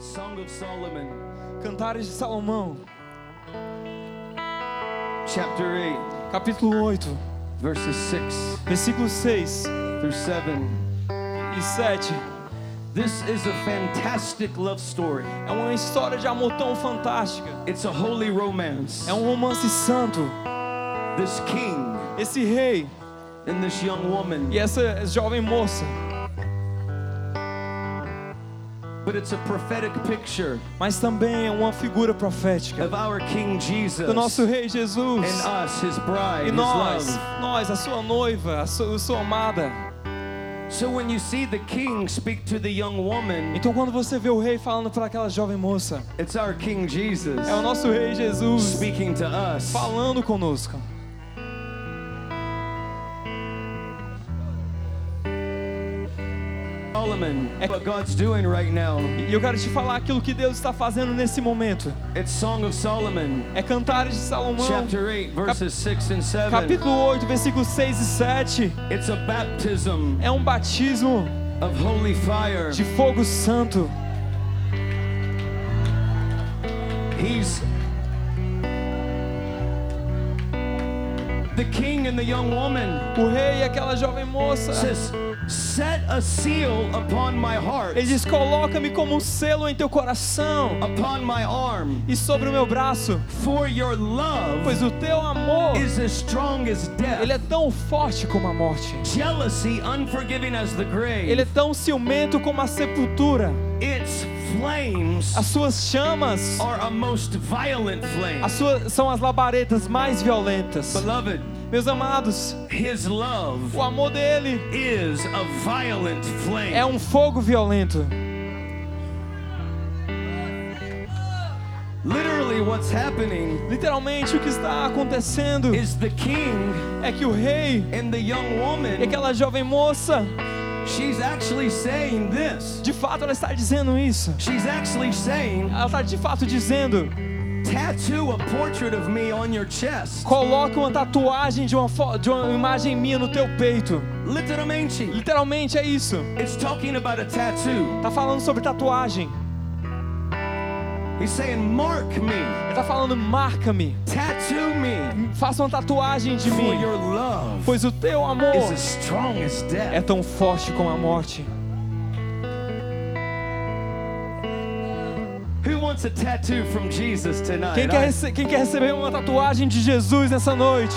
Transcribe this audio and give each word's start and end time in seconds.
Song 0.00 0.38
of 0.38 0.48
Solomon, 0.48 1.08
Cantares 1.60 2.06
de 2.06 2.12
Salomão, 2.12 2.76
chapter 5.26 5.64
8, 5.64 6.30
capítulo 6.30 6.84
8, 6.84 7.18
verses 7.58 7.96
6 7.96 8.58
versículos 8.64 9.10
6 9.10 9.64
through 10.00 10.12
7. 10.12 10.44
e 11.58 11.62
7. 11.62 12.14
This 12.94 13.22
is 13.28 13.44
a 13.46 13.52
fantastic 13.64 14.56
love 14.56 14.80
story. 14.80 15.24
É 15.48 15.50
uma 15.50 15.74
história 15.74 16.16
de 16.16 16.28
amor 16.28 16.52
tão 16.56 16.76
fantástica. 16.76 17.48
It's 17.66 17.84
a 17.84 17.90
holy 17.90 18.30
romance. 18.30 19.08
É 19.08 19.12
um 19.12 19.24
romance 19.24 19.68
santo. 19.68 20.20
This 21.16 21.40
king 21.40 21.98
Esse 22.16 22.44
rei 22.44 22.86
and 23.48 23.60
this 23.62 23.82
young 23.82 24.08
woman, 24.08 24.48
e 24.52 24.58
essa 24.58 25.04
jovem 25.06 25.40
moça. 25.40 25.84
Mas 30.78 30.98
também 30.98 31.46
é 31.46 31.50
uma 31.50 31.72
figura 31.72 32.12
profética 32.14 32.84
of 32.84 32.94
our 32.94 33.18
King 33.32 33.60
Jesus 33.60 34.06
do 34.06 34.14
nosso 34.14 34.44
rei 34.44 34.68
Jesus. 34.68 35.24
and 35.44 35.64
us, 35.64 35.82
his 35.82 35.98
bride, 36.00 36.48
E 36.48 36.52
nós, 36.52 37.18
nós, 37.40 37.70
a 37.70 37.76
sua 37.76 38.02
noiva, 38.02 38.62
a 38.62 38.66
sua, 38.66 38.94
a 38.94 38.98
sua 38.98 39.20
amada. 39.20 39.70
So 40.70 40.90
when 40.90 41.10
you 41.10 41.18
see 41.18 41.46
the 41.46 41.58
king 41.60 42.06
speak 42.08 42.42
to 42.44 42.60
the 42.60 42.68
young 42.68 42.98
woman, 42.98 43.54
Então 43.56 43.72
quando 43.72 43.90
você 43.90 44.18
vê 44.18 44.28
o 44.28 44.38
rei 44.38 44.58
falando 44.58 44.90
para 44.90 45.06
aquela 45.06 45.30
jovem 45.30 45.56
moça, 45.56 46.02
it's 46.20 46.36
our 46.36 46.54
King 46.54 46.86
Jesus 46.86 47.48
é 47.48 47.54
o 47.54 47.62
nosso 47.62 47.90
rei 47.90 48.14
Jesus 48.14 48.62
speaking 48.74 49.14
to 49.14 49.24
us. 49.24 49.72
falando 49.72 50.22
conosco. 50.22 50.78
Solomon, 57.12 57.48
what 57.70 57.84
God's 57.84 58.14
doing 58.14 58.46
right 58.46 58.70
now. 58.70 58.98
E 59.00 59.32
eu 59.32 59.40
quero 59.40 59.56
te 59.56 59.68
falar 59.70 59.96
aquilo 59.96 60.20
que 60.20 60.34
Deus 60.34 60.56
está 60.56 60.74
fazendo 60.74 61.14
nesse 61.14 61.40
momento. 61.40 61.90
It's 62.14 62.30
Song 62.30 62.62
of 62.64 62.74
Solomon, 62.74 63.44
É 63.54 63.62
Cantares 63.62 64.12
de 64.14 64.20
Salomão, 64.20 64.66
chapter 64.66 65.06
8, 65.06 65.34
verses 65.34 65.72
6 65.72 66.10
and 66.10 66.20
7. 66.22 66.50
capítulo 66.50 66.90
8, 67.06 67.26
versículos 67.26 67.66
6 67.68 67.98
e 68.00 68.04
7. 68.04 68.72
It's 68.90 69.08
a 69.08 69.16
baptism 69.16 70.18
É 70.20 70.30
um 70.30 70.42
batismo 70.42 71.26
of 71.62 71.74
holy 71.82 72.14
fire. 72.14 72.72
de 72.72 72.84
fogo 72.94 73.24
santo. 73.24 73.88
He's 77.18 77.62
the 81.58 81.64
king 81.70 82.06
and 82.06 82.16
the 82.16 82.24
young 82.24 82.50
woman 82.54 83.00
O 83.18 83.28
rei 83.28 83.58
e 83.58 83.64
aquela 83.64 83.96
jovem 83.96 84.24
moça. 84.24 84.72
says, 84.72 85.12
"Set 85.48 86.00
a 86.08 86.20
seal 86.20 86.88
upon 86.94 87.32
my 87.32 87.56
heart, 87.56 87.96
Ele 87.96 88.06
diz: 88.06 88.24
Coloca-me 88.24 88.90
como 88.90 89.16
um 89.16 89.20
selo 89.20 89.68
em 89.68 89.74
teu 89.74 89.88
coração 89.88 90.78
upon 90.80 91.18
my 91.26 91.42
arm, 91.42 92.02
e 92.06 92.14
sobre 92.14 92.48
o 92.48 92.52
meu 92.52 92.64
braço, 92.66 93.20
for 93.42 93.66
your 93.68 93.96
love 93.98 94.60
pois 94.62 94.82
o 94.82 94.90
teu 94.92 95.20
amor 95.20 95.76
is 95.76 95.98
as 95.98 96.12
strong 96.12 96.70
as 96.70 96.86
death, 96.96 97.20
ele 97.22 97.32
é 97.32 97.38
tão 97.38 97.70
forte 97.70 98.26
como 98.26 98.46
a 98.46 98.54
morte. 98.54 98.94
jealousy 99.04 99.80
unforgiving 99.80 100.54
as 100.54 100.72
the 100.74 100.84
grave. 100.84 101.28
Ele 101.28 101.42
é 101.42 101.46
tão 101.52 101.74
ciumento 101.74 102.38
como 102.40 102.60
a 102.60 102.66
sepultura. 102.66 103.50
its 103.80 104.26
As 105.36 105.46
suas 105.46 105.90
chamas 105.90 106.58
are 106.60 106.80
a 106.80 106.90
most 106.90 107.36
violent 107.36 108.04
flame." 108.04 108.42
as 108.42 108.52
suas, 108.52 108.92
são 108.92 109.10
as 109.10 109.20
labaredas 109.20 109.88
mais 109.88 110.22
violentas. 110.22 110.92
Beloved, 110.94 111.40
Meus 111.70 111.86
amados, 111.86 112.56
his 112.70 113.06
love 113.06 113.76
o 113.76 113.82
amor 113.82 114.10
dele 114.10 114.58
is 114.72 115.20
a 115.26 115.44
violent 115.68 116.24
flame. 116.44 116.72
é 116.72 116.84
um 116.84 116.98
fogo 116.98 117.40
violento. 117.42 118.06
Literally, 122.04 122.62
what's 122.62 122.90
happening 122.90 123.58
Literalmente, 123.68 124.34
o 124.34 124.40
que 124.40 124.48
está 124.48 124.86
acontecendo 124.86 125.74
is 125.74 125.94
the 125.96 126.08
king 126.08 126.72
é 127.02 127.12
que 127.12 127.26
o 127.26 127.32
rei 127.32 127.84
and 127.92 128.10
the 128.10 128.18
young 128.18 128.54
e 128.54 128.58
woman, 128.58 129.02
aquela 129.02 129.34
jovem 129.34 129.62
moça, 129.62 130.24
she's 130.88 131.20
actually 131.20 131.70
saying 131.70 132.30
this. 132.30 132.80
de 132.82 132.92
fato, 132.92 133.24
ela 133.24 133.32
está 133.32 133.52
dizendo 133.54 133.96
isso. 133.98 134.34
She's 134.38 134.66
actually 134.66 135.12
saying, 135.12 135.70
Ela 135.70 135.86
está 135.86 136.02
de 136.02 136.16
fato 136.16 136.46
dizendo: 136.46 137.08
tattoo 137.64 138.32
a 138.32 138.38
portrait 138.56 138.94
of 138.94 139.08
me 139.10 139.32
on 139.32 139.52
your 139.52 139.66
chest. 139.68 140.24
coloca 140.24 140.78
uma 140.78 140.90
tatuagem 140.90 141.66
de 141.66 141.76
uma, 141.76 141.88
de 142.18 142.30
uma 142.30 142.48
imagem 142.50 142.96
minha 142.96 143.18
no 143.18 143.28
teu 143.28 143.46
peito. 143.56 144.02
Literalmente, 144.26 145.04
Literalmente 145.04 145.78
é 145.78 145.84
isso. 145.84 146.16
it's 146.38 146.56
talking 146.56 146.96
about 146.96 147.20
a 147.20 147.24
tattoo. 147.24 148.00
Tá 148.02 148.10
falando 148.10 148.40
sobre 148.40 148.62
tatuagem. 148.62 149.28
He's 151.20 151.30
saying, 151.30 151.56
mark 151.74 152.06
me, 152.22 152.32
Ele 152.32 152.74
tá 152.74 152.84
falando: 152.84 153.16
marca-me, 153.16 153.96
tattoo 154.06 154.74
me, 154.76 155.34
faça 155.34 155.62
uma 155.64 155.68
tatuagem 155.68 156.36
de 156.36 156.48
mim, 156.50 156.80
your 156.80 156.96
love 156.96 157.62
pois 157.64 157.84
o 157.84 157.90
teu 157.90 158.24
amor 158.24 158.54
is 158.54 158.70
as 158.70 158.96
strong 159.02 159.42
as 159.42 159.62
é 159.64 159.66
death. 159.66 160.04
tão 160.06 160.22
forte 160.22 160.70
como 160.72 160.88
a 160.88 160.96
morte. 160.96 161.44
Who 165.66 165.80
wants 165.80 166.04
a 166.06 166.10
tattoo 166.10 166.64
from 166.72 166.88
Jesus 166.90 167.40
tonight? 167.40 167.74
Quem 167.74 167.88
quer, 167.88 168.08
I- 168.10 168.32
quem 168.32 168.46
quer 168.46 168.58
receber 168.60 168.94
uma 168.94 169.10
tatuagem 169.10 169.66
de 169.66 169.80
Jesus 169.80 170.30
nessa 170.30 170.54
noite? 170.54 170.96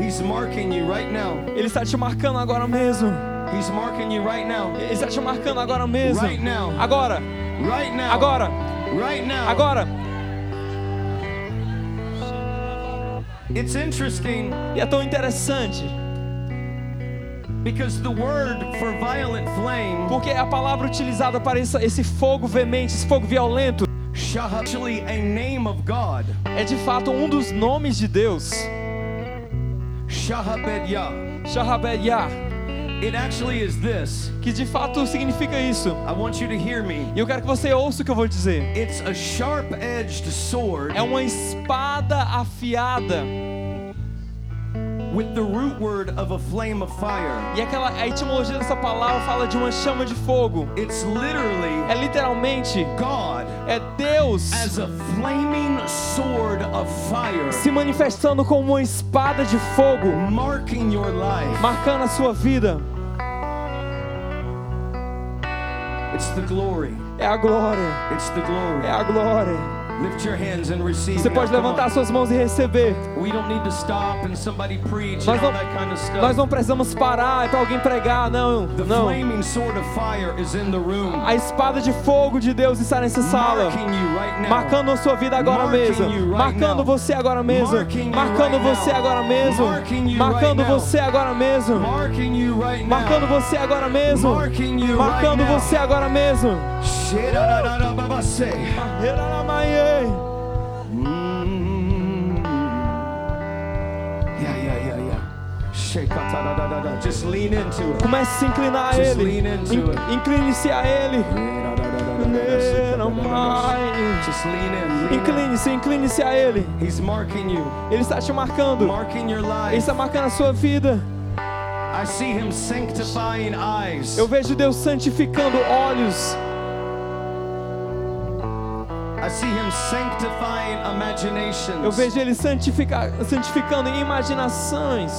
He's 0.00 0.20
marking 0.20 0.72
you 0.72 0.86
right 0.86 1.10
now. 1.12 1.36
Ele 1.56 1.66
está 1.66 1.84
te 1.84 1.96
marcando 1.96 2.38
agora 2.38 2.66
mesmo. 2.68 3.10
He's 3.54 3.70
marking 3.70 4.10
you 4.10 4.22
right 4.22 4.46
now. 4.46 4.72
Ele 4.76 4.92
está 4.92 5.06
te 5.06 5.20
marcando 5.20 5.60
agora 5.60 5.86
mesmo. 5.86 6.22
Right 6.22 6.42
now. 6.42 6.72
Agora, 6.80 7.20
Right 7.60 7.94
now. 7.94 8.12
agora, 8.12 8.48
Right 8.94 9.26
now. 9.26 9.48
agora. 9.48 9.86
It's 13.54 13.74
interesting 13.74 14.50
E 14.74 14.80
é 14.80 14.86
tão 14.86 15.02
interessante, 15.02 15.84
because 17.62 18.00
the 18.00 18.08
word 18.08 18.58
for 18.78 18.92
violent 18.98 19.46
flame 19.60 20.08
porque 20.08 20.30
a 20.30 20.46
palavra 20.46 20.86
utilizada 20.88 21.38
para 21.38 21.58
esse, 21.60 22.02
fogo 22.02 22.46
veemente, 22.46 22.94
esse 22.94 23.06
fogo 23.06 23.26
violento, 23.26 23.84
actually 24.58 25.00
a 25.02 25.18
name 25.22 25.66
of 25.68 25.82
God. 25.82 26.24
é 26.56 26.64
de 26.64 26.76
fato 26.76 27.10
um 27.10 27.28
dos 27.28 27.52
nomes 27.52 27.98
de 27.98 28.08
Deus. 28.08 28.50
Shahabed 30.08 30.90
Yah. 30.90 32.51
It 33.02 33.16
actually 33.16 33.60
is 33.62 33.76
this. 33.80 34.30
que 34.40 34.52
de 34.52 34.64
fato 34.64 35.04
significa 35.06 35.58
isso. 35.58 35.90
I 36.06 36.12
want 36.12 36.40
you 36.40 36.46
to 36.48 36.54
hear 36.54 36.82
me. 36.84 37.10
E 37.16 37.18
eu 37.18 37.26
quero 37.26 37.40
que 37.40 37.46
você 37.46 37.72
ouça 37.72 38.02
o 38.02 38.04
que 38.04 38.10
eu 38.10 38.14
vou 38.14 38.28
dizer. 38.28 38.62
It's 38.76 39.00
a 39.04 39.12
sharp-edged 39.12 40.30
sword 40.30 40.96
É 40.96 41.02
uma 41.02 41.22
espada 41.22 42.18
afiada. 42.22 43.24
with 45.14 45.34
the 45.34 45.42
root 45.42 45.78
word 45.78 46.08
of 46.18 46.32
a 46.32 46.38
flame 46.38 46.80
of 46.82 46.90
fire. 46.98 47.36
E 47.54 47.60
aquela 47.60 47.90
a 47.90 48.08
etimologia 48.08 48.56
dessa 48.56 48.74
palavra 48.74 49.20
fala 49.26 49.46
de 49.46 49.56
uma 49.58 49.70
chama 49.70 50.06
de 50.06 50.14
fogo. 50.14 50.66
It's 50.76 51.02
literally 51.02 51.82
É 51.90 51.94
literalmente 52.00 52.82
God 52.96 53.46
é 53.68 53.78
Deus 53.98 54.52
as 54.54 54.78
a 54.78 54.86
flaming 55.20 55.76
sword 55.86 56.64
of 56.72 56.88
fire 57.10 57.52
se 57.52 57.70
manifestando 57.70 58.42
como 58.44 58.72
uma 58.72 58.80
espada 58.82 59.44
de 59.44 59.58
fogo, 59.76 60.06
marking 60.30 60.90
your 60.92 61.08
life. 61.08 61.60
marcando 61.60 62.04
a 62.04 62.08
sua 62.08 62.32
vida. 62.32 62.80
It's 66.14 66.28
the 66.34 66.42
glory. 66.42 66.94
É 67.18 67.26
a 67.26 67.36
glória, 67.36 67.78
It's 68.12 68.28
the 68.30 68.40
glory. 68.42 68.86
é 68.86 68.90
a 68.90 69.02
glória. 69.02 69.81
Você 71.18 71.30
pode 71.30 71.52
levantar 71.52 71.90
suas 71.90 72.10
mãos 72.10 72.30
e 72.30 72.34
receber. 72.34 72.94
Nós 75.26 75.40
não, 75.40 75.52
nós 76.20 76.36
não 76.36 76.48
precisamos 76.48 76.94
parar 76.94 77.48
para 77.48 77.60
alguém 77.60 77.78
pregar, 77.78 78.30
não, 78.30 78.66
não. 78.86 79.06
A 81.24 81.34
espada 81.34 81.80
de 81.80 81.92
fogo 81.92 82.40
de 82.40 82.52
Deus 82.52 82.80
está 82.80 83.00
nessa 83.00 83.22
sala, 83.22 83.70
marcando 84.48 84.90
a 84.90 84.96
sua 84.96 85.14
vida 85.14 85.36
agora 85.36 85.64
mesmo, 85.68 86.04
marcando 86.36 86.84
você 86.84 87.12
agora 87.12 87.42
mesmo, 87.42 87.68
marcando 88.16 88.58
você 88.58 88.90
agora 88.90 89.22
mesmo, 89.22 89.66
marcando 90.18 90.64
você 90.64 90.98
agora 90.98 91.34
mesmo, 91.34 91.76
marcando 92.88 93.26
você 93.28 93.56
agora 93.56 93.88
mesmo, 93.88 94.30
marcando 94.96 95.44
você 95.46 95.76
agora 95.76 96.08
mesmo. 96.08 96.50
Comece 108.02 108.30
a 108.30 108.38
se 108.38 108.44
inclinar 108.46 108.94
a 108.94 108.96
Ele. 108.98 109.22
Incline-se 110.14 110.70
a 110.70 110.82
Ele. 110.86 111.24
Incline-se, 115.14 115.70
incline-se 115.70 116.22
a 116.22 116.34
Ele. 116.34 116.66
Ele 117.90 118.00
está 118.00 118.18
te 118.20 118.32
marcando. 118.32 118.86
Ele 119.72 119.78
está 119.78 119.92
marcando 119.92 120.26
a 120.26 120.30
sua 120.30 120.52
vida. 120.52 120.98
Eu 124.16 124.26
vejo 124.26 124.54
Deus 124.54 124.76
santificando 124.76 125.58
olhos. 125.58 126.34
Eu 131.84 131.92
vejo 131.92 132.18
ele 132.18 132.34
santificando 132.34 133.88
imaginações. 133.88 135.12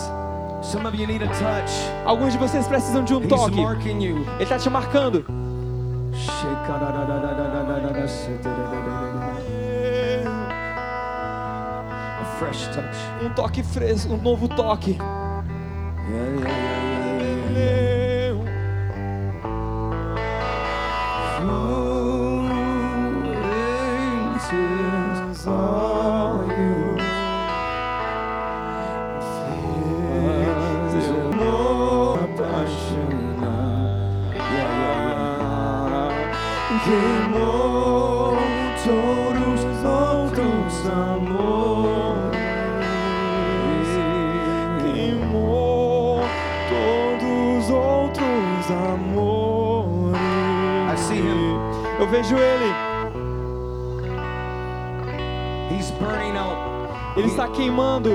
Alguns 2.05 2.33
de 2.33 2.37
vocês 2.39 2.67
precisam 2.67 3.03
de 3.03 3.13
um 3.13 3.21
toque. 3.27 3.55
Ele 4.35 4.43
está 4.43 4.57
te 4.57 4.69
marcando. 4.69 5.25
Um 13.23 13.29
toque 13.33 13.63
fresco, 13.63 14.13
um 14.13 14.17
novo 14.21 14.47
toque. 14.49 14.97
Yeah, 16.09 16.29
yeah, 16.31 16.49
yeah. 16.49 16.72
está 57.33 57.47
queimando. 57.47 58.11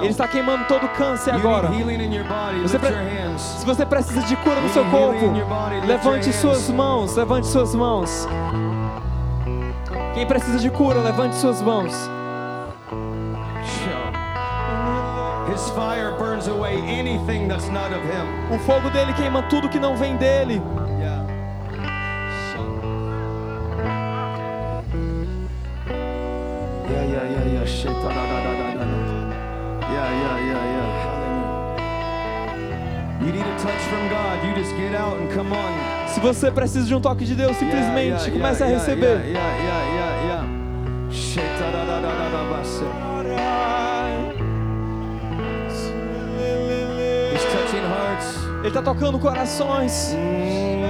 Ele 0.00 0.10
está 0.10 0.26
queimando 0.26 0.64
todo 0.66 0.86
o 0.86 0.88
câncer 0.90 1.34
agora. 1.34 1.68
Você 2.62 2.78
pre... 2.78 2.88
Se 3.38 3.66
você 3.66 3.86
precisa 3.86 4.22
de 4.22 4.36
cura 4.36 4.60
no 4.60 4.68
seu 4.70 4.84
corpo, 4.86 5.26
levante 5.86 6.32
suas 6.32 6.68
mãos, 6.70 7.14
levante 7.16 7.46
suas 7.46 7.74
mãos. 7.74 8.26
Quem 10.14 10.26
precisa 10.26 10.58
de 10.58 10.70
cura, 10.70 11.00
levante 11.00 11.36
suas 11.36 11.62
mãos. 11.62 11.94
O 18.50 18.58
fogo 18.60 18.90
dele 18.90 19.12
queima 19.12 19.42
tudo 19.42 19.68
que 19.68 19.78
não 19.78 19.96
vem 19.96 20.16
dele. 20.16 20.62
Se 36.08 36.20
você 36.20 36.50
precisa 36.50 36.86
de 36.86 36.94
um 36.94 37.00
toque 37.00 37.24
de 37.24 37.34
Deus, 37.34 37.56
simplesmente 37.56 38.08
yeah, 38.08 38.26
yeah, 38.26 38.32
comece 38.32 38.64
yeah, 38.64 38.76
a 38.76 38.78
receber. 38.78 39.18
Ele 48.60 48.68
está 48.68 48.82
tocando 48.82 49.18
corações. 49.18 50.14
Mm. 50.14 50.87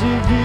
de 0.00 0.20
vida. 0.28 0.37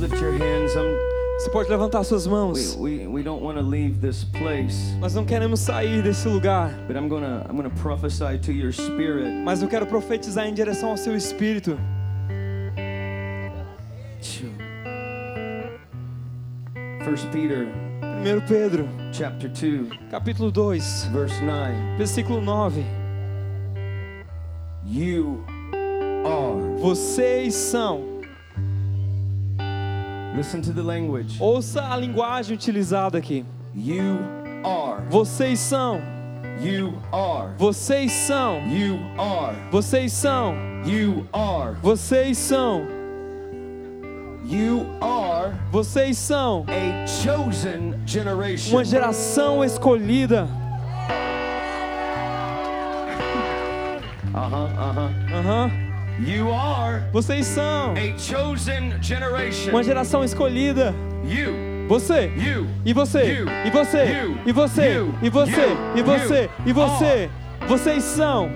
Lift 0.00 0.20
your 0.20 0.32
hands. 0.32 0.74
I'm, 0.76 0.96
Você 1.38 1.50
pode 1.50 1.70
levantar 1.70 2.04
suas 2.04 2.26
we, 2.26 2.32
mãos. 2.32 2.76
we, 2.78 3.06
we 3.06 3.22
don't 3.22 3.42
want 3.42 3.56
to 3.56 3.62
leave 3.64 3.98
this 4.00 4.24
place, 4.24 4.94
Nós 5.00 5.14
não 5.14 5.24
queremos 5.24 5.60
sair 5.60 6.02
desse 6.02 6.28
lugar, 6.28 6.70
but 6.86 6.96
I'm 6.96 7.08
gonna 7.08 7.46
I'm 7.48 7.56
gonna 7.56 7.70
prophesy 7.82 8.38
to 8.42 8.52
your 8.52 8.72
spirit. 8.72 9.30
mas 9.44 9.62
eu 9.62 9.68
quero 9.68 9.86
profetizar 9.86 10.46
em 10.46 10.52
direção 10.54 10.90
ao 10.90 10.96
seu 10.98 11.16
espírito. 11.16 11.78
First 17.04 17.26
Peter 17.32 17.66
1 18.22 18.46
Pedro, 18.46 18.86
chapter 19.12 19.48
2, 19.48 19.88
capítulo 20.10 20.50
2, 20.50 21.04
verse 21.12 21.42
9. 21.42 21.96
versículo 21.96 22.40
9. 22.40 22.84
You 24.86 25.42
are. 26.24 26.78
Vocês 26.80 27.54
são. 27.54 28.19
Listen 30.36 30.62
to 30.62 30.72
the 30.72 30.82
language. 30.82 31.36
Ouça 31.40 31.82
a 31.92 31.96
linguagem 31.96 32.54
utilizada 32.54 33.18
aqui. 33.18 33.44
You 33.74 34.18
are. 34.64 35.02
Vocês 35.08 35.58
são. 35.58 36.00
You 36.62 36.94
are. 37.12 37.52
Vocês 37.58 38.12
são. 38.12 38.60
You 38.68 38.98
are. 39.18 39.56
Vocês 39.70 40.12
são. 40.12 40.54
You 40.84 41.26
are. 41.32 41.74
Vocês 41.82 42.38
são. 42.38 42.86
You 44.44 44.86
are 45.00 45.54
Vocês 45.70 46.16
são 46.18 46.64
a 46.66 47.06
chosen 47.06 47.94
generation. 48.06 48.74
uma 48.76 48.84
geração 48.84 49.62
escolhida. 49.64 50.48
Uh-huh, 54.34 54.66
uh-huh. 54.66 55.38
Aham. 55.38 55.89
You 56.20 56.52
are 56.52 57.02
Vocês 57.12 57.46
são 57.46 57.94
a 57.94 58.18
chosen 58.18 58.92
generation. 59.00 59.70
uma 59.70 59.82
geração 59.82 60.22
escolhida. 60.22 60.94
You. 61.24 61.88
Você. 61.88 62.30
You. 62.36 62.66
E 62.84 62.92
você. 62.92 63.24
You. 63.24 63.46
E 63.64 63.70
você. 63.70 64.04
You. 64.04 64.38
E 64.44 64.52
você. 64.52 64.92
You. 64.92 65.14
E 65.22 65.30
você. 65.30 65.60
You. 65.66 65.78
E 65.96 66.02
você. 66.02 66.42
You. 66.42 66.50
E 66.66 66.72
você. 66.72 67.30
Vocês 67.66 68.04
são. 68.04 68.50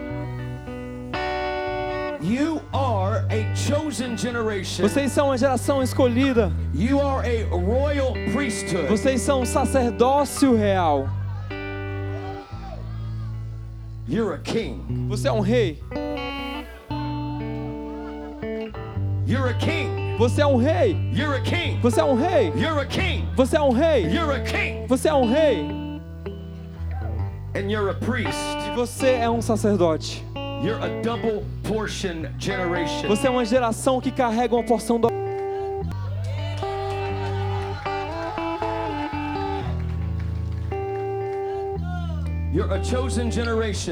You 2.20 2.60
are 2.72 3.24
a 3.30 3.54
chosen 3.54 4.14
generation. 4.16 4.82
Vocês 4.86 5.10
são 5.12 5.28
uma 5.28 5.38
geração 5.38 5.82
escolhida. 5.82 6.52
You 6.74 7.00
are 7.00 7.26
a 7.26 7.48
royal 7.48 8.12
priesthood. 8.34 8.88
Vocês 8.88 9.22
são 9.22 9.40
um 9.40 9.46
sacerdócio 9.46 10.54
real. 10.54 11.08
You're 14.06 14.34
a 14.34 14.38
king. 14.38 15.06
Você 15.08 15.28
é 15.28 15.32
um 15.32 15.40
rei. 15.40 15.82
You're 19.26 19.48
a 19.48 19.54
king. 19.54 20.18
Você 20.18 20.42
é 20.42 20.46
um 20.46 20.56
rei. 20.56 20.94
You're 21.10 21.34
a 21.34 21.40
king. 21.40 21.80
Você 21.80 21.98
é 21.98 22.04
um 22.04 22.14
rei. 22.14 22.52
You're 22.54 22.78
a 22.78 22.84
king. 22.84 23.26
Você 23.34 23.56
é 23.56 23.62
um 23.62 23.72
rei. 23.72 24.04
You're 24.04 24.34
a 24.34 24.40
king. 24.40 24.86
Você 24.86 25.08
é 25.08 25.14
um 25.14 25.24
rei. 25.26 25.66
And 27.54 27.70
you're 27.70 27.90
a 27.90 27.94
priest. 27.94 28.38
E 28.70 28.76
você 28.76 29.12
é 29.12 29.30
um 29.30 29.40
sacerdote. 29.40 30.22
You're 30.62 30.78
a 30.84 31.00
double 31.02 31.42
portion 31.62 32.26
generation. 32.38 33.08
Você 33.08 33.26
é 33.26 33.30
uma 33.30 33.46
geração 33.46 33.98
que 33.98 34.10
carrega 34.10 34.54
uma 34.54 34.64
porção 34.64 35.00
do. 35.00 35.08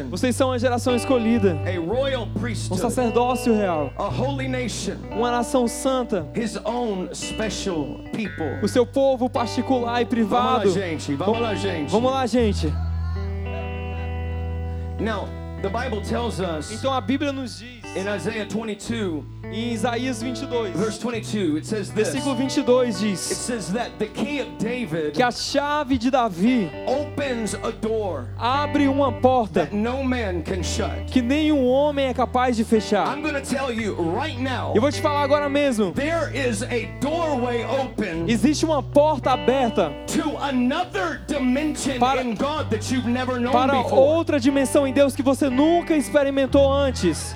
Vocês 0.09 0.37
são 0.37 0.53
a 0.53 0.59
geração 0.59 0.95
escolhida, 0.95 1.59
um 2.71 2.77
sacerdócio 2.77 3.53
real, 3.53 3.93
a 3.99 4.05
holy 4.05 4.47
nation, 4.47 4.95
uma 5.11 5.33
nação 5.33 5.67
santa, 5.67 6.25
his 6.37 6.57
own 6.65 7.13
special 7.13 7.99
people. 8.13 8.61
o 8.63 8.69
seu 8.69 8.87
povo 8.87 9.29
particular 9.29 10.01
e 10.01 10.05
Vamos 10.05 10.31
lá, 10.31 10.61
privado. 10.61 10.71
gente. 10.71 11.15
Vamos 11.17 11.41
lá, 11.41 11.55
gente. 11.57 11.91
Vamos 11.91 12.13
lá, 12.13 12.25
gente. 12.25 12.73
Now, 15.01 15.29
the 15.61 15.69
Bible 15.69 16.01
tells 16.01 16.39
us 16.39 16.71
Então 16.71 16.95
a 16.95 17.01
Bíblia 17.01 17.33
nos 17.33 17.59
diz, 17.59 17.82
in 17.95 18.09
Isaiah 18.09 18.47
22, 18.47 19.23
em 19.45 19.73
Isaías 19.75 20.23
22, 20.23 20.73
verse 20.73 20.99
22, 20.99 21.59
it 21.59 21.67
says 21.67 21.91
this. 21.91 22.09
versículo 22.09 22.35
22 22.37 22.81
It 22.85 22.97
diz 22.99 23.21
says 23.21 23.71
that 23.73 23.91
the 23.99 24.07
key 24.07 24.41
of 24.41 24.49
David 24.59 25.13
que 25.13 25.23
a 25.23 25.31
chave 25.31 25.99
de 25.99 26.11
Davi 26.11 26.71
opens 26.87 27.53
a 27.55 27.71
door 27.71 28.29
abre 28.39 28.89
uma 28.89 29.13
porta 29.13 29.67
that 29.67 29.75
no 29.77 30.03
man 30.03 30.43
can 30.43 30.63
shut. 30.63 31.07
que 31.09 31.21
nenhum 31.21 31.67
homem 31.67 32.07
é 32.07 32.15
capaz 32.15 32.57
de 32.57 32.65
fechar. 32.65 33.07
I'm 33.15 33.23
tell 33.43 33.71
you 33.71 33.95
right 34.19 34.41
now, 34.41 34.73
Eu 34.75 34.81
vou 34.81 34.91
te 34.91 35.01
falar 35.03 35.23
agora 35.23 35.51
mesmo. 35.51 35.93
there 35.93 36.31
is 36.35 36.63
a 36.63 36.87
doorway 37.01 37.63
open 37.65 38.25
Existe 38.31 38.65
uma 38.65 38.83
porta 38.83 39.33
aberta 39.33 39.93
to 40.07 40.35
another 40.41 41.21
dimension 41.27 41.99
Para- 41.99 42.23
in 42.23 42.35
God 42.37 42.71
that 42.71 42.91
you've 42.91 43.07
never 43.07 43.39
known 43.39 43.53
para 43.53 43.83
before. 43.83 44.01
outra 44.01 44.41
dimensão 44.41 44.87
em 44.87 44.95
Deus 44.95 45.15
que 45.15 45.23
você 45.23 45.51
nunca 45.51 45.95
experimentou 45.95 46.73
antes. 46.73 47.35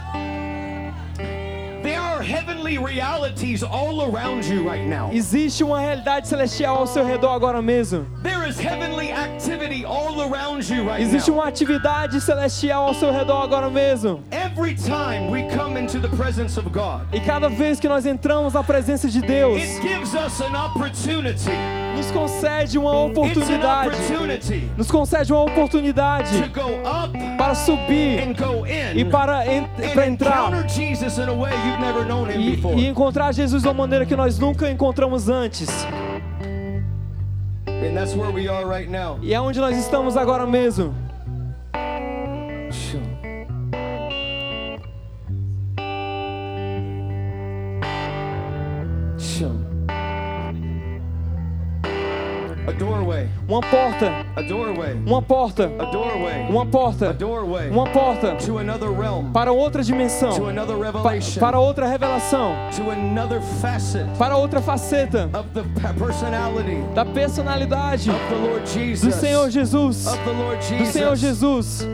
Existe 5.13 5.63
uma 5.63 5.81
realidade 5.81 6.29
celestial 6.29 6.77
ao 6.77 6.87
seu 6.87 7.05
redor 7.05 7.31
agora 7.31 7.63
mesmo. 7.63 8.07
There 8.23 8.49
is 8.49 8.59
heavenly 8.59 9.13
activity 9.13 9.85
all 9.85 10.21
around 10.21 10.69
you 10.73 10.85
right 10.85 11.03
Existe 11.03 11.31
uma 11.31 11.49
atividade 11.49 12.21
celestial 12.21 12.89
ao 12.89 12.95
seu 12.95 13.13
redor 13.13 13.43
agora 13.43 13.71
mesmo. 13.71 14.23
Every 14.31 14.75
time 14.75 15.31
we 15.31 15.45
come 15.55 15.79
into 15.81 16.01
the 16.01 16.09
presence 16.17 16.59
of 16.59 16.71
God, 16.71 17.07
E 17.13 17.21
cada 17.21 17.49
vez 17.49 17.79
que 17.79 17.89
nós 17.89 18.07
entramos 18.07 18.55
na 18.55 18.63
presença 18.63 19.09
de 19.09 19.21
Deus, 19.21 19.63
nos 21.97 22.11
concede 22.11 22.79
uma 22.79 23.05
oportunidade. 23.05 23.97
Nos 24.77 24.91
concede 24.91 25.33
uma 25.33 25.43
oportunidade 25.43 26.31
para 27.39 27.55
subir 27.55 28.21
e 28.95 29.05
para, 29.05 29.45
entrar 30.07 30.51
e, 32.35 32.81
e 32.81 32.87
encontrar 32.87 33.33
Jesus 33.33 33.63
de 33.63 33.69
uma 33.69 33.75
maneira 33.75 34.05
que 34.05 34.15
nós 34.15 34.39
nunca 34.39 34.71
encontramos 34.71 35.29
antes. 35.29 35.69
E 39.23 39.35
é 39.35 39.41
onde 39.41 39.61
nós 39.61 39.77
estamos 39.77 40.17
agora 40.17 40.47
mesmo. 40.47 41.06
Uma 53.49 53.61
porta, 53.61 54.13
uma 55.07 55.23
porta, 55.23 55.71
uma 56.51 56.67
porta, 56.67 57.17
uma 57.71 57.87
porta. 57.87 58.37
Para 59.33 59.53
outra 59.53 59.83
dimensão, 59.85 60.33
para 61.39 61.59
outra 61.61 61.87
revelação, 61.87 62.55
para 64.19 64.37
outra 64.37 64.61
faceta. 64.61 65.29
Da 66.95 67.05
personalidade. 67.05 68.11
Do. 69.01 69.13
Senhor 69.13 69.51
Jesus, 69.51 70.07
do 70.79 70.87
Senhor 70.87 71.17
Jesus. 71.17 71.87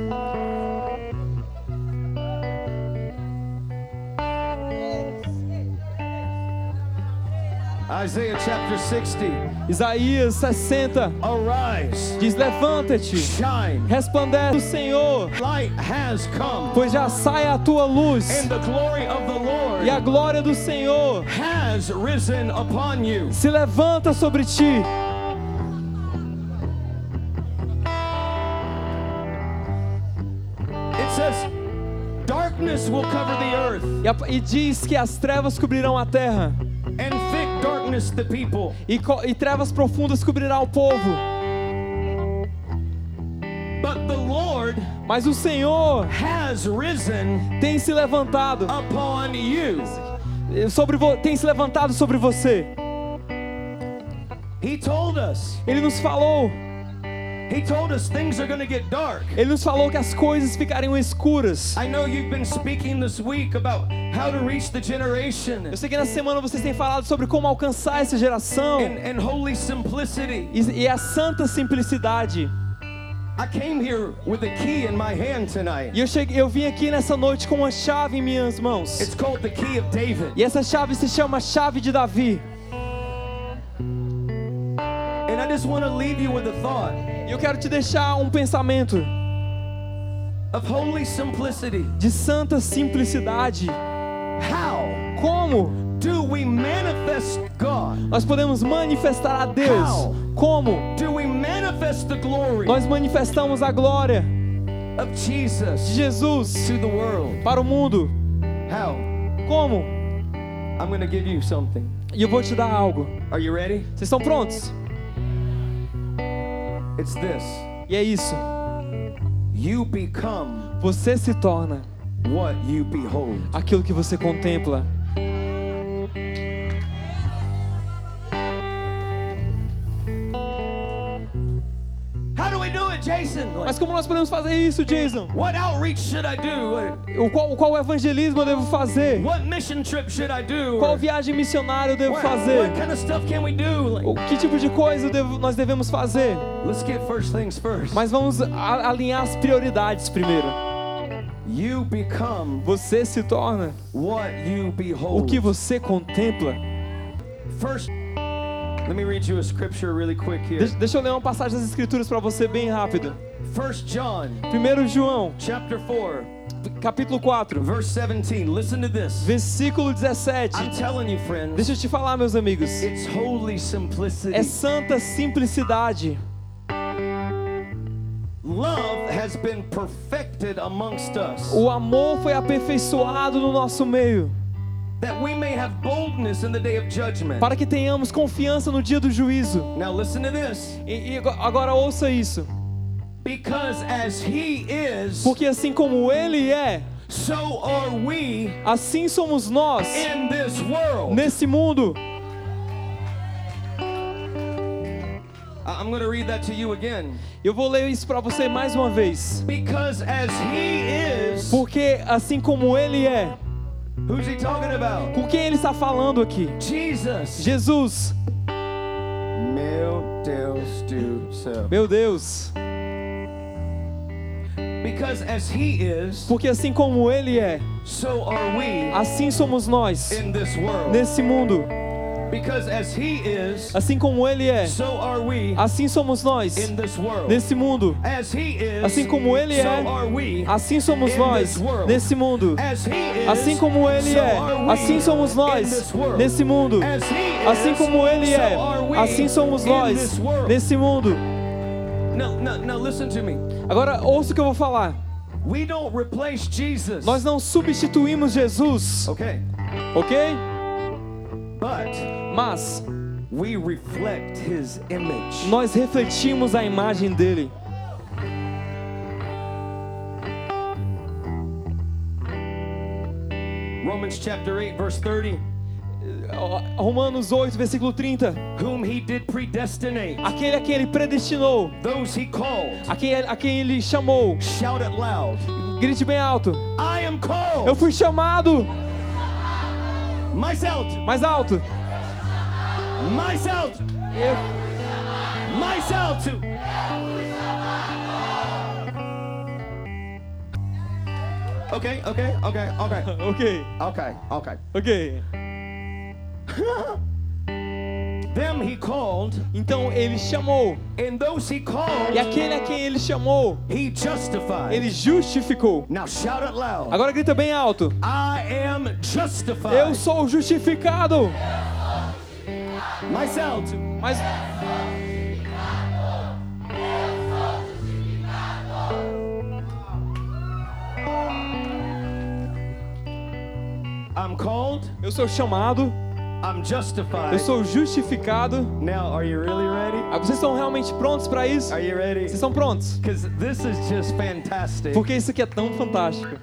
Isaiah 8.02 8.36
chapter 8.44 8.78
60. 8.78 9.30
Isaías 9.68 10.34
60 10.34 11.12
Arise, 11.22 12.18
diz: 12.18 12.34
Levanta-te, 12.34 13.16
shine, 13.16 13.80
resplandece 13.86 14.56
o 14.56 14.60
Senhor, 14.60 15.30
light 15.40 15.70
has 15.78 16.26
come, 16.36 16.72
pois 16.74 16.90
já 16.90 17.08
sai 17.08 17.46
a 17.46 17.56
tua 17.58 17.84
luz 17.84 18.28
and 18.28 18.48
the 18.48 18.58
glory 18.66 19.06
of 19.06 19.24
the 19.28 19.38
Lord 19.38 19.86
e 19.86 19.90
a 19.90 20.00
glória 20.00 20.42
do 20.42 20.52
Senhor 20.52 21.22
has 21.26 21.92
risen 21.92 22.50
upon 22.50 23.04
you. 23.04 23.32
se 23.32 23.48
levanta 23.48 24.12
sobre 24.12 24.44
ti. 24.44 24.82
It 30.98 31.10
says, 31.14 31.46
Darkness 32.26 32.88
will 32.88 33.04
cover 33.04 33.36
the 33.36 33.54
earth, 33.54 34.28
E, 34.28 34.40
diz 34.40 34.84
que 34.84 34.96
as 34.96 35.16
trevas 35.18 35.56
cobrirão 35.56 35.96
a 35.96 36.04
terra, 36.04 36.52
and 36.98 37.14
thick 37.30 37.51
darkness 37.92 38.10
the 38.10 38.24
people. 38.24 38.74
e, 38.88 39.00
e 39.28 39.34
trevas 39.34 39.70
profundas 39.70 40.24
cobrirão 40.24 40.62
o 40.62 40.66
povo. 40.66 41.10
But 43.82 44.06
the 44.06 44.16
Lord 44.16 44.80
Mas 45.06 45.26
o 45.26 45.34
Senhor 45.34 46.06
has 46.06 46.66
risen 46.66 47.40
tem 47.60 47.78
se 47.78 47.92
levantado 47.92 48.66
upon 48.66 49.34
you. 49.34 49.82
sobre 50.70 50.96
tem 51.22 51.36
se 51.36 51.44
levantado 51.44 51.92
sobre 51.92 52.16
você. 52.16 52.66
He 54.62 54.78
told 54.78 55.18
us, 55.18 55.58
Ele 55.66 55.80
nos 55.80 55.98
falou, 55.98 56.48
ele 59.36 59.50
nos 59.50 59.62
falou 59.62 59.90
que 59.90 59.96
as 59.96 60.14
coisas 60.14 60.56
ficariam 60.56 60.96
escuras. 60.96 61.76
I 61.76 61.88
know 61.88 62.06
you've 62.06 62.30
been 62.30 62.44
speaking 62.44 63.00
this 63.00 63.20
week 63.20 63.56
about 63.56 63.88
how 64.14 64.30
to 64.30 64.44
reach 64.44 64.70
the 64.70 64.80
generation 64.80 65.66
Eu 65.70 65.76
sei 65.76 65.88
que 65.88 65.96
nessa 65.96 66.12
semana 66.12 66.40
vocês 66.40 66.62
têm 66.62 66.74
falado 66.74 67.04
sobre 67.04 67.26
como 67.26 67.46
alcançar 67.46 68.02
essa 68.02 68.16
geração 68.16 68.80
and, 68.80 68.98
and 69.06 69.20
holy 69.20 69.54
simplicity. 69.54 70.48
e, 70.52 70.82
e 70.82 70.88
a 70.88 70.96
santa 70.96 71.46
simplicidade. 71.46 72.50
I 73.38 73.46
came 73.46 73.80
here 73.80 74.14
with 74.26 74.42
a 74.44 74.54
key 74.58 74.86
in 74.86 74.92
my 74.92 75.14
hand 75.14 75.46
tonight. 75.52 75.92
E 75.94 76.00
eu 76.00 76.06
cheguei, 76.06 76.38
eu 76.38 76.48
vim 76.48 76.66
aqui 76.66 76.90
nessa 76.90 77.16
noite 77.16 77.48
com 77.48 77.56
uma 77.56 77.70
chave 77.70 78.18
em 78.18 78.22
minhas 78.22 78.60
mãos. 78.60 79.00
It's 79.00 79.14
called 79.14 79.40
the 79.40 79.48
key 79.48 79.78
of 79.78 79.88
David. 79.90 80.32
E 80.36 80.44
essa 80.44 80.62
chave 80.62 80.94
se 80.94 81.08
chama 81.08 81.40
chave 81.40 81.80
de 81.80 81.90
Davi. 81.90 82.40
And 85.28 85.40
I 85.40 85.48
just 85.48 85.64
want 85.64 85.82
to 85.84 85.90
leave 85.90 86.20
you 86.20 86.30
with 86.30 86.46
a 86.46 86.52
thought 86.60 86.92
eu 87.32 87.38
quero 87.38 87.58
te 87.58 87.68
deixar 87.68 88.14
um 88.16 88.28
pensamento 88.28 88.96
of 90.52 90.66
holy 90.70 91.04
simplicity. 91.04 91.82
de 91.98 92.10
santa 92.10 92.60
simplicidade. 92.60 93.68
How 93.70 95.20
Como 95.20 95.70
do 96.00 96.24
we 96.24 96.44
manifest 96.44 97.38
God? 97.58 97.96
nós 98.10 98.24
podemos 98.24 98.62
manifestar 98.62 99.42
a 99.42 99.46
Deus? 99.46 99.88
How? 99.88 100.14
Como 100.34 100.72
Do 100.98 101.14
we 101.14 101.26
manifest 101.26 102.08
the 102.08 102.16
glory 102.16 102.66
nós 102.66 102.86
manifestamos 102.86 103.62
a 103.62 103.70
glória 103.70 104.24
of 104.98 105.10
de 105.12 105.20
Jesus 105.20 105.88
Jesus 105.94 106.52
to 106.66 106.78
the 106.78 106.86
world? 106.86 107.42
para 107.44 107.60
o 107.60 107.64
mundo? 107.64 108.10
How? 108.70 108.96
Como? 109.48 109.84
I'm 110.80 110.88
going 110.88 111.00
to 111.00 111.06
give 111.06 111.26
you 111.28 111.40
something. 111.42 111.86
E 112.12 112.22
eu 112.22 112.28
vou 112.28 112.42
te 112.42 112.54
dar 112.54 112.70
algo. 112.72 113.06
Vocês 113.30 114.02
estão 114.02 114.18
prontos? 114.18 114.72
It's 116.98 117.14
this. 117.14 117.42
E 117.88 117.96
é 117.96 118.02
isso. 118.02 118.34
You 119.54 119.84
become 119.84 120.80
Você 120.80 121.16
se 121.16 121.34
torna 121.34 121.82
what 122.28 122.54
you 122.68 122.84
behold. 122.84 123.40
aquilo 123.52 123.82
que 123.82 123.92
você 123.92 124.16
contempla. 124.16 124.84
Mas 133.64 133.78
como 133.78 133.92
nós 133.92 134.06
podemos 134.06 134.28
fazer 134.28 134.54
isso, 134.54 134.84
Jason? 134.84 135.28
what 135.34 135.56
outreach 135.56 136.00
should 136.00 136.26
I 136.26 136.36
do? 136.36 137.22
O 137.22 137.30
qual, 137.30 137.56
qual 137.56 137.76
evangelismo 137.76 138.40
eu 138.40 138.44
devo 138.46 138.66
fazer? 138.66 139.22
what 139.24 139.44
mission 139.46 139.82
trip 139.82 140.10
should 140.10 140.32
I 140.32 140.42
do? 140.42 140.78
Qual 140.78 140.96
viagem 140.96 141.34
missionária 141.34 141.92
eu 141.92 141.96
devo 141.96 142.14
what, 142.14 142.26
fazer? 142.26 142.58
what 142.58 142.72
kind 142.80 142.90
of 142.90 142.96
stuff 142.98 143.26
can 143.26 143.42
we 143.42 143.52
do? 143.52 144.00
O 144.08 144.14
que 144.28 144.36
tipo 144.36 144.58
de 144.58 144.68
coisa 144.70 145.08
devo- 145.10 145.38
nós 145.38 145.54
devemos 145.56 145.90
fazer? 145.90 146.36
let's 146.66 146.82
get 146.84 147.00
first 147.06 147.32
things 147.32 147.58
first. 147.58 147.94
Mas 147.94 148.10
vamos 148.10 148.40
a- 148.42 148.88
alinhar 148.88 149.22
as 149.22 149.36
prioridades 149.36 150.08
primeiro. 150.08 150.46
you 151.48 151.84
become 151.84 152.62
Você 152.64 153.04
se 153.04 153.22
torna 153.22 153.72
what 153.92 154.30
you 154.48 154.68
o 154.68 154.72
behold. 154.72 155.26
que 155.26 155.38
você 155.38 155.78
contempla. 155.78 156.54
First, 157.60 157.88
let 158.88 158.94
me 158.96 159.04
read 159.04 159.28
you 159.28 159.38
a 159.38 159.42
scripture 159.42 159.92
really 159.92 160.14
quick 160.16 160.42
here. 160.48 160.58
Deixa, 160.58 160.76
deixa 160.76 160.98
eu 160.98 161.02
ler 161.02 161.10
uma 161.10 161.20
passagem 161.20 161.58
das 161.58 161.68
escrituras 161.68 162.08
para 162.08 162.18
você 162.18 162.48
bem 162.48 162.68
rápido. 162.70 163.14
First 163.54 163.86
John 163.86 164.30
1 164.44 164.88
João, 164.88 165.34
chapter 165.38 165.78
4, 165.78 166.24
capítulo 166.80 167.20
4, 167.20 167.60
verse 167.60 167.92
17. 167.94 168.46
Listen 168.46 168.80
to 168.80 168.88
this. 168.88 169.22
versículo 169.26 169.92
17. 169.92 170.56
I'm 170.56 170.70
telling 170.70 171.10
you, 171.10 171.18
friends, 171.26 171.54
Deixa 171.56 171.72
eu 171.72 171.76
te 171.76 171.88
falar, 171.88 172.16
meus 172.16 172.34
amigos. 172.34 172.70
it's 172.82 173.06
holy 173.14 173.58
simplicity. 173.58 174.34
É 174.34 174.42
santa 174.42 174.98
simplicidade. 174.98 176.18
Love 178.44 179.08
has 179.10 179.36
been 179.36 179.62
perfected 179.70 180.58
amongst 180.58 181.16
us, 181.16 181.52
O 181.52 181.68
amor 181.70 182.18
foi 182.22 182.32
aperfeiçoado 182.32 183.38
no 183.38 183.52
nosso 183.52 183.84
meio, 183.86 184.30
that 185.00 185.20
we 185.22 185.34
may 185.34 185.54
have 185.54 185.74
boldness 185.82 186.42
in 186.42 186.52
the 186.52 186.58
day 186.60 186.78
of 186.78 186.88
judgment. 186.90 187.38
para 187.38 187.54
que 187.54 187.66
tenhamos 187.66 188.10
confiança 188.10 188.70
no 188.72 188.82
dia 188.82 188.98
do 188.98 189.10
juízo. 189.10 189.62
Now 189.76 189.94
listen 189.94 190.22
to 190.22 190.30
this. 190.32 190.78
E, 190.86 191.12
e 191.12 191.18
ago- 191.18 191.30
agora 191.38 191.72
ouça 191.74 192.10
isso. 192.10 192.46
Because 193.24 193.82
as 193.84 194.20
he 194.20 194.66
is, 194.68 195.22
Porque 195.22 195.46
assim 195.46 195.72
como 195.72 196.10
Ele 196.12 196.50
é, 196.50 196.82
so 197.08 197.62
are 197.64 197.90
we 198.04 198.50
assim 198.64 199.06
somos 199.08 199.48
nós 199.48 199.86
in 199.94 200.28
this 200.28 200.60
world. 200.60 201.14
nesse 201.14 201.46
mundo. 201.46 201.94
I'm 205.64 205.90
going 205.90 206.00
to 206.02 206.08
read 206.08 206.26
that 206.28 206.42
to 206.46 206.52
you 206.52 206.72
again. 206.72 207.14
Eu 207.44 207.54
vou 207.54 207.68
ler 207.68 207.88
isso 207.88 208.06
para 208.06 208.20
você 208.20 208.48
mais 208.48 208.74
uma 208.74 208.90
vez. 208.90 209.42
Because 209.46 210.02
as 210.02 210.30
he 210.52 211.34
is, 211.34 211.48
Porque 211.50 212.00
assim 212.06 212.40
como 212.40 212.76
Ele 212.76 213.06
é, 213.06 213.28
who's 214.08 214.26
he 214.26 214.36
talking 214.36 214.72
about? 214.74 215.12
com 215.14 215.26
quem 215.28 215.46
Ele 215.46 215.56
está 215.56 215.72
falando 215.72 216.20
aqui? 216.20 216.48
Jesus. 216.58 217.42
Jesus. 217.42 218.14
Meu 219.54 220.02
Deus 220.24 220.82
do 220.82 221.32
céu. 221.32 221.68
Meu 221.70 221.86
Deus. 221.88 222.52
Porque 226.28 226.48
assim 226.48 226.72
como 226.72 227.10
Ele 227.10 227.38
é, 227.38 227.60
so 227.84 228.28
are 228.28 228.56
we 228.56 228.90
assim 228.92 229.30
somos 229.30 229.68
nós 229.68 230.10
in 230.12 230.32
this 230.32 230.56
world. 230.56 230.90
nesse 230.90 231.22
mundo. 231.22 231.64
Assim 233.74 233.98
como 233.98 234.26
Ele 234.26 234.48
é, 234.48 234.64
assim 235.56 235.86
somos 235.88 236.24
nós 236.24 236.56
in 236.56 236.74
this 236.74 236.96
world. 236.96 237.28
nesse 237.28 237.54
mundo. 237.54 237.94
Assim 238.82 239.04
como 239.06 239.36
Ele 239.36 239.60
é, 239.60 239.64
Assim 240.48 240.80
somos 240.80 241.14
nós 241.16 241.62
nesse 241.86 242.14
mundo. 242.14 242.56
Assim 243.30 243.56
como 243.56 243.88
Ele 243.88 244.14
é, 244.14 244.72
assim 244.72 245.00
somos 245.00 245.34
nós 245.34 245.92
nesse 246.16 246.42
mundo. 246.42 246.80
Assim 247.46 247.74
como 247.74 248.08
Ele 248.08 248.32
é, 248.32 248.56
assim 248.98 249.28
somos 249.28 249.64
nós 249.66 250.18
nesse 250.48 250.76
mundo. 250.76 251.14
Now, 252.16 252.36
now, 252.38 252.56
now 252.58 252.76
listen 252.78 253.08
to 253.10 253.22
me. 253.22 253.36
Agora 253.68 254.00
ouça 254.02 254.32
o 254.32 254.34
que 254.34 254.40
eu 254.40 254.44
vou 254.44 254.54
falar. 254.54 254.94
We 255.46 255.64
don't 255.66 255.92
replace 255.96 256.46
Jesus. 256.48 257.04
Nós 257.04 257.24
não 257.24 257.40
substituímos 257.40 258.32
Jesus, 258.32 259.08
Okay, 259.08 259.40
ok? 259.96 260.36
but 261.58 261.96
Mas 262.34 262.82
we 263.30 263.56
reflect 263.56 264.38
his 264.38 264.80
image. 264.90 265.48
nós 265.48 265.74
refletimos 265.74 266.54
a 266.54 266.62
imagem 266.62 267.12
dele. 267.14 267.50
Romans 273.84 274.18
chapter 274.18 274.56
8, 274.58 274.76
verse 274.76 275.00
30. 275.00 275.38
Romanos 276.76 277.30
8, 277.32 277.56
versículo 277.56 277.92
30. 277.92 278.34
Whom 278.60 278.82
he 278.84 279.00
did 279.00 279.26
predestinate, 279.26 280.18
Aquele 280.22 280.56
a 280.56 280.60
quem 280.60 280.74
ele 280.74 280.86
predestinou, 280.86 281.70
those 281.82 282.18
he 282.18 282.26
called. 282.26 282.72
a 282.88 282.96
quem, 282.96 283.14
a 283.14 283.36
quem 283.36 283.60
ele 283.60 283.80
chamou. 283.82 284.40
Shout 284.40 284.82
it 284.82 284.90
loud. 284.96 285.38
Grite 285.80 286.04
bem 286.04 286.18
alto. 286.18 286.52
I 286.78 287.04
am 287.04 287.18
called. 287.18 287.66
Eu 287.68 287.74
fui 287.74 287.92
chamado. 287.92 288.66
Myself. 290.34 290.96
Mais 291.04 291.22
alto. 291.22 291.60
Myself. 293.10 293.78
Eu, 294.14 294.36
Myself 295.58 296.24
to. 296.24 296.40
Okay, 301.72 302.02
okay, 302.04 302.36
okay, 302.44 302.68
okay, 302.78 303.00
ok, 303.18 303.64
okay, 303.80 304.10
okay. 304.30 304.56
ok. 304.74 305.51
Them 308.34 308.62
he 308.62 308.76
called, 308.76 309.34
Então 309.52 309.92
ele 309.92 310.18
chamou. 310.18 310.76
and 310.98 311.18
those 311.18 311.48
he 311.52 311.60
called, 311.60 312.14
E 312.14 312.18
aquele 312.18 312.54
a 312.54 312.60
quem 312.60 312.80
ele 312.80 312.98
chamou, 312.98 313.58
he 313.68 313.90
justified. 313.94 314.74
ele 314.74 314.90
justificou. 314.90 315.84
Now 315.90 316.06
shout 316.06 316.42
it 316.42 316.54
loud. 316.54 316.92
Agora 316.92 317.12
grita 317.12 317.34
bem 317.34 317.52
alto. 317.52 317.92
I 318.02 318.40
am 318.64 318.96
justified. 319.02 319.74
Eu 319.76 319.94
sou 319.94 320.26
justificado. 320.26 321.30
Myself 323.10 323.70
to. 323.70 323.76
Mas 324.00 324.16
I'm 334.16 334.36
called. 334.36 334.88
eu 335.02 335.10
sou 335.10 335.26
chamado. 335.26 335.92
Eu 337.32 337.38
sou 337.38 337.62
justificado. 337.62 338.62
Now, 338.80 339.14
are 339.14 339.24
you 339.28 339.40
really 339.40 339.68
ready? 339.68 339.98
Ah, 340.10 340.18
Vocês 340.18 340.34
estão 340.34 340.56
realmente 340.56 340.92
prontos 340.94 341.28
para 341.28 341.46
isso? 341.46 341.72
Are 341.72 341.86
you 341.86 341.96
ready? 341.96 342.20
Vocês 342.22 342.34
estão 342.34 342.52
prontos? 342.52 342.98
Because 342.98 343.28
this 343.38 343.64
is 343.64 343.76
just 343.88 344.16
fantastic. 344.16 344.92
Porque 344.92 345.14
isso 345.14 345.30
aqui 345.30 345.40
é 345.40 345.46
tão 345.46 345.72
fantástico. 345.74 346.34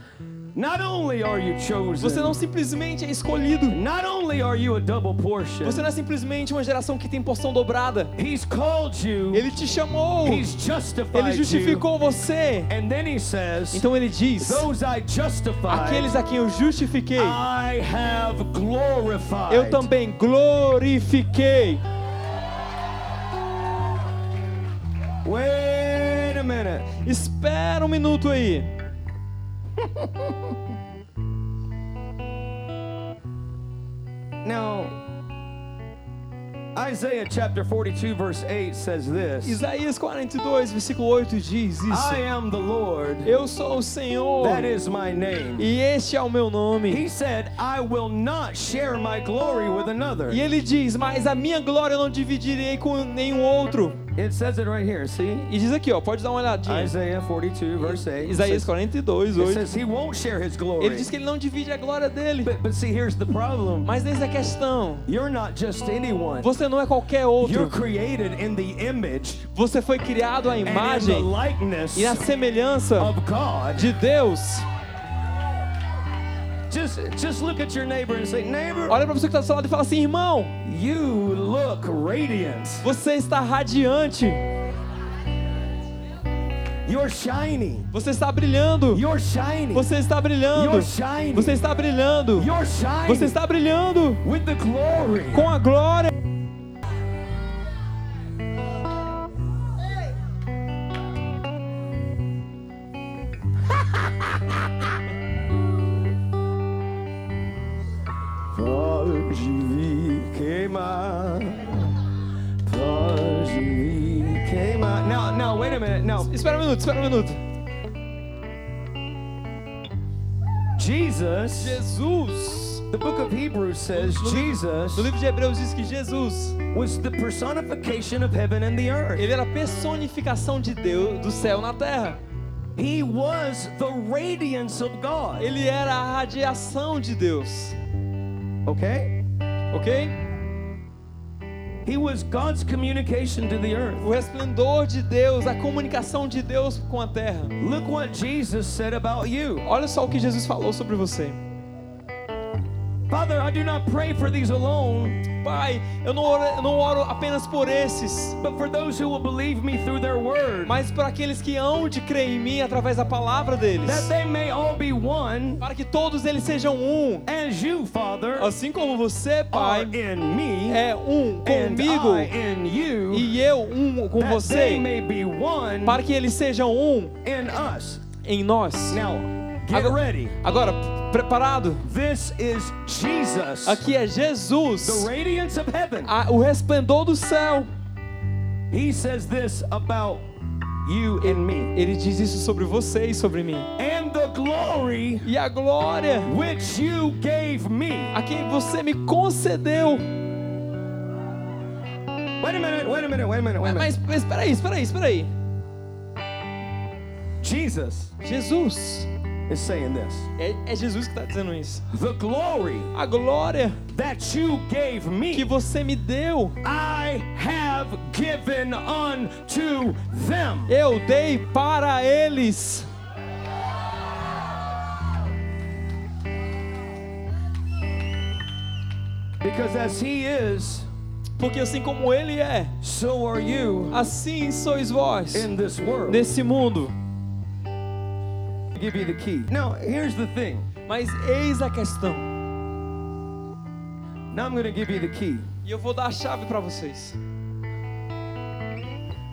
Not 0.56 0.82
only 0.82 1.24
are 1.24 1.40
you 1.40 1.58
chosen, 1.60 2.02
Você 2.02 2.20
não 2.22 2.34
simplesmente 2.34 3.06
é 3.06 3.10
escolhido. 3.12 3.66
not 3.68 4.06
only 4.06 4.42
are 4.42 4.58
you 4.60 4.76
a 4.76 4.80
double 4.80 5.14
portion, 5.14 5.64
Você 5.66 5.82
não 5.82 5.88
é 5.88 5.92
simplesmente 5.92 6.52
uma 6.54 6.64
geração 6.64 6.98
que 6.98 7.08
tem 7.08 7.22
porção 7.22 7.54
dobrada. 7.54 8.08
He's 8.18 8.46
called 8.46 9.08
you, 9.08 9.34
Ele 9.36 9.52
te 9.52 9.68
chamou. 9.68 10.28
He's 10.28 10.56
justified 10.60 11.16
Ele 11.28 11.34
justificou 11.34 11.98
você. 12.00 12.66
you, 12.70 12.78
and 12.78 12.90
then 12.90 13.08
He 13.16 13.20
says, 13.20 13.74
Então 13.76 13.96
ele 13.96 14.10
diz: 14.10 14.48
Those 14.48 14.84
I 14.84 15.04
justified, 15.08 15.68
Aqueles 15.86 16.16
a 16.16 16.24
quem 16.24 16.38
eu 16.38 16.50
justifiquei, 16.50 17.20
I 17.20 17.80
have 17.82 18.44
glorified. 18.54 19.54
eu 19.56 19.70
também 19.70 20.12
glorifiquei. 20.18 21.80
Wait 25.26 26.38
a 26.38 26.44
minute. 26.44 26.84
Espera 27.06 27.86
um 27.86 27.88
minuto 27.88 28.30
aí. 28.30 28.79
Now, 34.46 34.86
Isaiah 36.78 37.26
chapter 37.30 37.64
42, 37.66 38.16
verse 38.16 38.44
8 38.48 38.74
says 38.74 39.12
this 39.12 39.46
Isaías 39.48 39.98
42, 40.00 40.72
versículo 40.72 41.10
8 41.10 41.40
diz 41.42 41.82
I 41.84 41.92
isso. 41.92 42.16
am 42.16 42.50
the 42.50 42.58
Lord, 42.58 43.28
Eu 43.28 43.48
sou 43.48 43.80
o 43.80 43.84
Senhor. 43.84 44.44
that 44.48 44.64
is 44.64 44.88
my 44.88 45.12
name. 45.12 45.58
E 45.60 45.82
este 45.82 46.16
é 46.16 46.22
o 46.22 46.30
meu 46.30 46.50
nome. 46.50 46.92
He 46.94 47.10
said, 47.10 47.52
I 47.60 47.82
will 47.82 48.08
not 48.10 48.56
share 48.58 48.98
my 48.98 49.20
glory 49.20 49.68
with 49.70 49.90
another. 49.90 50.32
E 50.32 50.40
ele 50.40 50.62
diz: 50.62 50.96
Mas 50.96 51.28
a 51.28 51.36
minha 51.36 51.60
glória 51.60 51.96
eu 51.96 52.00
não 52.00 52.10
dividirei 52.10 52.78
com 52.78 53.04
nenhum 53.04 53.42
outro. 53.44 53.92
It 54.20 54.34
says 54.34 54.60
it 54.60 54.68
right 54.68 54.86
here, 54.86 55.08
see? 55.08 55.38
E 55.50 55.58
diz 55.58 55.72
aqui, 55.72 55.92
ó, 55.94 56.02
pode 56.02 56.22
dar 56.22 56.32
uma 56.32 56.40
olhadinha. 56.42 56.84
Isaiah 56.84 57.22
42, 57.22 57.78
verse 57.80 58.08
8. 58.08 58.16
It 58.26 58.32
Isaías 58.32 58.64
says, 58.64 58.66
42, 58.66 59.38
it 59.38 59.48
8. 59.50 59.54
says 59.54 59.74
he 59.74 59.86
won't 59.86 60.16
share 60.18 60.40
his 60.44 60.56
Ele 60.56 60.58
glory. 60.66 60.90
diz 60.90 61.10
que 61.10 61.16
ele 61.18 61.26
não 61.26 61.38
divide 61.38 61.72
a 61.72 61.78
glória 61.78 62.10
dele. 62.10 62.44
But, 62.44 62.62
but 62.62 62.74
see, 62.74 62.92
here's 62.92 63.16
the 63.16 63.26
problem. 63.26 63.86
Mas 63.86 64.06
eis 64.06 64.22
a 64.22 64.28
questão: 64.28 64.98
You're 65.08 65.30
not 65.32 65.54
just 65.56 65.84
anyone. 65.90 66.42
você 66.42 66.68
não 66.68 66.82
é 66.82 66.86
qualquer 66.86 67.22
You're 67.22 67.30
outro. 67.64 67.70
created 67.70 68.34
in 68.42 68.56
the 68.56 68.86
image 68.86 69.48
Você 69.56 69.82
foi 69.82 69.98
criado 69.98 70.50
à 70.50 70.54
and 70.54 70.60
in 70.60 70.64
the 70.66 70.72
imagem 70.72 71.22
likeness 71.24 71.96
e 71.98 72.04
na 72.04 72.16
semelhança 72.16 73.02
of 73.02 73.20
God. 73.22 73.78
de 73.78 73.94
Deus. 73.94 74.40
Just, 76.70 77.00
just 77.18 77.42
look 77.42 77.60
at 77.60 77.74
your 77.76 77.86
neighbor 77.86 78.16
and 78.16 78.28
say, 78.28 78.44
neighbor, 78.44 78.90
Olha 78.92 79.06
para 79.06 79.14
você 79.16 79.22
que 79.28 79.36
está 79.36 79.40
do 79.40 79.46
seu 79.46 79.56
lado 79.56 79.66
e 79.66 79.70
fala 79.70 79.82
assim: 79.82 80.02
irmão, 80.02 80.46
you 80.80 81.34
look 81.34 81.88
radiant. 81.88 82.68
você 82.84 83.16
está 83.16 83.40
radiante, 83.40 84.32
You're 86.88 87.10
shiny. 87.10 87.84
você 87.92 88.12
está 88.12 88.32
brilhando, 88.32 88.96
You're 89.00 89.20
shiny. 89.20 89.74
você 89.74 89.96
está 89.98 90.22
brilhando, 90.22 90.66
You're 90.66 90.82
shiny. 90.84 91.34
você 91.34 91.54
está 91.54 91.74
brilhando, 91.74 92.44
You're 92.46 92.66
shiny. 92.68 93.08
você 93.08 93.26
está 93.26 93.48
brilhando 93.48 94.16
with 94.26 94.42
the 94.46 94.54
glory. 94.56 95.24
com 95.34 95.50
a 95.50 95.58
glória. 95.58 96.10
Pode 109.30 110.22
queimar. 110.36 111.40
Pode 112.72 114.50
queimar. 114.50 115.08
Now, 115.08 115.30
now, 115.38 115.56
wait 115.56 115.72
a 115.72 115.80
minute. 115.80 116.04
Now, 116.04 116.24
Espera 116.34 116.58
um 116.58 116.62
minuto, 116.62 116.80
espera 116.80 117.00
um 117.00 117.04
minuto. 117.04 117.32
Jesus, 120.80 121.66
Jesus, 121.66 122.82
the 122.92 122.98
book 122.98 123.20
of 123.20 123.32
Hebrews 123.32 123.78
says 123.78 124.16
Jesus 124.32 124.98
no 124.98 125.04
livro 125.04 125.20
de 125.20 125.28
Hebreus 125.28 125.60
diz 125.60 125.76
que 125.76 125.84
Jesus, 125.84 126.56
was 126.76 126.98
the 126.98 127.12
personification 127.12 128.24
of 128.24 128.34
heaven 128.34 128.64
and 128.64 128.76
the 128.76 128.90
earth. 128.90 129.20
ele 129.20 129.32
era 129.32 129.44
a 129.44 129.54
personificação 129.54 130.60
de 130.60 130.74
Deus, 130.74 131.20
do 131.20 131.30
céu 131.30 131.62
na 131.62 131.74
terra. 131.74 132.18
He 132.78 133.04
was 133.04 133.70
the 133.78 133.92
radiance 134.10 134.82
of 134.82 134.92
God. 135.02 135.44
Ele 135.44 135.68
era 135.68 135.94
a 135.94 136.14
radiação 136.14 137.00
de 137.00 137.14
Deus. 137.14 137.76
Okay? 138.66 139.19
Ok? 139.74 140.10
He 141.86 141.98
was 141.98 142.24
God's 142.24 142.64
communication 142.64 143.50
to 143.50 143.58
the 143.58 143.76
earth. 143.76 143.98
O 144.04 144.12
resplendor 144.12 144.86
de 144.86 145.02
Deus, 145.02 145.48
a 145.48 145.56
comunicação 145.56 146.28
de 146.28 146.42
Deus 146.42 146.80
com 146.90 147.02
a 147.02 147.08
terra. 147.08 147.42
Look 147.64 147.90
what 147.90 148.14
Jesus 148.14 148.68
said 148.68 148.94
about 148.94 149.28
you. 149.28 149.60
Olha 149.68 149.88
só 149.88 150.06
o 150.06 150.08
que 150.08 150.20
Jesus 150.20 150.46
falou 150.46 150.72
sobre 150.72 150.96
você. 150.96 151.32
Father, 153.10 153.42
I 153.42 153.50
do 153.52 153.64
not 153.64 153.90
pray 153.92 154.14
for 154.14 154.30
these 154.30 154.52
alone, 154.52 155.24
Pai, 155.44 155.82
eu 156.06 156.14
não 156.14 156.22
oro, 156.22 156.44
eu 156.58 156.62
não 156.62 156.78
oro 156.78 157.02
apenas 157.02 157.48
por 157.48 157.68
esses, 157.68 158.36
but 158.44 158.56
for 158.58 158.70
those 158.70 159.00
who 159.02 159.10
will 159.10 159.20
believe 159.22 159.64
me 159.64 159.80
through 159.80 160.00
their 160.00 160.18
word, 160.20 160.68
mas 160.68 160.92
por 160.92 161.04
aqueles 161.06 161.42
que 161.42 161.56
hão 161.58 161.90
de 161.90 162.02
crer 162.02 162.30
em 162.30 162.40
mim 162.40 162.62
através 162.62 162.98
da 162.98 163.06
palavra 163.06 163.58
deles. 163.58 163.88
that 163.88 164.08
they 164.10 164.26
may 164.26 164.52
all 164.52 164.76
be 164.78 164.92
one, 164.94 165.58
Para 165.58 165.74
que 165.74 165.84
todos 165.86 166.24
eles 166.24 166.44
sejam 166.44 166.76
um. 166.76 167.24
as 167.26 167.64
you, 167.64 167.84
Father, 167.88 168.44
Assim 168.44 168.72
como 168.72 168.96
você, 168.96 169.44
Pai, 169.44 169.84
in 169.86 170.18
me, 170.36 170.72
é 170.72 170.94
um 170.96 171.42
comigo 171.44 172.16
I 172.16 172.30
in 172.32 172.68
you, 172.68 173.16
e 173.16 173.42
eu 173.42 173.62
um 173.64 174.08
com 174.08 174.20
that 174.20 174.48
they 174.48 174.76
você, 174.76 174.80
may 174.80 175.02
be 175.02 175.26
one 175.26 175.84
para 175.84 176.04
que 176.04 176.14
eles 176.14 176.34
sejam 176.34 176.72
um 176.72 177.10
in 177.26 177.48
us. 177.76 178.00
em 178.24 178.44
nós. 178.44 178.76
Now, 178.94 179.18
get 179.70 179.78
Agora- 179.86 179.94
ready. 180.04 180.30
Agora, 180.44 180.74
preparado? 181.12 181.76
This 181.94 182.34
is 182.40 182.72
Jesus, 182.88 183.68
Aqui 183.68 183.96
é 183.96 184.02
the 184.02 184.08
Jesus, 184.08 185.06
radiance 185.06 185.58
of 185.60 185.70
heaven. 185.72 186.04
a- 186.08 186.28
o 186.32 186.40
resplendor 186.40 187.06
do 187.06 187.16
céu. 187.16 187.66
He 188.72 188.92
says 188.94 189.26
this 189.26 189.64
about 189.72 190.20
you 190.90 191.20
and 191.28 191.36
me. 191.46 191.74
Ele 191.80 191.96
diz 191.96 192.20
isso 192.20 192.38
sobre 192.40 192.66
você 192.66 193.08
e 193.08 193.14
sobre 193.14 193.44
mim. 193.44 193.58
And 193.80 194.12
the 194.12 194.28
glory 194.36 195.22
E 195.26 195.38
a 195.38 195.48
glória 195.50 196.20
which 196.36 196.80
you 196.82 197.12
gave 197.22 197.68
me. 197.70 197.94
a 198.16 198.22
quem 198.22 198.48
você 198.50 198.84
me 198.84 198.94
concedeu. 199.06 199.98
Wait 202.42 202.56
a 202.56 202.60
minute, 202.60 202.88
wait 202.88 203.04
a 203.04 203.10
minute, 203.10 203.26
wait 203.28 203.40
a 203.40 203.42
minute, 203.42 203.60
wait 203.60 203.70
a 203.72 203.74
minute. 203.74 203.78
Mas, 203.78 203.98
mas 204.08 204.18
espera 204.24 204.42
aí, 204.44 204.52
espera 204.52 204.76
aí, 204.76 204.84
espera 204.84 205.06
aí. 205.06 205.26
Jesus 207.42 208.12
Jesus. 208.24 209.08
Is 209.52 209.60
saying 209.60 209.94
this. 209.94 210.14
É, 210.40 210.56
é 210.72 210.76
Jesus 210.76 211.08
que 211.08 211.14
está 211.14 211.26
dizendo 211.26 211.54
isso. 211.54 211.82
The 212.00 212.14
glory 212.14 212.82
A 212.96 213.06
glória 213.06 213.72
that 213.98 214.38
you 214.38 214.60
gave 214.70 215.02
que 215.02 215.10
me, 215.10 215.44
você 215.44 215.84
me 215.84 215.96
deu, 215.96 216.52
I 216.66 217.22
have 217.38 217.98
given 218.14 218.74
unto 218.74 219.94
them. 220.28 220.66
eu 220.70 221.00
dei 221.08 221.40
para 221.54 222.04
eles. 222.04 222.86
Because 229.42 229.76
as 229.76 230.02
He 230.02 230.26
is, 230.26 230.82
Porque 231.38 231.60
assim 231.62 231.82
como 231.82 232.14
Ele 232.14 232.40
é, 232.42 232.68
so 232.82 233.26
are 233.26 233.40
you 233.42 233.90
assim 233.94 234.52
sois 234.52 234.92
vós 234.92 235.34
in 235.36 235.56
this 235.56 235.80
world. 235.80 236.12
nesse 236.12 236.44
mundo. 236.44 236.92
Give 238.80 238.96
you 238.96 239.06
the 239.06 239.14
key. 239.16 239.44
Now, 239.52 239.74
here's 239.74 240.16
the 240.16 240.28
thing. 240.28 240.64
Mas 240.88 241.10
eis 241.30 241.62
a 241.62 241.70
questão. 241.70 242.16
Now 244.34 244.46
I'm 244.46 244.54
going 244.54 244.64
to 244.64 244.72
give 244.72 244.90
you 244.90 245.00
the 245.00 245.10
key. 245.10 245.38
E 245.66 245.72
eu 245.72 245.78
vou 245.78 245.94
dar 245.94 246.08
a 246.08 246.12
chave 246.12 246.46
para 246.46 246.60
vocês. 246.60 247.14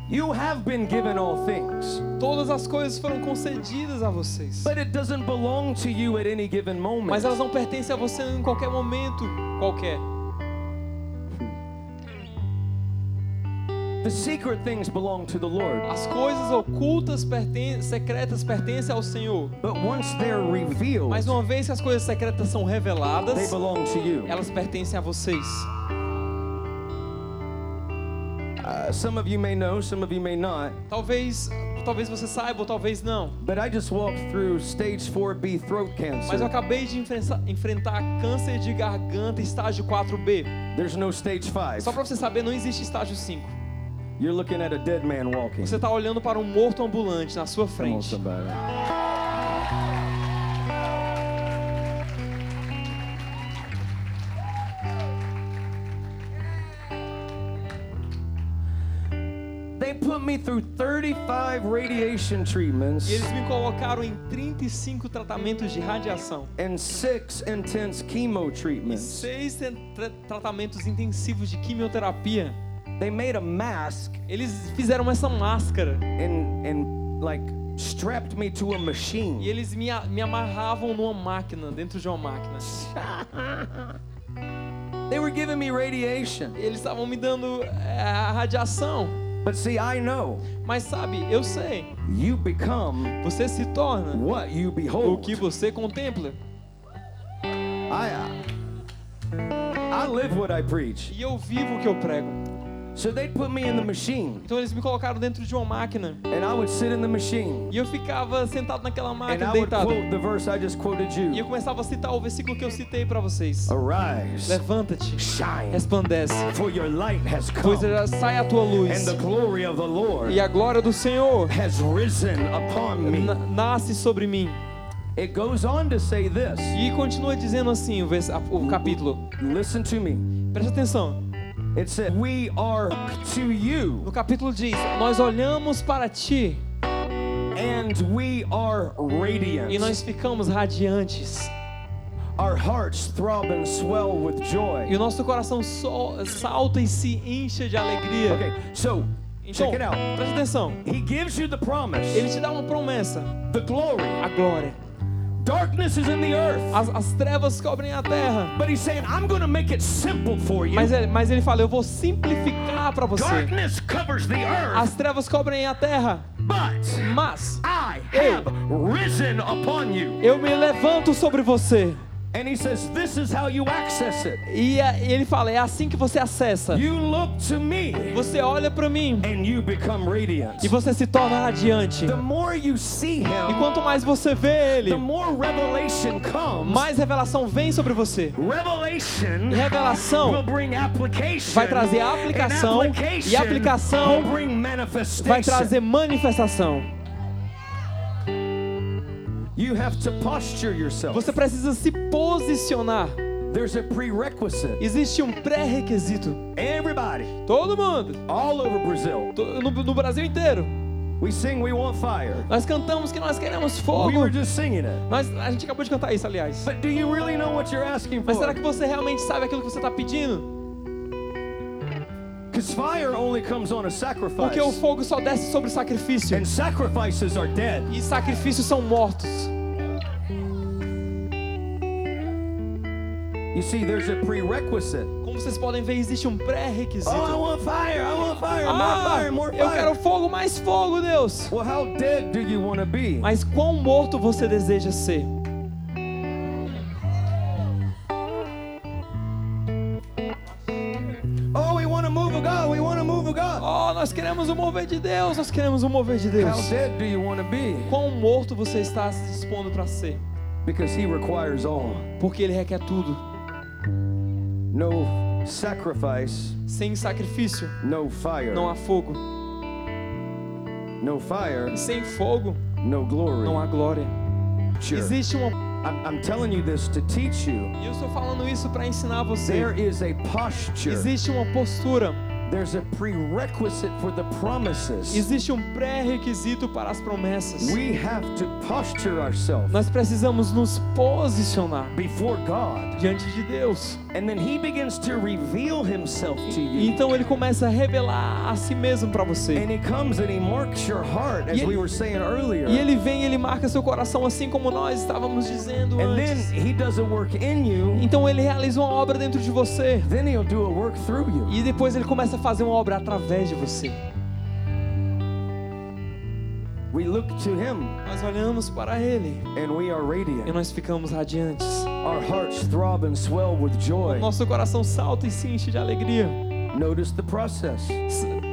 You 0.09 0.32
have 0.32 0.64
been 0.64 0.87
given 0.88 1.18
all 1.18 1.44
things, 1.44 2.00
Todas 2.20 2.48
as 2.48 2.68
coisas 2.68 2.96
foram 2.98 3.20
concedidas 3.22 4.02
a 4.04 4.11
vocês. 4.11 4.62
but 4.62 4.78
it 4.78 4.92
doesn't 4.92 5.26
belong 5.26 5.74
to 5.74 5.90
you 5.90 6.16
at 6.16 6.26
any 6.28 6.46
given 6.48 6.78
moment. 6.78 7.11
Mas 7.11 7.24
elas 7.24 7.38
não 7.38 7.48
pertencem 7.48 7.92
a 7.92 7.96
você 7.98 8.22
em 8.22 8.40
qualquer 8.42 8.70
momento 8.70 9.24
qualquer. 9.59 9.98
As 15.90 16.07
coisas 16.07 16.51
ocultas, 16.53 17.25
perten 17.25 17.83
secretas, 17.83 18.45
pertencem 18.45 18.95
ao 18.95 19.03
Senhor. 19.03 19.49
But 19.61 19.77
once 19.77 20.12
they're 20.19 20.40
revealed, 20.40 21.09
Mas 21.09 21.27
uma 21.27 21.42
vez 21.42 21.66
que 21.66 21.73
as 21.73 21.81
coisas 21.81 22.03
secretas 22.03 22.49
são 22.49 22.64
they 22.64 22.75
reveladas, 22.75 23.51
belong 23.51 23.85
to 23.85 23.99
you. 23.99 24.25
elas 24.29 24.51
pertencem 24.51 24.99
a 24.99 25.01
vocês. 25.01 25.45
Uh, 28.66 28.92
some 28.92 29.16
of 29.19 29.29
you 29.29 29.38
may 29.38 29.55
know, 29.55 29.81
some 29.81 30.03
of 30.03 30.12
you 30.12 30.21
may 30.21 30.37
not. 30.37 30.73
Talvez, 30.88 31.49
talvez 31.85 32.09
você 32.09 32.27
saiba 32.27 32.61
ou 32.61 32.66
talvez 32.66 33.03
não. 33.03 33.31
But 33.42 33.59
I 33.59 33.71
just 33.73 33.92
walked 33.92 34.31
through 34.31 34.59
stage 34.61 35.11
4B 35.11 35.61
throat 35.66 35.92
Mas 36.27 36.40
eu 36.40 36.47
acabei 36.47 36.85
de 36.85 36.99
enfrentar, 36.99 38.03
câncer 38.21 38.59
de 38.59 38.73
garganta 38.73 39.40
estágio 39.40 39.85
4B. 39.85 40.45
There's 40.77 40.97
no 40.97 41.11
stage 41.11 41.45
5. 41.45 41.81
Só 41.81 41.92
para 41.92 42.05
você 42.05 42.16
saber, 42.16 42.42
não 42.42 42.53
existe 42.53 42.83
estágio 42.83 43.14
5. 43.14 43.56
Você 44.18 45.76
está 45.76 45.90
olhando 45.90 46.20
para 46.20 46.38
um 46.38 46.44
morto 46.44 46.83
ambulante 46.83 47.37
na 47.37 47.46
sua 47.46 47.66
frente. 47.68 48.05
somebody. 48.07 48.46
They 59.79 59.92
put 59.92 60.22
me 60.22 60.38
through 60.38 60.62
35 60.79 61.62
radiation 61.70 62.44
treatments 62.44 63.11
E 63.11 63.14
eles 63.14 63.31
me 63.33 63.46
colocaram 63.46 64.02
em 64.02 64.14
35 64.31 65.09
tratamentos 65.09 65.70
de 65.72 65.81
radiação. 65.81 66.48
and 66.59 66.79
six 66.79 67.42
intense 67.46 68.02
chemo 68.09 68.48
E 68.48 68.52
treatments. 68.52 69.02
seis 69.02 69.57
tra- 69.57 69.72
tra- 69.94 70.11
tratamentos 70.26 70.87
intensivos 70.87 71.50
de 71.50 71.59
quimioterapia. 71.59 72.55
They 72.98 73.11
made 73.11 73.37
a 73.37 73.40
mask 73.40 74.14
Eles 74.28 74.70
fizeram 74.74 75.11
essa 75.11 75.28
máscara 75.28 75.98
and 76.02 76.66
and 76.66 77.20
like 77.22 77.42
strapped 77.76 78.35
me 78.37 78.50
to 78.50 78.72
a 78.72 78.78
e 78.78 78.80
machine. 78.80 79.42
eles 79.46 79.74
me, 79.74 79.88
me 80.09 80.22
amarravam 80.22 80.94
numa 80.94 81.12
máquina, 81.12 81.70
dentro 81.70 82.00
de 82.00 82.09
uma 82.09 82.16
máquina. 82.16 82.59
They 85.11 85.18
were 85.20 85.30
giving 85.30 85.56
me 85.59 85.70
radiation. 85.70 86.54
E 86.56 86.62
eles 86.64 86.78
estavam 86.78 87.06
me 87.06 87.16
dando 87.16 87.62
é, 87.62 88.00
a 88.00 88.32
radiação. 88.32 89.06
But 89.44 89.54
see, 89.54 89.78
I 89.78 90.00
know 90.00 90.40
Mas 90.64 90.82
sabe, 90.82 91.18
eu 91.30 91.44
sei, 91.44 91.85
you 92.09 92.37
become 92.37 93.22
você 93.22 93.46
se 93.46 93.64
torna 93.66 94.16
what 94.16 94.50
you 94.52 94.70
o 94.70 94.72
behold. 94.72 95.20
que 95.22 95.37
você 95.37 95.70
contempla. 95.70 96.32
I 97.44 98.11
I 99.92 100.06
live 100.09 100.37
what 100.37 100.52
I 100.52 100.62
preach. 100.62 101.12
E 101.14 101.22
eu 101.22 101.38
vivo 101.38 101.76
o 101.76 101.78
que 101.80 101.87
eu 101.87 101.94
prego. 102.00 102.26
So 102.96 103.12
they'd 103.12 103.35
put 103.35 103.50
me 103.50 103.62
in 103.68 103.76
the 103.76 103.85
machine, 103.85 104.40
Então 104.42 104.56
eles 104.59 104.72
me 104.72 104.80
colocaram 104.80 105.20
dentro 105.20 105.44
de 105.44 105.54
uma 105.54 105.64
máquina. 105.66 106.16
and 106.24 106.42
I 106.42 106.54
would 106.54 106.70
sit 106.70 106.90
in 106.90 107.02
the 107.02 107.06
machine, 107.06 107.68
E 107.70 107.76
eu 107.76 107.85
ficava 107.85 108.46
sentado 108.46 108.82
naquela 108.82 109.11
and 109.11 109.14
máquina, 109.18 109.44
I 109.44 109.48
would 109.59 109.61
deitado. 109.70 109.87
quote 109.87 110.11
the 110.11 110.16
verse 110.18 110.48
I 110.48 110.59
just 110.59 110.78
quoted 110.78 111.12
E 111.14 111.24
eu 111.26 111.35
you. 111.35 111.44
começava 111.44 111.82
a 111.82 111.85
citar 111.85 112.11
o 112.14 112.20
versículo 112.20 112.56
que 112.56 112.64
eu 112.64 112.70
citei 112.70 113.04
para 113.04 113.20
vocês. 113.20 113.68
Arise, 113.70 114.48
Levanta-te, 114.48 115.18
shine, 115.20 115.70
resplandece, 115.72 116.32
for 116.54 116.70
your 116.70 116.88
light 116.88 117.20
has 117.26 117.50
pois 117.50 117.80
come, 117.80 117.92
já 117.92 118.06
sai 118.06 118.38
a 118.38 118.44
tua 118.44 118.62
luz. 118.62 118.90
and 118.90 119.04
the 119.12 119.22
glory 119.22 119.66
of 119.66 119.76
the 119.76 119.87
Lord 119.87 120.32
E 120.32 120.40
a 120.40 120.48
glória 120.48 120.80
do 120.80 120.92
Senhor 120.92 121.48
has 121.50 121.78
risen 121.82 122.38
upon 122.48 122.96
me. 123.11 123.18
na- 123.18 123.35
nasce 123.35 123.94
sobre 123.94 124.26
mim. 124.26 124.48
It 125.18 125.32
goes 125.35 125.64
on 125.64 125.88
to 125.90 125.98
say 125.98 126.28
this. 126.30 126.59
E 126.78 126.90
continua 126.96 127.37
dizendo 127.37 127.70
assim 127.70 128.02
o 128.02 128.66
capítulo. 128.68 129.28
Listen 129.40 129.82
to 129.82 130.00
me. 130.00 130.16
Presta 130.52 130.70
atenção. 130.72 131.22
It 131.76 131.90
said, 131.90 132.14
"We 132.18 132.50
are 132.56 132.88
to 133.34 133.40
you, 133.52 134.02
No 134.04 134.10
capítulo 134.12 134.52
diz: 134.52 134.74
Nós 134.98 135.18
olhamos 135.20 135.82
para 135.82 136.08
ti 136.08 136.56
and 136.82 137.92
we 138.14 138.44
are 138.50 138.92
radiant. 138.98 139.70
e 139.72 139.78
nós 139.78 140.02
ficamos 140.02 140.48
radiantes. 140.48 141.48
Our 142.38 142.54
hearts 142.56 143.08
throb 143.08 143.50
and 143.50 143.66
swell 143.66 144.12
with 144.12 144.42
joy." 144.50 144.86
E 144.90 144.96
o 144.96 144.98
nosso 144.98 145.22
coração 145.24 145.62
so- 145.62 146.24
salta 146.24 146.80
e 146.80 146.86
se 146.86 147.20
enche 147.26 147.68
de 147.68 147.76
alegria. 147.76 148.34
Okay, 148.34 148.52
so 148.74 149.04
Então, 149.44 149.52
check 149.70 149.74
it 149.74 149.82
out. 149.82 149.96
presta 150.16 150.34
atenção. 150.34 150.72
He 150.86 151.04
gives 151.06 151.38
you 151.38 151.46
the 151.48 151.56
promise, 151.58 152.06
Ele 152.16 152.28
te 152.30 152.40
dá 152.40 152.50
uma 152.50 152.62
promessa: 152.62 153.22
the 153.52 153.60
glory. 153.60 154.02
a 154.22 154.28
glória. 154.30 154.72
Darkness 155.46 155.96
is 155.96 156.09
in 156.09 156.20
the 156.20 156.35
earth. 156.35 156.61
As, 156.74 156.88
as 156.88 157.12
trevas 157.14 157.61
cobrem 157.61 157.92
a 157.96 158.02
terra. 158.02 158.52
But 158.59 158.68
he's 158.68 158.80
saying, 158.80 159.04
I'm 159.06 159.28
going 159.28 159.40
to 159.42 159.46
make 159.46 159.70
it 159.72 159.80
simple 159.80 160.37
for 160.40 160.66
you. 160.66 160.74
Mas 160.74 160.90
ele, 160.90 161.06
mas 161.06 161.30
ele 161.30 161.40
fala: 161.40 161.62
Eu 161.62 161.68
vou 161.68 161.85
simplificar 161.85 162.92
para 162.92 163.06
você. 163.06 163.22
Darkness 163.22 163.78
covers 163.80 164.26
the 164.26 164.42
earth, 164.44 164.76
As 164.76 164.94
trevas 164.94 165.28
cobrem 165.28 165.64
a 165.64 165.74
terra, 165.74 166.24
but 166.40 166.85
mas 167.14 167.61
I 167.64 168.00
Eu. 168.12 168.38
have 168.38 168.50
risen 168.92 169.38
upon 169.38 169.92
you. 169.92 170.20
eu 170.20 170.37
me 170.37 170.52
levanto 170.52 171.14
sobre 171.14 171.42
você. 171.42 171.94
And 172.38 172.46
he 172.46 172.55
says, 172.55 172.88
This 172.92 173.16
is 173.16 173.33
how 173.33 173.49
you 173.49 173.64
access 173.66 174.27
it. 174.27 174.38
E 174.53 174.79
ele 175.11 175.25
fala: 175.25 175.51
é 175.51 175.57
assim 175.57 175.88
que 175.88 175.96
você 175.96 176.18
acessa. 176.18 176.75
You 176.75 176.94
look 176.99 177.38
to 177.49 177.59
me 177.59 177.92
Você 178.14 178.42
olha 178.42 178.70
para 178.70 178.90
mim 178.90 179.22
and 179.25 179.42
you 179.46 179.62
become 179.62 180.05
radiant. 180.05 180.62
e 180.62 180.68
você 180.68 180.92
se 180.92 181.07
torna 181.07 181.40
radiante. 181.44 182.07
The 182.07 182.14
more 182.16 182.55
you 182.59 182.77
see 182.77 183.22
E 183.22 183.25
him, 183.25 183.55
quanto 183.59 183.81
mais 183.81 184.05
você 184.05 184.35
vê 184.35 184.79
ele, 184.79 184.90
the 184.90 184.96
more 184.99 185.31
revelation 185.35 186.20
comes. 186.20 186.75
mais 186.75 186.99
revelação 186.99 187.46
vem 187.49 187.72
sobre 187.72 187.94
você. 187.94 188.33
Revelation 188.37 189.51
E 189.51 189.55
revelação 189.55 190.33
will 190.33 190.42
bring 190.42 190.75
application. 190.75 191.53
vai 191.55 191.66
trazer 191.68 192.01
and 192.01 192.12
aplicação, 192.12 192.85
e 192.85 192.88
application 192.88 193.42
aplicação 193.42 194.20
will 194.20 194.31
bring 194.33 194.49
manifestation. 194.49 195.29
vai 195.29 195.42
trazer 195.42 195.81
manifestação. 195.81 196.83
You 199.57 199.75
have 199.75 199.97
to 200.03 200.12
posture 200.23 200.73
yourself. 200.75 201.14
Você 201.14 201.33
precisa 201.33 201.73
se 201.73 201.90
posicionar. 202.11 203.09
There's 203.55 203.75
a 203.75 203.83
prerequisite. 203.83 204.77
Existe 204.83 205.23
um 205.23 205.33
pré-requisito. 205.33 206.37
Everybody, 206.59 207.25
Todo 207.47 207.75
mundo, 207.75 208.19
all 208.29 208.61
over 208.61 208.79
Brazil, 208.87 209.33
no, 209.62 209.71
no 209.71 209.95
Brasil 209.95 210.27
inteiro, 210.27 210.62
we 211.23 211.33
sing 211.33 211.62
we 211.62 211.73
want 211.73 211.97
fire. 211.97 212.45
nós 212.51 212.66
cantamos 212.66 213.11
que 213.12 213.19
nós 213.19 213.38
queremos 213.38 213.79
We 213.79 213.83
fogo. 213.85 214.19
were 214.19 214.31
just 214.31 214.55
singing 214.55 214.85
it. 214.85 215.09
Nós, 215.09 215.27
a 215.38 215.51
gente 215.51 215.64
acabou 215.64 215.83
de 215.85 215.88
cantar 215.90 216.12
isso, 216.12 216.27
aliás. 216.27 216.62
But 216.66 216.83
do 216.83 216.88
you 216.88 217.11
really 217.11 217.38
know 217.38 217.55
what 217.55 217.73
you're 217.73 217.83
asking 217.87 218.23
Mas 218.27 218.37
for? 218.37 218.42
será 218.45 218.53
que 218.53 218.61
você 218.61 218.85
realmente 218.85 219.23
sabe 219.23 219.47
aquilo 219.47 219.62
que 219.62 219.71
você 219.71 219.79
está 219.79 219.90
pedindo? 219.90 220.56
Porque 224.37 224.61
o 224.61 224.73
fogo 224.73 225.05
só 225.05 225.21
desce 225.21 225.51
sobre 225.53 225.69
o 225.69 225.73
sacrifício. 225.73 226.37
And 226.37 226.45
sacrifices 226.45 227.37
are 227.37 227.49
dead. 227.49 227.83
E 227.92 228.01
sacrifícios 228.01 228.66
são 228.66 228.81
mortos. 228.83 229.29
You 233.57 233.62
see, 233.62 233.87
there's 233.87 234.07
a 234.11 234.16
prerequisite. 234.16 235.07
Como 235.25 235.40
vocês 235.40 235.57
podem 235.57 235.83
ver, 235.83 235.95
existe 235.95 236.29
um 236.29 236.33
Oh, 236.33 236.42
I 236.42 236.47
pré-requisito. 236.47 237.11
want 237.38 237.62
fire. 237.62 238.03
I 238.03 238.12
want 238.12 238.38
fire. 238.38 238.66
Ah, 238.66 238.75
more 238.75 239.09
fire. 239.19 239.31
More 239.31 239.57
eu 239.57 239.64
fire. 239.66 239.79
quero 239.81 239.95
fogo, 239.95 240.29
mais 240.29 240.59
fogo, 240.59 241.01
Deus. 241.01 241.49
Well, 241.51 241.64
how 241.64 241.87
dead 241.97 242.33
do 242.33 242.40
you 242.40 242.61
want 242.61 242.81
to 242.81 242.87
be? 242.87 243.19
Mas 243.19 243.42
quão 243.45 243.73
morto 243.73 244.19
você 244.19 244.47
deseja 244.47 244.92
ser? 244.92 245.25
Oh, 253.38 253.92
nós 253.92 254.12
queremos 254.12 254.49
o 254.49 254.55
mover 254.57 254.87
de 254.87 254.99
Deus, 254.99 255.37
nós 255.37 255.51
queremos 255.51 255.83
o 255.83 255.88
mover 255.88 256.18
de 256.18 256.29
How 256.29 256.33
Deus. 256.33 256.68
dead 256.68 256.96
do 256.99 257.05
you 257.05 257.22
want 257.22 257.38
to 257.38 257.44
be? 257.44 257.77
Quão 257.90 258.11
morto 258.12 258.55
você 258.55 258.79
está 258.81 259.12
se 259.12 259.27
dispondo 259.33 259.70
para 259.70 259.87
ser? 259.87 260.18
Because 260.64 260.99
He 260.99 261.07
requires 261.07 261.64
all. 261.64 261.94
Porque 262.18 262.42
Ele 262.42 262.53
requer 262.55 262.79
tudo. 262.81 263.16
No 264.72 265.44
sacrifice, 265.46 266.55
Sem 266.66 266.96
sacrifício, 266.96 267.68
no 267.85 268.09
fire. 268.11 268.53
não 268.55 268.68
há 268.68 268.75
fogo. 268.75 269.12
No 271.03 271.20
fire, 271.20 271.77
sem 271.77 272.03
fogo, 272.03 272.57
no 272.79 273.05
glory. 273.05 273.44
não 273.44 273.61
há 273.61 273.66
glória. 273.66 274.07
Sure. 274.81 275.01
Existe 275.01 275.37
uma. 275.37 275.66
I'm, 275.87 276.20
telling 276.20 276.53
you 276.53 276.62
this 276.64 276.88
to 276.88 277.01
teach 277.03 277.49
you. 277.49 277.70
Eu 277.85 277.92
estou 277.92 278.09
falando 278.09 278.49
isso 278.49 278.68
para 278.70 278.87
ensinar 278.87 279.22
você. 279.22 279.53
There 279.53 279.81
is 279.81 280.03
a 280.03 280.14
posture. 280.33 280.92
Existe 280.94 281.31
uma 281.31 281.44
postura. 281.53 282.12
There's 282.50 282.74
a 282.76 282.82
prerequisite 282.96 283.90
for 284.00 284.11
the 284.12 284.22
promises. 284.40 285.14
Existe 285.16 285.50
um 285.52 285.61
pré-requisito 285.74 286.68
para 286.68 286.90
as 286.90 287.00
promessas. 287.00 287.70
We 287.72 287.92
have 288.04 288.24
to 288.37 288.46
posture 288.66 289.20
ourselves 289.20 289.72
Nós 289.72 289.90
precisamos 289.90 290.52
nos 290.52 290.80
posicionar 290.94 291.87
before 291.96 292.37
God. 292.46 292.98
diante 293.00 293.24
de 293.32 293.42
Deus. 293.42 293.98
And 294.14 294.26
then 294.26 294.38
He 294.38 294.59
begins 294.59 294.98
to 295.00 295.18
reveal 295.18 295.82
Himself 295.85 296.37
to 296.54 296.61
E 296.61 296.87
you. 296.87 296.92
então 296.94 297.14
ele 297.14 297.24
começa 297.24 297.66
a 297.66 297.68
revelar 297.68 298.48
a 298.50 298.56
si 298.56 298.74
mesmo 298.74 299.11
para 299.11 299.24
você. 299.24 299.56
And 299.59 299.70
He 299.70 299.78
comes 299.78 300.18
and 300.18 300.30
He 300.30 300.40
marks 300.40 300.87
your 300.88 301.02
heart, 301.04 301.48
as 301.50 301.59
E 301.59 301.61
ele- 301.62 301.66
we 301.66 301.76
were 301.76 301.88
saying 301.88 302.16
earlier. 302.16 302.68
E 302.68 302.78
ele 302.78 302.96
vem 302.96 303.22
e 303.22 303.24
ele 303.26 303.37
marca 303.38 303.68
seu 303.68 303.82
coração 303.82 304.24
assim 304.24 304.48
como 304.48 304.70
nós 304.70 305.00
estávamos 305.00 305.46
dizendo 305.46 306.00
And 306.00 306.14
then 306.16 306.30
antes. 306.32 306.50
He 306.52 306.72
does 306.72 306.98
a 306.98 307.02
work 307.02 307.37
in 307.37 307.66
you. 307.66 307.98
Então 308.00 308.26
ele 308.28 308.40
realiza 308.42 308.80
uma 308.80 308.88
obra 308.88 309.18
dentro 309.18 309.40
de 309.40 309.50
você. 309.50 310.02
Then 310.09 310.26
He'll 310.28 310.44
do 310.44 310.64
a 310.64 310.68
work 310.68 310.98
through 311.00 311.28
you. 311.28 311.48
E 311.50 311.62
depois 311.62 311.94
ele 311.96 312.04
começa 312.04 312.36
a 312.37 312.38
fazer 312.38 312.62
uma 312.64 312.75
obra 312.75 312.96
através 312.96 313.49
de 313.49 313.55
você. 313.55 313.90
We 316.94 317.05
look 317.05 317.29
to 317.44 317.51
Him 317.51 317.87
Nós 318.07 318.22
olhamos 318.22 318.70
para 318.70 318.99
ele 318.99 319.42
and 319.59 319.70
we 319.72 319.90
are 319.90 320.03
e 320.03 320.18
radiant. 320.18 320.51
nós 320.53 320.70
ficamos 320.70 321.11
radiantes. 321.11 321.85
Our 321.85 322.22
hearts 322.22 322.66
throb 322.68 323.05
and 323.05 323.14
swell 323.16 323.57
with 323.61 323.72
joy. 323.81 324.18
Nosso 324.18 324.46
coração 324.46 324.83
salta 324.85 325.27
e 325.27 325.31
se 325.31 325.49
enche 325.49 325.70
de 325.70 325.77
alegria. 325.79 326.27
Notice 326.79 327.12
the 327.14 327.22
process. 327.22 327.87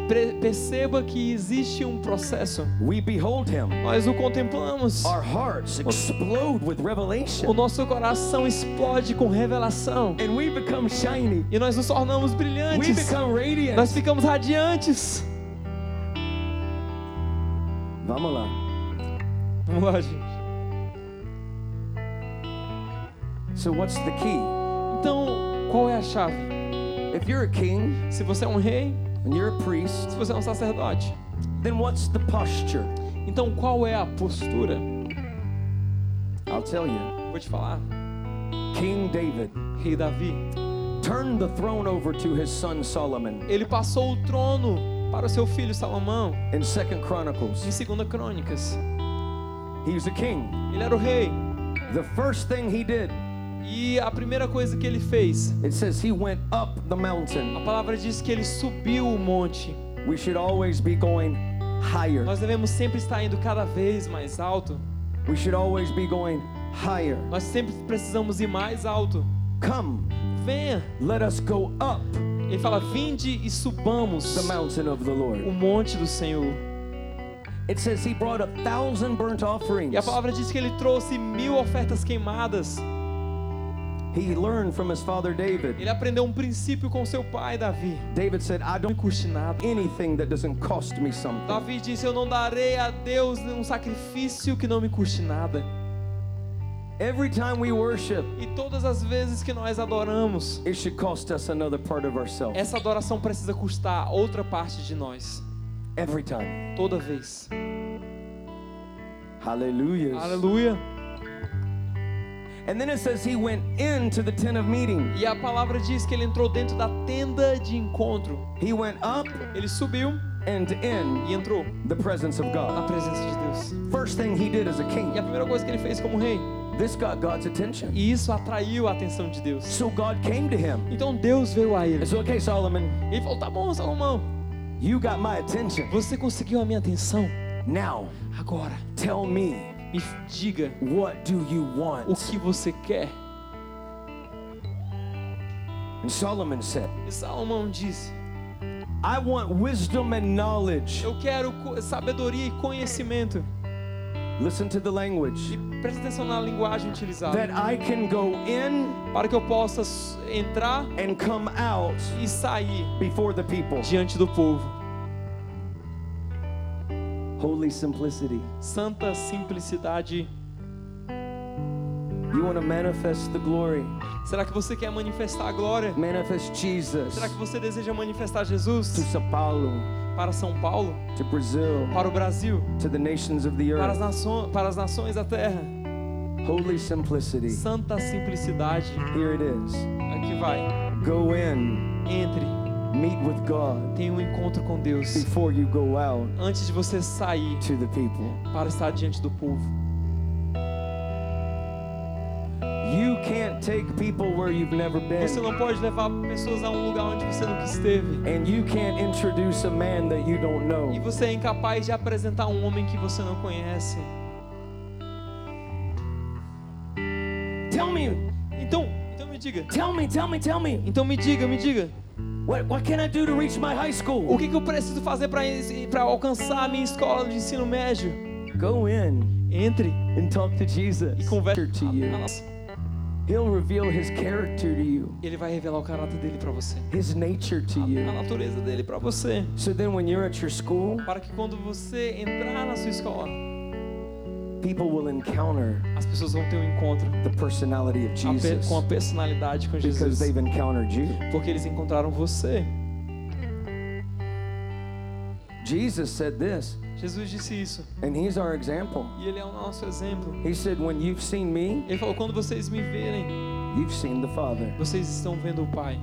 Perceba 0.08 1.02
que 1.02 1.32
existe 1.32 1.86
um 1.86 2.00
processo. 2.00 2.68
We 2.82 3.00
behold 3.02 3.50
Him. 3.50 3.70
Nós 3.84 4.06
o 4.06 4.14
contemplamos. 4.14 5.06
Our 5.06 5.24
hearts 5.24 5.80
explode 5.80 6.64
with 6.64 6.76
O 6.80 6.84
revelation. 6.88 7.54
nosso 7.54 7.86
coração 7.88 8.46
explode 8.46 9.16
com 9.16 9.28
revelação. 9.30 10.16
And 10.20 10.36
we 10.36 10.50
become 10.50 10.90
shiny. 10.90 11.46
E 11.50 11.58
nós 11.58 11.78
nos 11.78 11.88
tornamos 11.88 12.32
We 12.32 12.38
brilhantes. 12.38 13.08
become 13.08 13.34
radiant. 13.34 13.76
Nós 13.78 13.94
ficamos 13.94 14.24
radiantes. 14.24 15.24
Vamos 18.06 18.34
lá. 18.34 18.46
Vamos 19.66 19.84
lá, 19.84 20.02
gente. 20.02 20.34
So 23.56 23.72
what's 23.72 23.96
the 23.96 24.12
key? 24.22 24.38
Então, 25.00 25.28
qual 25.72 25.90
é 25.90 25.96
a 25.98 26.02
chave? 26.02 26.34
If 27.16 27.28
you're 27.30 27.46
a 27.46 27.48
king 27.48 27.94
Se 28.12 28.24
você 28.24 28.46
é 28.46 28.48
um 28.48 28.58
rei, 28.58 28.94
and 29.26 29.34
you're 29.34 29.50
a 29.56 29.58
priest, 29.64 30.12
se 30.12 30.18
você 30.18 30.32
é 30.32 30.36
um 30.36 30.42
sacerdote, 30.42 31.14
then 31.62 31.78
what's 31.78 32.08
the 32.10 32.20
posture? 32.20 32.86
então 33.28 33.54
qual 33.56 33.86
é 33.86 33.96
a 33.96 34.06
postura? 34.18 34.78
I'll 36.48 36.62
tell 36.62 36.86
you. 36.86 37.00
Vou 37.32 37.40
te 37.40 37.50
falar. 37.50 37.80
King 38.76 39.08
David 39.10 39.52
Rei 39.84 39.96
Davi, 39.96 40.34
turned 41.02 41.40
the 41.40 41.48
throne 41.56 41.88
over 41.88 42.14
to 42.14 42.34
his 42.36 42.50
son 42.50 42.84
Solomon 42.84 43.40
ele 43.48 43.66
passou 43.66 44.14
o 44.14 44.24
trono 44.24 44.78
para 45.12 45.26
o 45.26 45.30
seu 45.30 45.46
filho 45.46 45.74
Salomão 45.74 46.34
in 46.54 46.64
Second 46.64 47.04
Chronicles. 47.06 47.64
em 47.64 47.86
2 47.96 48.08
Crônicas. 48.08 48.78
He 49.86 49.94
was 49.94 50.08
a 50.08 50.12
king. 50.12 50.50
Ele 50.74 50.84
era 50.84 50.96
o 50.96 50.98
rei. 50.98 51.30
The 51.94 52.04
first 52.16 52.48
thing 52.48 52.70
he 52.70 52.84
did, 52.84 53.12
E 53.66 54.00
a 54.00 54.12
primeira 54.12 54.48
coisa 54.48 54.76
que 54.78 54.86
ele 54.86 55.00
fez, 55.00 55.54
it 55.64 55.74
says 55.74 56.04
he 56.04 56.12
went 56.12 56.40
up 56.52 56.80
the 56.90 56.96
mountain. 56.96 57.56
a 57.58 57.62
palavra 57.62 57.96
diz 57.98 58.22
que 58.22 58.32
ele 58.32 58.44
subiu 58.44 59.08
o 59.08 59.18
monte. 59.18 59.76
We 60.08 60.18
should 60.18 60.38
always 60.38 60.82
be 60.82 60.96
going 60.96 61.36
higher. 61.82 62.24
Nós 62.26 62.40
devemos 62.40 62.70
sempre 62.70 62.98
estar 62.98 63.24
indo 63.24 63.38
cada 63.38 63.66
vez 63.66 64.08
mais 64.08 64.40
alto. 64.40 64.80
We 65.28 65.36
should 65.36 65.56
always 65.56 65.90
be 65.92 66.06
going 66.08 66.42
higher. 66.74 67.18
Nós 67.30 67.44
sempre 67.44 67.74
precisamos 67.88 68.42
ir 68.42 68.48
mais 68.48 68.86
alto. 68.86 69.26
Come, 69.62 70.06
Venha. 70.46 70.84
let 71.00 71.22
us 71.22 71.40
go 71.40 71.72
up 71.80 72.02
Ele 72.50 72.60
fala: 72.60 72.80
Vinde 72.80 73.40
e 73.44 73.50
subamos 73.50 74.36
the 74.36 74.44
mountain 74.44 74.88
of 74.90 75.04
the 75.04 75.12
o 75.12 75.16
Lord. 75.16 75.42
monte 75.52 75.98
do 75.98 76.06
Senhor. 76.06 76.54
It 77.70 77.80
says 77.80 78.04
he 78.06 78.14
brought 78.14 78.42
a 78.44 78.48
thousand 78.64 79.16
burnt 79.16 79.42
offerings. 79.42 79.94
E 79.94 79.98
a 79.98 80.04
palavra 80.04 80.32
diz 80.34 80.52
que 80.52 80.58
ele 80.58 80.72
trouxe 80.78 81.18
mil 81.18 81.58
ofertas 81.58 82.04
queimadas. 82.04 82.78
He 84.16 84.36
learned 84.36 84.74
from 84.76 84.92
his 84.92 85.02
father 85.02 85.34
David. 85.34 85.76
Ele 85.80 85.90
aprendeu 85.90 86.24
um 86.24 86.32
princípio 86.32 86.88
com 86.90 87.04
seu 87.06 87.24
pai, 87.24 87.58
Davi. 87.58 87.98
David 88.14 88.44
said, 88.44 88.62
I 88.62 88.78
don't 88.80 88.96
custe 88.96 89.28
nada. 89.28 89.58
anything 89.66 90.16
that 90.18 90.28
doesn't 90.30 90.60
cost 90.60 91.00
me 91.02 91.12
something. 91.12 91.48
Davi 91.48 91.80
disse: 91.80 92.06
Eu 92.06 92.14
não 92.14 92.28
darei 92.28 92.76
a 92.78 92.92
Deus 92.92 93.40
um 93.40 93.64
sacrifício 93.64 94.56
que 94.56 94.68
não 94.68 94.80
me 94.80 94.88
custe 94.90 95.22
nada. 95.24 95.64
Every 97.00 97.28
time 97.30 97.60
we 97.60 97.72
worship, 97.72 98.24
E 98.40 98.46
todas 98.56 98.86
as 98.86 99.04
vezes 99.04 99.42
que 99.42 99.52
nós 99.52 99.80
adoramos, 99.80 100.60
it 100.64 100.76
should 100.76 100.96
cost 100.96 101.32
us 101.34 101.50
another 101.50 101.80
part 101.80 102.06
of 102.06 102.16
ourselves. 102.18 102.56
essa 102.56 102.78
adoração 102.78 103.20
precisa 103.20 103.52
custar 103.54 104.12
outra 104.12 104.44
parte 104.44 104.84
de 104.84 104.94
nós. 104.94 105.42
Every 105.98 106.22
time. 106.24 106.76
Toda 106.78 106.98
vez. 107.00 107.50
Hallelujah. 109.44 110.18
Aleluia. 110.20 110.78
And 112.68 112.80
then 112.80 112.90
it 112.90 113.00
says 113.00 113.24
he 113.26 113.36
went 113.36 113.62
into 113.80 114.24
the 114.24 114.32
tent 114.32 114.58
of 114.58 114.66
meeting. 114.66 115.14
E 115.18 115.26
a 115.26 115.36
palavra 115.36 115.80
diz 115.82 116.06
que 116.06 116.16
ele 116.16 116.24
entrou 116.26 116.48
dentro 116.48 116.78
da 116.78 116.88
tenda 117.06 117.60
de 117.60 117.76
encontro. 117.76 118.38
He 118.62 118.72
went 118.74 118.98
up 119.04 119.28
Ele 119.54 119.68
subiu 119.68 120.12
and 120.48 120.72
in 120.82 121.26
e 121.30 121.34
entrou 121.34 121.66
the 121.88 121.96
presence 121.96 122.40
of 122.42 122.48
na 122.50 122.54
God. 122.54 122.88
presença 122.88 123.22
de 123.22 123.38
Deus. 123.38 123.92
First 123.92 124.18
thing 124.18 124.36
he 124.38 124.50
did 124.50 124.68
as 124.68 124.80
a 124.80 124.84
E 124.84 124.94
king, 124.96 125.18
a 125.18 125.22
primeira 125.22 125.46
coisa 125.46 125.64
que 125.66 125.72
ele 125.72 125.78
fez 125.78 126.00
como 126.00 126.18
rei, 126.18 126.40
this 126.78 126.96
got 126.96 127.20
God's 127.20 127.46
attention. 127.46 127.90
e 127.94 128.12
isso 128.12 128.32
atraiu 128.32 128.88
a 128.88 128.94
atenção 128.94 129.30
de 129.30 129.42
Deus. 129.42 129.66
So 129.66 129.90
God 129.90 130.18
came 130.24 130.48
to 130.50 130.56
him 130.58 130.80
Então 130.90 131.16
Deus 131.16 131.54
veio 131.54 131.76
a 131.76 131.86
ele. 131.86 132.06
said, 132.06 132.22
Okay, 132.22 132.40
Solomon, 132.40 132.84
Ele 133.12 133.22
falou: 133.22 133.40
Tá 133.40 133.50
bom, 133.50 133.74
Salomão, 133.74 134.22
you 134.82 135.00
got 135.02 135.18
my 135.20 135.38
attention. 135.40 135.90
você 135.92 136.16
conseguiu 136.18 136.62
a 136.62 136.66
minha 136.66 136.80
atenção. 136.80 137.28
Now, 137.68 138.08
Agora, 138.40 138.74
tell 138.96 139.26
me, 139.26 139.56
me 139.94 140.02
diga 140.28 140.72
what 140.82 141.32
do 141.32 141.46
you 141.54 141.66
o 142.08 142.16
que 142.16 142.38
você 142.38 142.72
quer. 142.86 143.08
And 146.04 146.10
Solomon 146.10 146.62
said, 146.62 146.90
E 147.08 147.12
Salomão 147.12 147.70
disse: 147.70 148.12
I 149.04 149.20
want 149.20 149.50
wisdom 149.52 150.14
and 150.14 150.36
knowledge. 150.36 151.04
Eu 151.04 151.18
quero 151.20 151.54
sabedoria 151.82 152.48
e 152.48 152.52
conhecimento. 152.62 153.44
Listen 154.42 154.68
to 154.68 154.82
the 154.82 154.90
language. 154.90 155.54
E 155.54 155.82
preste 155.82 156.00
atenção 156.00 156.26
na 156.26 156.42
linguagem 156.42 156.90
utilizada. 156.90 157.38
That 157.38 157.52
I 157.54 157.78
can 157.78 158.08
go 158.08 158.32
in 158.48 158.92
Para 159.14 159.28
que 159.28 159.36
eu 159.36 159.42
possa 159.42 159.84
entrar 160.30 160.86
and 161.00 161.16
come 161.16 161.50
out 161.58 161.96
e 162.22 162.28
sair 162.28 162.86
before 163.00 163.34
the 163.34 163.44
people. 163.44 163.80
diante 163.82 164.18
do 164.18 164.28
povo. 164.28 164.83
Holy 167.44 167.70
simplicity. 167.70 168.40
Santa 168.62 169.14
simplicidade. 169.14 170.28
You 172.34 172.46
want 172.46 172.56
to 172.56 172.62
manifest 172.62 173.32
the 173.34 173.40
glory. 173.40 173.84
Será 174.26 174.46
que 174.46 174.54
você 174.54 174.76
quer 174.78 174.90
manifestar 174.90 175.50
a 175.50 175.52
glória? 175.52 175.92
Manifest 175.98 176.56
Jesus 176.56 177.14
Será 177.16 177.28
que 177.28 177.36
você 177.36 177.60
deseja 177.60 177.94
manifestar 177.94 178.46
Jesus 178.46 178.94
to 178.94 179.02
Sao 179.02 179.22
Paulo, 179.30 179.70
para 180.16 180.32
São 180.32 180.54
Paulo, 180.62 180.96
to 181.18 181.24
Brazil, 181.26 181.88
para 181.94 182.08
o 182.08 182.12
Brasil, 182.12 182.64
to 182.80 182.90
the 182.90 182.98
nations 182.98 183.46
of 183.46 183.58
the 183.58 183.72
para 183.74 183.92
as, 183.92 183.98
earth. 183.98 184.00
nações, 184.00 184.52
para 184.52 184.70
as 184.70 184.76
nações 184.78 185.16
da 185.16 185.26
terra? 185.26 185.62
Holy 186.48 186.80
simplicity. 186.80 187.50
Santa 187.50 188.00
simplicidade. 188.00 188.90
Here 189.16 189.34
it 189.34 189.44
is. 189.44 189.76
Aqui 190.16 190.40
vai. 190.40 190.60
Go 191.06 191.36
in, 191.36 192.06
Entre, 192.08 192.46
meet 192.94 193.18
with 193.26 193.40
God 193.48 193.96
tenha 193.96 194.14
um 194.14 194.22
encontro 194.22 194.64
com 194.64 194.80
Deus 194.82 195.14
before 195.14 195.54
you 195.54 195.68
go 195.68 195.98
out 195.98 196.28
antes 196.40 196.68
de 196.68 196.72
você 196.74 197.02
sair 197.02 197.58
to 197.60 197.76
the 197.78 197.88
people. 197.88 198.26
para 198.54 198.68
estar 198.70 198.92
diante 198.92 199.22
do 199.22 199.30
povo. 199.32 199.62
You 202.94 203.16
can't 203.24 203.60
take 203.66 203.92
people 203.94 204.36
where 204.38 204.52
you've 204.52 204.76
never 204.76 205.02
Você 205.28 205.40
been. 205.42 205.52
não 205.52 205.58
pode 205.58 205.80
levar 205.80 206.10
pessoas 206.22 206.64
a 206.64 206.70
um 206.70 206.90
lugar 206.90 207.06
onde 207.06 207.26
você 207.26 207.44
nunca 207.46 207.64
esteve. 207.64 208.18
And 208.30 208.48
you 208.48 208.64
can't 208.66 209.02
introduce 209.02 209.66
a 209.66 209.72
man 209.72 210.10
that 210.10 210.30
you 210.30 210.38
don't 210.40 210.66
E 210.66 210.68
know. 210.68 211.02
você 211.02 211.26
é 211.26 211.34
incapaz 211.34 211.86
de 211.88 211.92
apresentar 211.92 212.46
um 212.48 212.64
homem 212.64 212.86
que 212.86 212.96
você 212.98 213.24
não 213.24 213.34
conhece. 213.42 213.98
Tell 217.72 217.92
me, 217.92 218.12
Então, 218.60 218.88
então 219.16 219.28
me 219.28 219.40
diga. 219.40 219.64
tell 219.64 219.92
me, 219.94 220.08
tell 220.08 220.28
me, 220.28 220.40
tell 220.40 220.60
me. 220.60 220.84
Então 220.86 221.04
me 221.04 221.18
diga, 221.18 221.48
me 221.48 221.58
diga. 221.58 221.90
What, 222.46 222.66
what 222.68 222.84
can 222.84 223.00
I 223.00 223.08
do 223.08 223.26
to 223.26 223.34
reach 223.34 223.58
my 223.58 223.74
high 223.74 223.90
O 223.90 223.94
school? 223.94 224.38
que, 224.38 224.48
que 224.50 224.56
eu 224.56 224.62
preciso 224.62 225.02
fazer 225.02 225.28
para 225.30 226.02
alcançar 226.02 226.66
a 226.66 226.68
minha 226.68 226.84
escola 226.84 227.28
de 227.28 227.36
ensino 227.36 227.66
médio? 227.66 228.12
Go 228.58 228.88
in 228.88 229.32
Entre 229.52 229.90
and 230.18 230.30
talk 230.30 230.56
to 230.58 230.64
e 230.64 230.68
Jesus 230.68 231.28
converse. 231.30 231.72
to 231.80 231.86
you. 231.86 232.06
He'll 233.26 233.50
reveal 233.50 233.86
his 233.90 234.10
character 234.10 234.76
to 234.76 234.82
you, 234.82 235.16
Ele 235.24 235.38
vai 235.38 235.54
revelar 235.54 235.78
o 235.80 235.84
caráter 235.84 236.18
dele 236.18 236.38
para 236.38 236.52
você. 236.52 236.76
his 236.92 237.16
nature 237.16 237.62
to 237.62 237.82
A 237.82 237.88
you. 237.88 238.04
natureza 238.06 238.60
dele 238.60 238.84
para 238.84 238.98
você. 238.98 239.46
So 239.56 239.74
then 239.74 239.94
when 239.94 240.10
you're 240.10 240.26
at 240.26 240.42
your 240.42 240.52
school, 240.52 240.98
Para 241.06 241.22
que 241.22 241.32
quando 241.34 241.56
você 241.56 242.16
entrar 242.20 242.66
na 242.66 242.76
sua 242.76 242.90
escola, 242.90 243.30
people 244.64 244.90
will 244.90 245.10
encounter 245.10 245.82
as 245.96 246.06
pessoas 246.06 246.34
vão 246.34 246.44
ter 246.50 246.56
um 246.58 246.76
encontro 246.76 247.08
the 247.24 247.30
personality 247.38 248.06
of 248.08 248.16
Jesus 248.16 248.68
com 248.68 248.78
a 248.80 248.82
personalidade 248.84 249.68
com 249.70 249.78
because 249.78 249.98
Jesus. 250.00 250.20
they've 250.20 250.40
encountered 250.40 250.92
you. 250.96 251.08
Porque 251.32 251.50
eles 251.50 251.66
encontraram 251.66 252.10
você. 252.10 252.66
Jesus 255.66 256.10
said 256.10 256.38
this, 256.40 256.78
Jesus 256.98 257.30
disse 257.30 257.54
isso. 257.62 257.84
and 258.02 258.16
he's 258.16 258.38
our 258.38 258.54
example. 258.54 259.06
E 259.20 259.28
ele 259.30 259.40
é 259.40 259.46
o 259.46 259.52
nosso 259.52 259.86
exemplo. 259.86 260.34
He 260.46 260.54
said, 260.54 260.78
When 260.80 261.02
you've 261.02 261.22
seen 261.22 261.46
me, 261.54 261.86
Ele 261.88 261.98
falou: 261.98 262.16
quando 262.16 262.34
vocês 262.34 262.70
me 262.70 262.82
verem, 262.82 263.26
you've 263.78 263.94
seen 263.94 264.22
the 264.22 264.28
Father. 264.36 264.74
vocês 264.78 265.08
estão 265.08 265.36
vendo 265.38 265.64
o 265.64 265.68
Pai. 265.68 265.98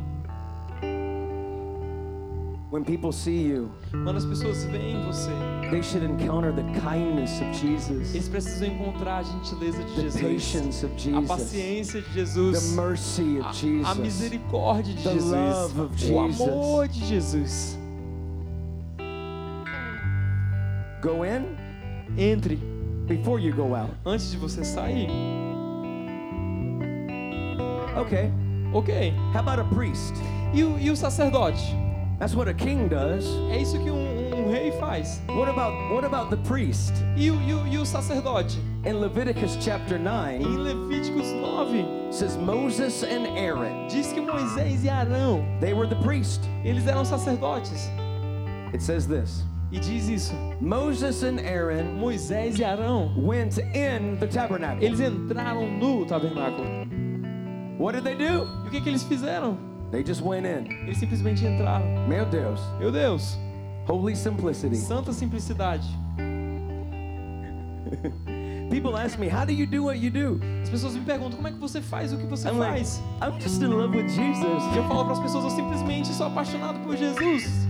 When 2.70 2.84
people 2.84 3.10
see 3.10 3.42
you, 3.42 3.68
Quando 3.90 4.16
as 4.18 4.24
pessoas 4.24 4.62
veem 4.66 5.02
você, 5.04 5.30
they 5.72 5.82
should 5.82 6.04
encounter 6.04 6.52
the 6.52 6.62
kindness 6.80 7.40
of 7.40 7.50
Jesus, 7.52 8.14
eles 8.14 8.28
precisam 8.28 8.68
encontrar 8.68 9.18
a 9.18 9.22
gentileza 9.24 9.82
de 9.82 9.94
the 9.94 10.02
Jesus, 10.02 10.20
patience 10.22 10.86
of 10.86 10.94
a 10.94 10.98
Jesus, 10.98 11.28
paciência 11.28 12.00
de 12.00 12.08
the 12.08 12.26
Jesus, 12.26 12.72
mercy 12.76 13.38
a, 13.38 13.40
of 13.40 13.48
a 13.48 13.52
Jesus. 13.52 13.96
misericórdia 13.98 14.94
de 14.94 15.02
the 15.02 15.10
Jesus, 15.14 15.32
love 15.32 15.80
of 15.80 15.92
o 15.94 15.96
Jesus. 15.96 16.40
amor 16.40 16.88
de 16.88 17.00
Jesus. 17.06 17.78
Go 21.02 21.24
in 21.24 21.56
Entre 22.16 22.54
before 23.08 23.40
you 23.40 23.52
go 23.52 23.74
out. 23.74 23.90
antes 24.06 24.30
de 24.30 24.36
você 24.36 24.62
sair. 24.64 25.08
Okay, 27.96 28.30
Ok. 28.72 29.12
how 29.32 29.40
about 29.40 29.58
a 29.58 29.64
priest? 29.74 30.14
E 30.54 30.62
o, 30.62 30.78
e 30.78 30.88
o 30.90 30.96
sacerdote? 30.96 31.79
That's 32.20 32.34
what 32.34 32.48
a 32.48 32.52
king 32.52 32.86
does. 32.86 33.26
É 33.50 33.62
isso 33.62 33.78
que 33.78 33.90
um, 33.90 34.46
um 34.46 34.50
rei 34.50 34.72
faz. 34.72 35.22
What 35.28 35.48
about 35.48 35.72
what 35.90 36.04
about 36.04 36.28
the 36.28 36.36
priest? 36.46 36.92
E 37.16 37.30
o, 37.30 37.40
e 37.40 37.54
o, 37.54 37.66
e 37.66 37.78
o 37.78 37.86
sacerdote? 37.86 38.58
In 38.84 39.00
Leviticus 39.00 39.56
chapter 39.58 39.98
9 39.98 40.36
Em 40.36 40.58
Levíticos 40.58 41.32
9, 41.32 42.12
says 42.12 42.36
Moses 42.36 43.04
and 43.04 43.26
Aaron, 43.38 43.88
diz 43.88 44.12
que 44.12 44.20
Moisés 44.20 44.84
e 44.84 44.90
Arão, 44.90 45.42
they 45.60 45.72
were 45.72 45.88
the 45.88 45.96
priest. 46.02 46.42
eles 46.62 46.86
eram 46.86 47.06
sacerdotes. 47.06 47.88
It 48.74 48.82
says 48.82 49.06
this. 49.06 49.42
E 49.72 49.80
diz 49.80 50.06
isso: 50.06 50.34
Moses 50.60 51.22
and 51.22 51.40
Aaron 51.40 51.98
Moisés 51.98 52.58
e 52.58 52.64
Arão, 52.64 53.14
went 53.16 53.56
in 53.56 54.18
the 54.20 54.26
tabernacle. 54.26 54.84
eles 54.84 55.00
entraram 55.00 55.66
no 55.78 56.04
tabernáculo. 56.04 56.68
What 57.78 57.94
did 57.94 58.04
they 58.04 58.14
do? 58.14 58.46
E 58.66 58.68
o 58.68 58.70
que, 58.70 58.82
que 58.82 58.90
eles 58.90 59.04
fizeram? 59.04 59.69
They 59.90 60.04
just 60.04 60.22
went 60.22 60.46
in. 60.46 60.70
Eles 60.86 60.98
simplesmente 60.98 61.44
entraram. 61.44 62.06
Meu 62.08 62.24
Deus. 62.24 62.60
Meu 62.78 62.92
Deus, 62.92 63.36
Holy 63.88 64.14
simplicity. 64.14 64.76
santa 64.76 65.12
simplicidade. 65.12 65.84
People 68.70 68.96
ask 68.96 69.18
me, 69.18 69.28
how 69.28 69.44
do 69.44 69.52
you 69.52 69.66
do 69.66 69.82
what 69.82 69.98
you 69.98 70.10
do? 70.10 70.40
As 70.62 70.70
pessoas 70.70 70.94
me 70.94 71.00
perguntam 71.04 71.36
como 71.36 71.48
é 71.48 71.50
que 71.50 71.58
você 71.58 71.80
faz 71.80 72.12
o 72.12 72.16
que 72.18 72.26
você 72.26 72.48
I'm 72.48 72.58
like, 72.58 72.78
faz. 72.78 73.02
I'm 73.20 73.40
just 73.40 73.60
in 73.60 73.70
love 73.70 73.96
with 73.96 74.08
Jesus. 74.08 74.62
E 74.72 74.76
eu 74.76 74.84
falo 74.86 75.04
para 75.06 75.14
as 75.14 75.20
pessoas, 75.20 75.44
eu 75.44 75.50
simplesmente 75.50 76.08
sou 76.14 76.26
apaixonado 76.26 76.78
por 76.84 76.96
Jesus. 76.96 77.42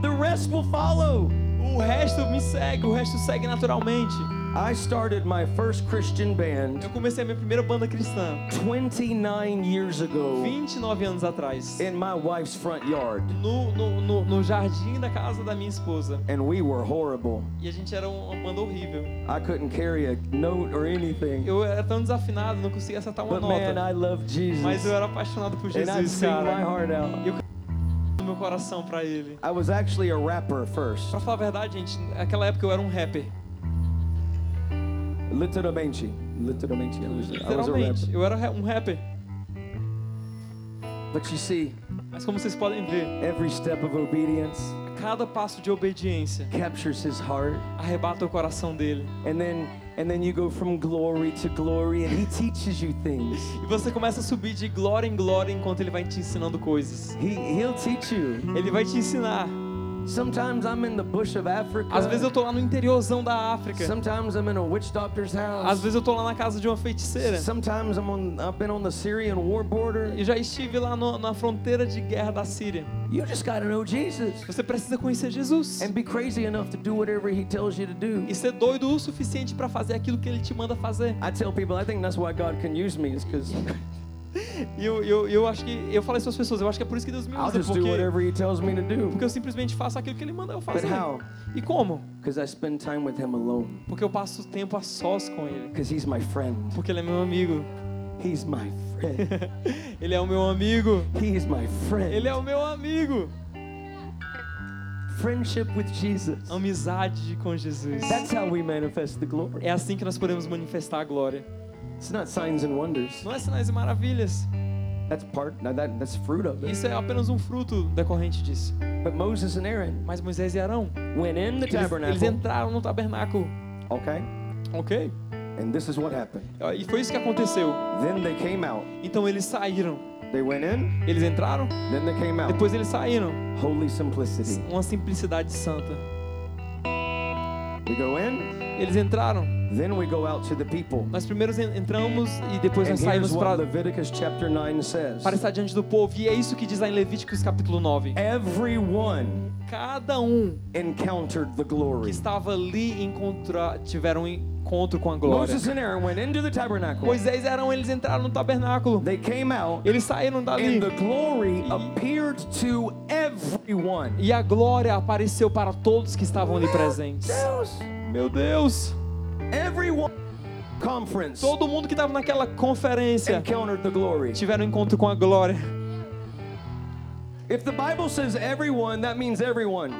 The 0.00 0.08
rest 0.08 0.50
will 0.50 0.64
follow. 0.64 1.28
O 1.60 1.78
resto 1.78 2.24
me 2.30 2.40
segue, 2.40 2.86
o 2.86 2.92
resto 2.92 3.18
segue 3.18 3.46
naturalmente. 3.46 4.14
I 4.54 4.74
started 4.74 5.24
my 5.24 5.46
first 5.56 5.88
Christian 5.88 6.34
band 6.34 6.82
Eu 6.84 6.90
comecei 6.90 7.22
a 7.22 7.24
minha 7.24 7.36
primeira 7.36 7.62
banda 7.62 7.88
cristã 7.88 8.36
29 8.62 9.64
years 9.64 10.02
ago 10.02 10.42
29 10.42 11.04
anos 11.06 11.24
atrás. 11.24 11.80
in 11.80 11.92
my 11.96 12.12
wife's 12.12 12.54
front 12.54 12.84
yard, 12.86 13.22
No, 13.40 13.70
no, 13.72 13.98
no, 14.02 14.24
no 14.24 14.42
jardim 14.42 15.00
da 15.00 15.08
casa 15.08 15.42
da 15.42 15.54
minha 15.54 15.70
esposa. 15.70 16.20
and 16.28 16.38
we 16.42 16.60
were 16.60 16.82
horrible. 16.84 17.42
E 17.62 17.68
a 17.68 17.72
gente 17.72 17.94
era 17.94 18.06
uma 18.10 18.36
banda 18.42 18.60
horrível. 18.60 19.02
I 19.26 19.40
couldn't 19.40 19.70
carry 19.70 20.06
a 20.06 20.16
note 20.32 20.74
or 20.74 20.84
anything. 20.86 21.44
Eu 21.46 21.64
era 21.64 21.82
tão 21.82 22.02
desafinado, 22.02 22.60
não 22.60 22.70
conseguia 22.70 22.98
acertar 22.98 23.24
uma 23.24 23.40
But 23.40 23.48
man, 23.48 23.72
nota. 23.74 23.90
I 23.90 23.92
love 23.94 24.24
Jesus. 24.28 24.60
Mas 24.62 24.84
eu 24.84 24.94
era 24.94 25.06
apaixonado 25.06 25.56
por 25.56 25.70
And 25.70 25.80
I'd 25.80 25.86
Jesus, 26.02 26.10
sing 26.12 26.26
my 26.26 26.32
cara. 26.44 26.60
heart 26.60 26.90
out. 26.90 27.26
Eu 27.26 27.42
meu 28.24 28.36
coração 28.36 28.82
pra 28.84 29.02
ele. 29.02 29.38
I 29.42 29.50
was 29.50 29.68
actually 29.70 30.10
a 30.12 30.16
rapper 30.16 30.64
first. 30.66 31.10
Pra 31.10 31.18
falar 31.20 31.34
a 31.34 31.38
verdade, 31.38 31.78
gente, 31.78 31.98
naquela 32.16 32.46
época 32.46 32.64
eu 32.66 32.70
era 32.70 32.80
um 32.80 32.88
rapper. 32.88 33.24
Literalmente. 35.32 36.12
Literalmente. 36.40 36.98
A 37.04 37.08
Literalmente, 37.08 38.12
eu 38.12 38.24
era 38.24 38.50
um 38.50 38.62
rapper. 38.62 38.98
But 41.12 41.30
you 41.30 41.36
see, 41.36 41.74
Mas 42.10 42.24
como 42.24 42.38
vocês 42.38 42.54
podem 42.54 42.86
ver, 42.86 43.06
every 43.22 43.50
step 43.50 43.84
of 43.84 43.94
obedience 43.96 44.60
cada 45.02 45.26
passo 45.26 45.60
de 45.60 45.70
obediência 45.70 46.46
captures 46.52 47.04
his 47.04 47.18
heart. 47.18 47.58
arrebata 47.78 48.24
o 48.24 48.28
coração 48.28 48.74
dele. 48.74 49.04
And 49.26 49.36
then 49.36 49.66
and 49.98 50.08
then 50.08 50.22
you 50.22 50.32
go 50.32 50.48
from 50.48 50.78
glory 50.78 51.32
to 51.42 51.48
glory 51.50 52.04
and 52.04 52.12
he 52.12 52.26
teaches 52.26 52.80
you 52.80 52.94
things. 53.02 53.40
E 53.62 53.66
você 53.66 53.90
começa 53.90 54.20
a 54.20 54.22
subir 54.22 54.54
de 54.54 54.68
glória 54.68 55.06
em 55.06 55.16
glória 55.16 55.52
enquanto 55.52 55.80
ele 55.80 55.90
vai 55.90 56.04
te 56.04 56.20
ensinando 56.20 56.58
coisas. 56.58 57.16
He 57.16 57.34
he'll 57.34 57.74
teach 57.74 58.14
you. 58.14 58.56
Ele 58.56 58.70
vai 58.70 58.84
te 58.84 58.96
ensinar. 58.96 59.48
Sometimes 60.06 60.64
I'm 60.66 60.84
in 60.84 60.96
the 60.96 61.02
bush 61.02 61.36
of 61.36 61.46
Africa. 61.48 61.88
Às 61.94 62.06
vezes 62.06 62.22
eu 62.22 62.30
tô 62.30 62.42
lá 62.42 62.52
no 62.52 62.58
interiorzão 62.60 63.22
da 63.22 63.34
África. 63.54 63.86
Sometimes 63.86 64.34
I'm 64.34 64.48
in 64.50 64.56
a 64.56 64.62
witch 64.62 64.90
doctor's 64.92 65.32
house. 65.32 65.66
Às 65.66 65.80
vezes 65.80 65.94
eu 65.94 66.02
tô 66.02 66.14
lá 66.14 66.24
na 66.24 66.34
casa 66.34 66.60
de 66.60 66.68
uma 66.68 66.76
feiticeira. 66.76 67.38
Sometimes 67.40 67.96
I'm 67.96 68.10
on 68.10 68.36
I've 68.40 68.58
been 68.58 68.70
on 68.70 68.82
the 68.82 68.90
Syrian 68.90 69.36
war 69.36 69.62
border. 69.64 70.12
Eu 70.18 70.24
já 70.24 70.36
estive 70.36 70.78
lá 70.78 70.96
no- 70.96 71.18
na 71.18 71.32
fronteira 71.32 71.86
de 71.86 72.00
guerra 72.00 72.32
da 72.32 72.44
Síria. 72.44 72.84
You 73.10 73.26
just 73.26 73.44
got 73.44 73.60
to 73.60 73.66
know 73.66 73.84
Jesus 73.84 74.42
Você 74.46 74.62
precisa 74.62 74.96
conhecer 74.98 75.30
Jesus. 75.30 75.82
and 75.82 75.92
be 75.92 76.02
crazy 76.02 76.44
enough 76.44 76.68
to 76.70 76.76
do 76.76 76.94
whatever 76.96 77.30
he 77.32 77.44
tells 77.44 77.78
you 77.78 77.86
to 77.86 77.94
do. 77.94 78.24
E 78.28 78.34
ser 78.34 78.52
doido 78.52 78.90
o 78.90 78.98
suficiente 78.98 79.54
para 79.54 79.68
fazer 79.68 79.94
aquilo 79.94 80.18
que 80.18 80.28
ele 80.28 80.40
te 80.40 80.52
manda 80.54 80.74
fazer. 80.74 81.10
I 81.22 81.30
tell 81.30 81.52
people 81.52 81.76
I 81.80 81.84
think 81.84 82.02
that's 82.02 82.16
why 82.18 82.32
God 82.32 82.60
can 82.60 82.74
use 82.74 82.98
me 82.98 83.14
is 83.14 83.24
cuz 83.24 83.52
E 84.78 84.84
eu, 84.84 85.04
eu, 85.04 85.28
eu 85.28 85.46
acho 85.46 85.64
que. 85.64 85.88
Eu 85.92 86.02
falei 86.02 86.18
isso 86.18 86.28
às 86.28 86.36
pessoas, 86.36 86.60
eu 86.60 86.68
acho 86.68 86.78
que 86.78 86.82
é 86.82 86.86
por 86.86 86.96
isso 86.96 87.04
que 87.06 87.12
Deus 87.12 87.26
me 87.26 87.36
usa. 87.36 87.58
Porque, 87.60 87.80
porque 89.10 89.24
eu 89.24 89.28
simplesmente 89.28 89.74
faço 89.74 89.98
aquilo 89.98 90.16
que 90.16 90.24
ele 90.24 90.32
manda 90.32 90.52
eu 90.54 90.60
fazer. 90.60 90.88
E 91.54 91.60
como? 91.60 92.00
Cuz 92.22 92.36
I 92.36 92.46
spend 92.46 92.78
time 92.78 92.98
with 92.98 93.18
him 93.18 93.34
alone. 93.34 93.68
Porque 93.86 94.02
eu 94.02 94.10
passo 94.10 94.46
tempo 94.48 94.76
a 94.76 94.80
sós 94.82 95.28
com 95.28 95.46
ele. 95.46 95.68
Cuz 95.74 95.90
he's 95.90 96.06
my 96.06 96.20
friend. 96.20 96.56
Porque 96.74 96.90
ele 96.90 97.00
é 97.00 97.02
meu 97.02 97.20
amigo. 97.20 97.64
He's 98.24 98.44
my 98.44 98.70
friend. 99.00 99.28
Ele 100.00 100.14
é 100.14 100.20
o 100.20 100.26
meu 100.26 100.42
amigo. 100.42 101.04
He's 101.20 101.44
my 101.44 101.66
friend. 101.88 102.14
Ele 102.14 102.28
é 102.28 102.34
o 102.34 102.42
meu 102.42 102.64
amigo. 102.64 103.28
Friendship 105.18 105.66
with 105.76 105.88
Jesus. 105.92 106.38
Amizade 106.48 107.36
com 107.42 107.56
Jesus. 107.56 108.00
That's 108.08 108.32
how 108.32 108.48
we 108.48 108.62
manifest 108.62 109.18
the 109.18 109.26
glory. 109.26 109.66
É 109.66 109.70
assim 109.70 109.96
que 109.96 110.04
nós 110.04 110.18
podemos 110.18 110.46
manifestar 110.46 111.00
a 111.00 111.04
glória. 111.04 111.44
It's 112.02 112.10
not 112.10 112.26
signs 112.28 112.64
and 112.64 112.76
wonders. 112.76 113.22
Não 113.22 113.32
é 113.32 113.38
sinais 113.38 113.68
e 113.68 113.72
maravilhas. 113.72 114.48
That's 115.08 115.22
part. 115.22 115.54
That 115.62 115.76
that's 116.00 116.16
fruit 116.16 116.48
of 116.48 116.64
it. 116.64 116.72
Isso 116.72 116.84
é 116.84 116.92
apenas 116.92 117.28
um 117.28 117.38
fruto 117.38 117.84
decorrente 117.94 118.42
disso. 118.42 118.74
But 119.04 119.14
Moses 119.14 119.56
and 119.56 119.64
Aaron 119.68 119.92
Mas 120.04 120.20
Moisés 120.20 120.56
e 120.56 120.58
Arão, 120.58 120.90
went 121.16 121.38
in 121.38 121.60
the 121.60 121.66
eles, 121.68 121.74
eles 121.74 121.82
tabernacle. 121.88 122.26
entraram 122.26 122.72
no 122.72 122.80
tabernáculo. 122.80 123.46
Okay. 123.88 124.20
Ok? 124.72 125.12
And 125.60 125.70
this 125.70 125.86
is 125.86 125.96
what 125.96 126.12
happened. 126.12 126.44
E 126.76 126.84
foi 126.86 127.02
isso 127.02 127.12
que 127.12 127.18
aconteceu. 127.18 127.72
Then 128.00 128.20
they 128.24 128.34
came 128.34 128.66
out. 128.66 128.84
Então 129.04 129.28
eles 129.28 129.44
saíram. 129.44 129.96
They 130.32 130.42
went 130.42 130.64
in. 130.64 131.04
Eles 131.06 131.22
entraram, 131.22 131.68
Then 131.68 132.04
they 132.04 132.14
came 132.18 132.40
out. 132.42 132.52
depois 132.52 132.74
eles 132.74 132.88
saíram. 132.88 133.30
Holy 133.62 133.88
simplicity. 133.88 134.60
Uma 134.68 134.82
simplicidade 134.82 135.52
santa. 135.52 135.96
Go 137.96 138.18
in. 138.18 138.60
Eles 138.80 138.96
entraram. 138.96 139.61
Then 139.76 139.92
we 139.96 140.06
go 140.06 140.26
out 140.26 140.46
to 140.48 140.54
the 140.54 140.64
people. 140.64 141.06
Nós 141.10 141.24
primeiro 141.24 141.52
en- 141.60 141.76
entramos 141.76 142.28
e 142.54 142.58
depois 142.58 142.88
nós 142.88 143.00
saímos 143.00 143.34
para, 143.34 143.54
Leviticus 143.54 144.10
chapter 144.12 144.50
9 144.50 144.82
says. 144.82 145.22
para 145.22 145.34
estar 145.34 145.50
diante 145.50 145.74
do 145.74 145.82
povo. 145.82 146.12
E 146.16 146.28
é 146.28 146.34
isso 146.34 146.54
que 146.56 146.66
diz 146.66 146.78
lá 146.80 146.88
em 146.88 146.92
Levíticos 146.92 147.42
capítulo 147.42 147.80
9. 147.80 148.14
Everyone 148.16 149.50
Cada 149.70 150.20
um 150.20 150.58
encountered 150.74 151.50
the 151.56 151.64
que 151.64 151.70
glory. 151.74 152.10
estava 152.10 152.52
ali 152.52 153.02
encontra, 153.02 153.78
tiveram 153.84 154.24
um 154.24 154.26
encontro 154.28 155.00
com 155.00 155.10
a 155.10 155.16
glória. 155.16 155.54
Moses 155.54 155.66
and 155.66 155.78
Aaron 155.80 156.04
went 156.04 156.18
into 156.18 156.42
the 156.42 156.50
tabernacle. 156.50 157.06
Moisés 157.06 157.44
e 157.44 157.48
Arão, 157.48 157.72
eles 157.72 157.88
entraram 157.88 158.22
no 158.24 158.28
tabernáculo. 158.30 159.00
They 159.00 159.16
came 159.16 159.50
out, 159.54 159.88
Eles 159.88 160.04
saíram 160.04 160.44
dali. 160.44 160.66
and 160.76 160.80
the 160.80 160.90
glory 160.96 161.64
appeared 161.70 162.36
to 162.60 162.92
everyone. 163.08 164.12
E 164.18 164.30
a 164.32 164.42
glória 164.42 164.94
apareceu 164.94 165.50
para 165.50 165.72
todos 165.72 166.14
que 166.14 166.24
estavam 166.24 166.56
ali 166.56 166.68
presentes. 166.68 167.28
Deus. 167.28 167.78
Meu 168.12 168.28
Deus! 168.28 168.94
Everyone 169.50 170.12
conference 170.80 171.40
Todo 171.40 171.66
mundo 171.66 171.88
que 171.88 171.94
estava 171.94 172.12
naquela 172.12 172.46
conferência 172.46 173.42
tiveram 174.32 174.64
um 174.64 174.68
encontro 174.68 174.98
com 174.98 175.08
a 175.08 175.14
glória. 175.14 175.81
If 177.52 177.64
the 177.64 177.72
Bible 177.72 178.08
says 178.08 178.34
everyone, 178.34 179.02
that 179.02 179.18
means 179.18 179.42
everyone. 179.42 179.92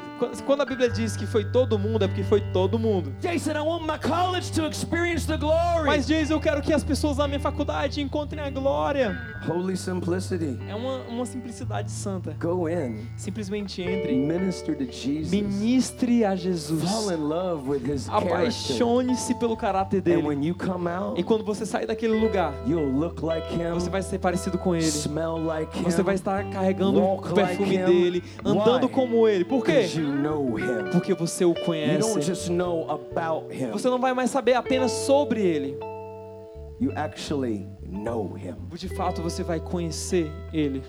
Quando- 0.47 0.63
a 0.63 0.65
Bíblia 0.65 0.89
diz 0.89 1.17
que 1.19 1.27
foi 1.27 1.45
todo 1.45 1.79
mundo, 1.79 2.03
é 2.03 2.09
porque 2.09 2.23
foi 2.23 2.41
todo 2.53 2.79
mundo. 2.79 3.13
Jason, 3.21 3.51
I 3.53 3.61
want 3.61 3.83
my 3.85 3.99
college 3.99 4.51
to 4.53 4.65
experience 4.67 5.27
the 5.27 5.37
glory. 5.37 5.85
Mas 5.87 6.07
diz, 6.07 6.31
eu 6.31 6.41
quero 6.41 6.63
que 6.63 6.73
as 6.73 6.83
pessoas 6.83 7.19
na 7.19 7.29
minha 7.29 7.41
faculdade 7.41 8.01
encontrem 8.01 8.43
a 8.43 8.49
glória. 8.49 9.19
Holy 9.47 9.77
simplicity. 9.77 10.57
É 10.67 10.75
uma, 10.75 10.99
uma 11.09 11.27
simplicidade 11.27 11.91
santa. 11.91 12.35
Go 12.41 12.69
in, 12.71 13.07
Simplesmente 13.17 13.83
entre, 13.83 14.15
minister 14.17 14.75
to 14.75 14.85
Jesus, 14.91 15.31
ministre 15.31 16.25
a 16.25 16.35
Jesus, 16.35 16.83
fall 16.89 17.11
in 17.13 17.17
love 17.29 17.69
with 17.69 17.83
his 17.87 18.09
apaixone-se 18.09 19.35
pelo 19.35 19.57
caráter 19.57 19.99
And 19.99 20.03
dele. 20.05 20.23
when 20.23 20.43
you 20.43 20.55
come 20.55 20.89
out, 20.89 21.19
E 21.21 21.23
quando 21.23 21.45
você 21.45 21.67
sair 21.67 21.87
daquele 21.87 22.19
lugar, 22.19 22.55
you'll 22.67 22.93
look 22.99 23.23
like 23.23 23.47
him, 23.53 23.73
você 23.75 23.91
vai 23.91 24.01
ser 24.01 24.19
parecido 24.21 24.57
com 24.57 24.75
ele. 24.75 24.85
smell 24.87 25.37
like 25.45 25.77
him, 25.79 25.83
Você 25.83 26.03
vai 26.03 26.15
estar 26.15 26.45
carregando 26.51 27.01
perfume 27.47 27.79
dele, 27.79 28.23
andando 28.45 28.89
como 28.89 29.27
ele. 29.29 29.45
Por 29.45 29.65
quê? 29.65 29.87
Porque 30.93 31.15
você 31.15 31.45
o 31.45 31.55
conhece. 31.55 32.03
Você 33.73 33.89
não 33.89 33.99
vai 34.01 34.13
mais 34.15 34.31
saber 34.31 34.55
apenas 34.55 34.91
sobre 34.91 35.41
ele. 35.43 35.79
De 38.75 38.89
fato, 38.89 39.23
você 39.23 39.43
vai 39.43 39.61
conhecer 39.61 40.31
ele. 40.53 40.83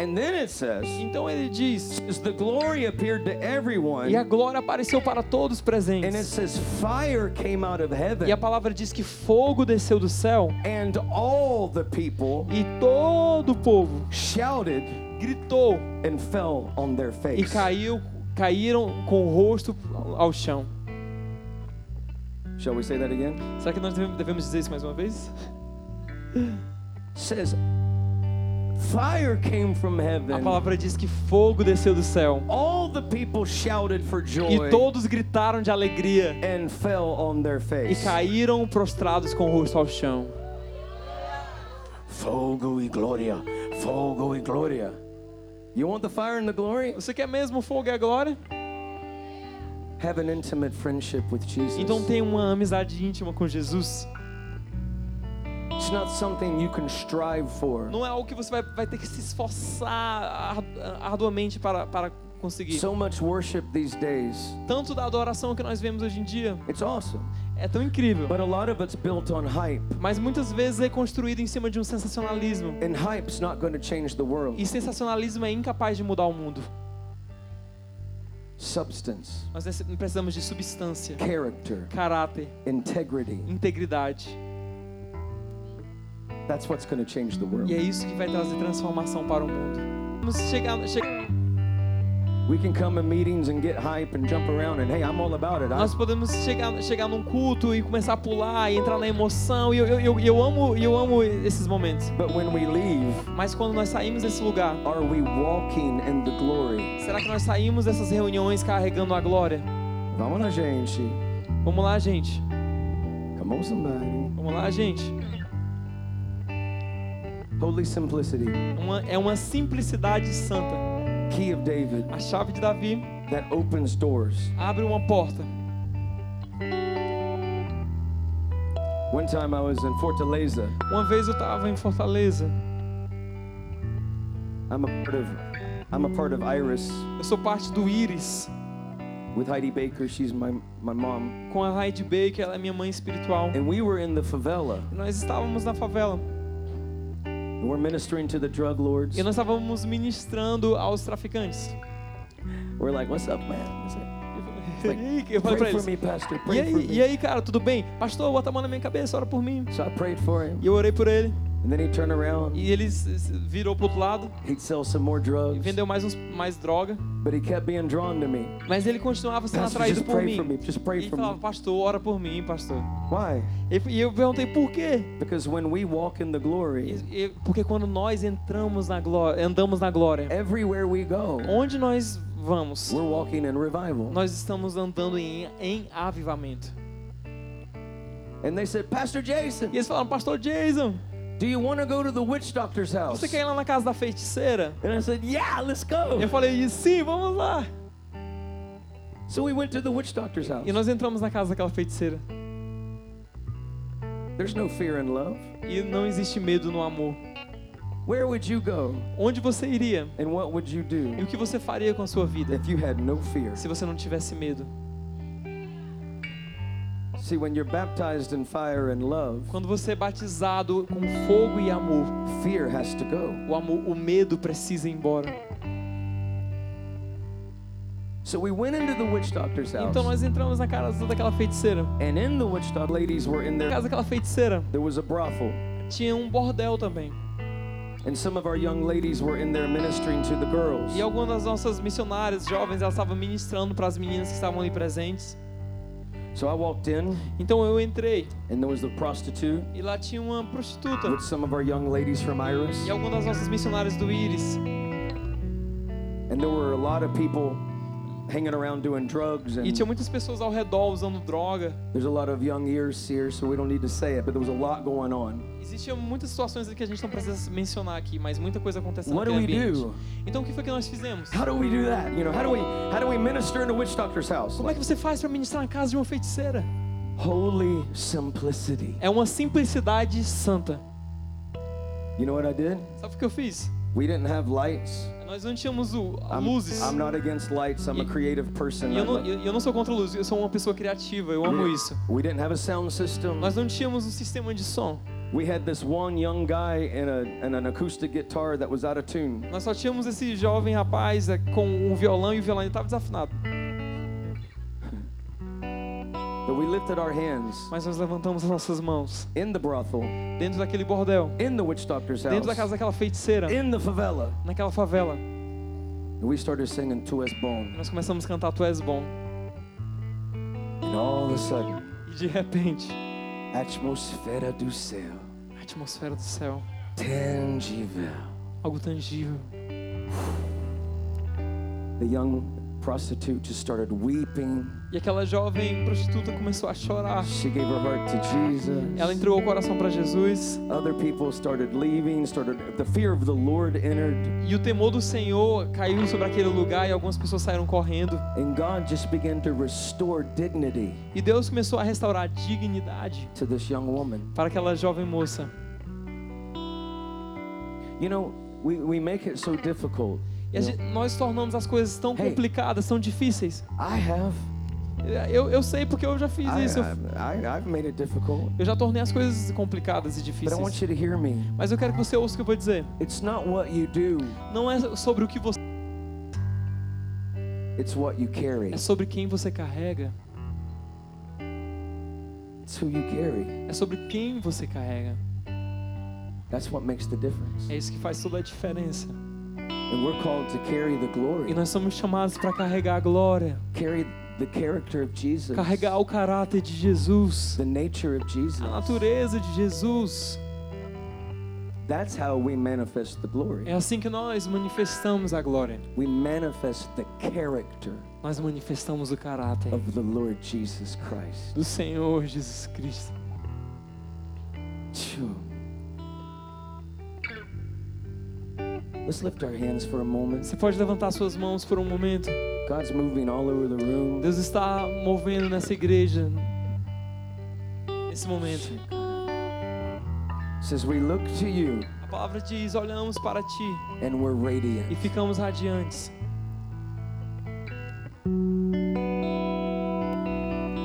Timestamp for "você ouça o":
371.98-372.36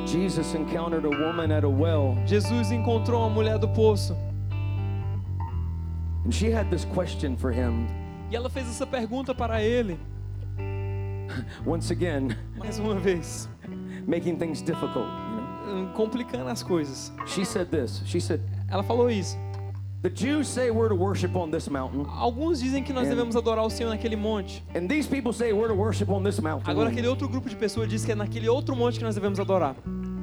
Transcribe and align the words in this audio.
Jesus 0.05 0.55
encountered 0.55 1.05
a 1.05 1.09
woman 1.09 1.51
at 1.51 1.63
a 1.63 1.69
well, 1.69 2.17
Jesus 2.25 2.71
encontrou 2.71 3.21
uma 3.21 3.29
mulher 3.29 3.59
do 3.59 3.67
poço 3.67 4.17
and 6.25 6.33
she 6.33 6.49
had 6.49 6.69
this 6.71 6.85
question 6.85 7.37
for 7.37 7.51
him. 7.51 7.87
E 8.29 8.35
ela 8.35 8.49
fez 8.49 8.67
essa 8.69 8.85
pergunta 8.85 9.33
para 9.33 9.61
ele, 9.61 9.99
Once 11.65 11.91
again, 11.91 12.29
mais 12.57 12.79
uma 12.79 12.95
vez, 12.95 13.49
making 14.07 14.37
things 14.37 14.61
difficult. 14.61 15.05
You 15.05 15.35
know? 15.35 15.83
hum, 15.89 15.91
complicando 15.93 16.49
as 16.49 16.63
coisas. 16.63 17.11
She 17.25 17.43
said 17.45 17.67
this. 17.69 18.01
She 18.05 18.19
said, 18.21 18.41
Ela 18.69 18.81
falou 18.83 19.09
isso: 19.11 19.37
The 20.01 20.09
Jews 20.09 20.47
say 20.47 20.71
we're 20.71 20.87
to 20.89 20.95
worship 20.95 21.35
on 21.35 21.51
this 21.51 21.67
mountain, 21.67 22.05
Alguns 22.07 22.59
dizem 22.61 22.81
que 22.83 22.93
nós 22.93 23.07
É. 23.07 23.09
devemos 23.09 23.35
adorar 23.35 23.65
o 23.65 23.69
Senhor 23.69 23.89
naquele 23.89 24.15
monte. 24.15 24.63
and 24.73 24.87
these 24.87 25.07
people 25.07 25.33
say 25.33 25.51
we're 25.51 25.67
to 25.67 25.75
worship 25.75 26.09
on 26.09 26.23
this 26.23 26.39
mountain. 26.39 26.71
Agora 26.71 26.89
aquele 26.89 27.07
outro 27.07 27.27
grupo 27.27 27.49
de 27.49 27.55
pessoas 27.55 27.89
diz 27.89 28.05
que 28.05 28.11
é 28.13 28.15
naquele 28.15 28.47
outro 28.47 28.75
monte 28.75 28.97
que 28.97 29.03
nós 29.03 29.15
devemos 29.15 29.39
adorar. 29.39 29.75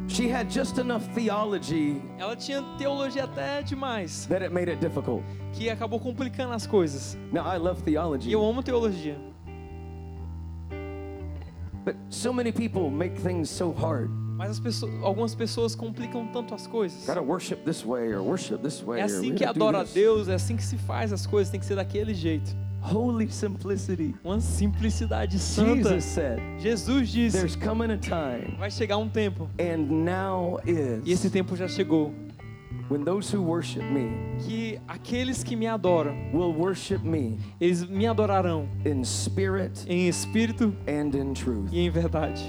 She 0.09 0.29
had 0.29 0.49
just 0.51 0.79
enough 0.79 1.03
theology 1.15 2.01
Ela 2.19 2.37
tinha 2.37 2.63
teologia 2.79 3.25
até 3.25 3.63
demais, 3.63 4.27
that 4.27 4.43
it 4.45 4.53
made 4.53 4.71
it 4.71 4.79
difficult. 4.81 5.23
que 5.53 5.71
acabou 5.71 5.99
complicando 5.99 6.53
as 6.53 6.67
coisas. 6.67 7.17
Now, 7.33 7.43
I 7.47 7.57
love 7.59 7.81
E 7.81 7.85
theology, 7.85 8.31
eu 8.33 8.45
amo 8.45 8.63
teologia. 8.63 9.17
but 11.85 11.97
so 12.09 12.33
many 12.33 12.51
people 12.53 12.91
make 12.91 13.17
things 13.19 13.51
so 13.51 13.73
hard. 13.73 14.11
Mas 14.37 14.51
as 14.51 14.59
pessoas, 14.61 14.93
algumas 15.03 15.35
pessoas 15.35 15.75
complicam 15.77 16.27
tanto 16.33 16.55
as 16.55 16.67
coisas. 16.67 17.07
Gotta 17.07 17.23
worship 17.23 17.65
this 17.65 17.85
way 17.85 18.13
or 18.13 18.21
worship 18.23 18.59
this 18.63 18.83
way. 18.83 19.01
É 19.01 19.05
or 19.05 19.07
assim 19.07 19.35
que 19.35 19.45
gotta 19.45 19.59
do 19.59 19.63
adora 19.65 19.81
a 19.81 19.85
this. 19.85 19.95
Deus, 19.95 20.29
é 20.29 20.35
assim 20.35 20.57
que 20.57 20.65
se 20.65 20.77
faz 20.77 21.13
as 21.13 21.25
coisas, 21.27 21.51
tem 21.51 21.61
que 21.61 21.67
ser 21.67 21.77
daquele 21.77 22.13
jeito. 22.15 22.51
Holy 22.87 23.31
simplicity. 23.31 24.15
Uma 24.23 24.41
simplicidade 24.41 25.39
santa. 25.39 25.77
Jesus 25.77 26.05
said, 26.05 26.39
Jesus 26.59 27.09
disse: 27.09 27.37
There's 27.39 27.57
coming 27.57 27.91
a 27.91 27.97
time, 27.97 28.57
vai 28.59 28.71
chegar 28.71 28.99
um 28.99 29.09
tempo, 29.09 29.49
and 29.59 29.87
now 30.05 30.61
e 30.67 31.11
esse 31.11 31.27
is, 31.29 31.33
tempo 31.33 31.57
já 31.57 31.67
chegou, 31.67 32.13
when 32.91 33.03
those 33.03 33.35
who 33.35 33.43
worship 33.43 33.83
me 33.83 34.11
que 34.47 34.79
aqueles 34.87 35.43
que 35.43 35.57
me 35.57 35.67
adoram, 35.67 36.15
will 36.35 36.53
worship 36.53 36.99
me 37.03 37.39
eles 37.59 37.83
me 37.89 38.07
adorarão 38.07 38.69
in 38.85 39.03
spirit 39.03 39.87
em 39.89 40.07
espírito 40.07 40.77
and 40.87 41.17
in 41.17 41.33
truth. 41.33 41.71
e 41.73 41.81
em 41.81 41.89
verdade, 41.89 42.43